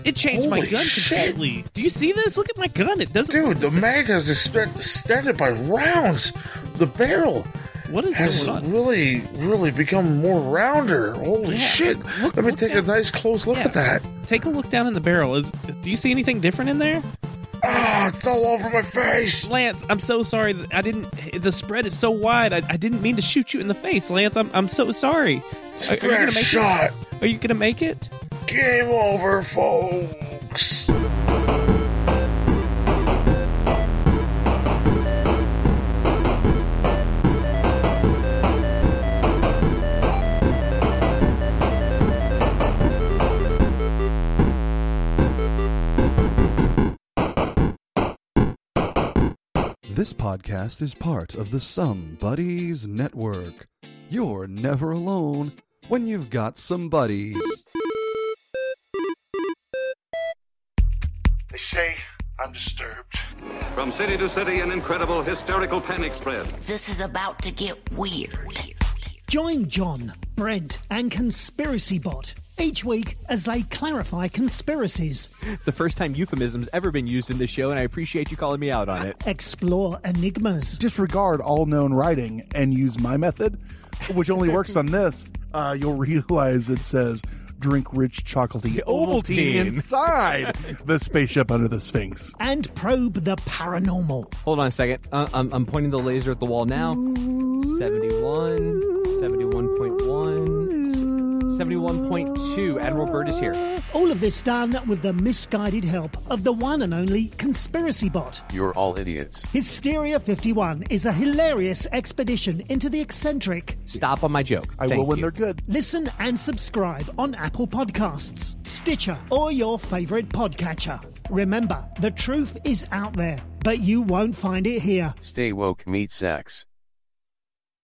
It 0.04 0.16
changed 0.16 0.50
my 0.50 0.58
Holy 0.58 0.70
gun 0.70 0.84
shit. 0.86 1.26
completely. 1.36 1.66
Do 1.74 1.82
you 1.82 1.90
see 1.90 2.12
this? 2.12 2.38
Look 2.38 2.50
at 2.50 2.58
my 2.58 2.68
gun. 2.68 3.02
It 3.02 3.12
doesn't. 3.12 3.36
Dude, 3.36 3.58
the 3.58 3.72
mag 3.72 4.06
has 4.06 4.30
extended 4.30 5.38
by 5.38 5.50
rounds. 5.52 6.32
The 6.76 6.86
barrel 6.86 7.46
what 7.90 8.06
is 8.06 8.16
has 8.18 8.44
going 8.46 8.66
on? 8.66 8.72
really, 8.72 9.22
really 9.36 9.72
become 9.72 10.18
more 10.22 10.40
rounder. 10.42 11.14
Holy 11.14 11.56
Yeah, 11.56 11.62
shit. 11.62 11.98
look- 12.22 12.36
Let 12.36 12.46
me 12.46 12.52
take 12.54 12.74
down. 12.74 12.84
a 12.84 12.88
nice 12.88 13.10
close 13.12 13.46
look 13.48 13.58
Yeah. 13.58 13.66
at 13.66 13.74
that. 13.74 14.02
Take 14.28 14.46
a 14.46 14.50
look 14.50 14.70
down 14.70 14.88
in 14.88 14.94
the 14.94 15.00
barrel. 15.02 15.36
Is 15.36 15.52
do 15.84 15.90
you 15.90 15.98
see 15.98 16.12
anything 16.12 16.40
different 16.42 16.70
in 16.70 16.80
there? 16.80 17.02
Ah, 17.64 18.10
it's 18.10 18.28
all 18.28 18.46
over 18.46 18.70
my 18.70 18.84
face. 18.84 19.48
Lance, 19.48 19.84
I'm 19.90 20.00
so 20.00 20.22
sorry. 20.22 20.56
I 20.72 20.82
didn't. 20.84 21.08
The 21.42 21.52
spread 21.52 21.86
is 21.88 21.98
so 21.98 22.12
wide. 22.12 22.54
I, 22.54 22.62
I 22.70 22.78
didn't 22.78 23.02
mean 23.02 23.16
to 23.16 23.22
shoot 23.22 23.54
you 23.54 23.60
in 23.60 23.68
the 23.68 23.74
face, 23.74 24.12
Lance. 24.12 24.38
I'm 24.38 24.52
I'm 24.54 24.68
so 24.70 24.92
sorry. 24.92 25.42
Are, 25.90 25.94
are 25.94 25.96
you 25.96 26.00
gonna 26.02 26.26
make 26.34 26.46
shot. 26.46 26.92
it? 26.92 27.24
Are 27.24 27.28
you 27.28 27.38
gonna 27.40 27.56
make 27.56 27.82
it? 27.82 28.10
Game 28.46 28.90
over, 28.90 29.42
folks. 29.44 30.88
This 50.08 50.14
podcast 50.14 50.82
is 50.82 50.94
part 50.94 51.36
of 51.36 51.52
the 51.52 51.60
Some 51.60 52.16
Buddies 52.18 52.88
Network. 52.88 53.68
You're 54.10 54.48
never 54.48 54.92
alone 54.92 55.52
when 55.90 56.08
you've 56.08 56.30
got 56.30 56.56
some 56.56 56.88
buddies. 56.88 57.36
They 61.52 61.58
say 61.58 61.96
I'm 62.40 62.54
disturbed. 62.54 63.20
From 63.74 63.92
city 63.92 64.16
to 64.16 64.30
city, 64.30 64.62
an 64.62 64.72
incredible 64.72 65.22
hysterical 65.24 65.82
panic 65.82 66.14
spread. 66.14 66.46
This 66.62 66.88
is 66.88 67.02
about 67.02 67.42
to 67.42 67.52
get 67.52 67.78
weird. 67.92 68.58
Join 69.30 69.68
John, 69.68 70.14
Brent, 70.38 70.80
and 70.90 71.12
Conspiracy 71.12 72.00
Bot 72.00 72.34
each 72.60 72.84
week 72.84 73.18
as 73.30 73.44
they 73.46 73.62
clarify 73.64 74.28
conspiracies, 74.28 75.30
It's 75.44 75.66
the 75.66 75.72
first 75.72 75.98
time 75.98 76.16
euphemism's 76.16 76.70
ever 76.74 76.92
been 76.92 77.08
used 77.08 77.30
in 77.30 77.38
this 77.38 77.50
show, 77.50 77.70
and 77.70 77.80
I 77.80 77.84
appreciate 77.84 78.32
you 78.32 78.38
calling 78.38 78.60
me 78.60 78.72
out 78.72 78.90
on 78.90 79.06
it. 79.08 79.16
explore 79.26 80.00
enigmas, 80.04 80.78
disregard 80.78 81.40
all 81.42 81.66
known 81.66 81.94
writing 81.94 82.48
and 82.56 82.74
use 82.74 83.00
my 83.00 83.18
method, 83.18 83.60
which 84.14 84.30
only 84.30 84.50
works 84.50 84.76
on 84.76 84.88
this, 84.88 85.28
uh, 85.54 85.76
you'll 85.80 85.96
realize 85.96 86.70
it 86.70 86.80
says 86.82 87.22
drink 87.60 87.88
rich 87.94 88.24
chocolatey 88.24 88.84
Ovaltine 88.86 89.24
Ovaltine. 89.24 89.66
inside 89.66 90.54
the 90.86 91.00
spaceship 91.00 91.50
under 91.50 91.68
the 91.68 91.80
Sphinx. 91.80 92.32
and 92.40 92.74
probe 92.76 93.16
the 93.24 93.36
paranormal. 93.38 94.32
Hold 94.44 94.60
on 94.60 94.68
a 94.68 94.72
second. 94.72 95.00
Uh, 95.12 95.28
I'm, 95.34 95.52
I'm 95.52 95.66
pointing 95.66 95.90
the 95.90 95.98
laser 96.00 96.30
at 96.32 96.40
the 96.40 96.46
wall 96.46 96.66
now. 96.66 96.94
71, 96.94 98.84
71.1, 99.22 100.17
71.2. 101.58 102.82
Admiral 102.82 103.08
Byrd 103.08 103.30
is 103.30 103.40
here. 103.40 103.54
All 103.94 104.12
of 104.12 104.20
this 104.20 104.42
done 104.42 104.80
with 104.88 105.02
the 105.02 105.14
misguided 105.14 105.84
help 105.84 106.16
of 106.30 106.44
the 106.44 106.52
one 106.52 106.84
and 106.84 106.94
only 106.94 107.28
Conspiracy 107.38 108.10
Bot. 108.10 108.42
You're 108.54 108.74
all 108.74 108.98
idiots. 109.00 109.44
Hysteria 109.52 110.20
51 110.20 110.84
is 110.90 111.06
a 111.06 111.12
hilarious 111.12 111.88
expedition 111.92 112.62
into 112.70 112.90
the 112.90 113.00
eccentric. 113.00 113.78
Stop 113.86 114.24
on 114.24 114.32
my 114.32 114.44
joke. 114.44 114.76
I 114.78 114.88
Thank 114.88 115.00
will 115.00 115.08
when 115.08 115.18
you. 115.18 115.22
they're 115.24 115.32
good. 115.32 115.62
Listen 115.68 116.10
and 116.20 116.40
subscribe 116.40 117.10
on 117.18 117.34
Apple 117.36 117.68
Podcasts, 117.68 118.66
Stitcher, 118.68 119.18
or 119.32 119.52
your 119.52 119.80
favorite 119.80 120.30
podcatcher. 120.30 121.04
Remember, 121.30 121.84
the 122.00 122.12
truth 122.12 122.58
is 122.64 122.86
out 122.92 123.14
there, 123.14 123.40
but 123.64 123.80
you 123.80 124.02
won't 124.02 124.36
find 124.36 124.68
it 124.68 124.82
here. 124.82 125.14
Stay 125.22 125.54
woke, 125.54 125.88
meet 125.88 126.12
sex. 126.12 126.66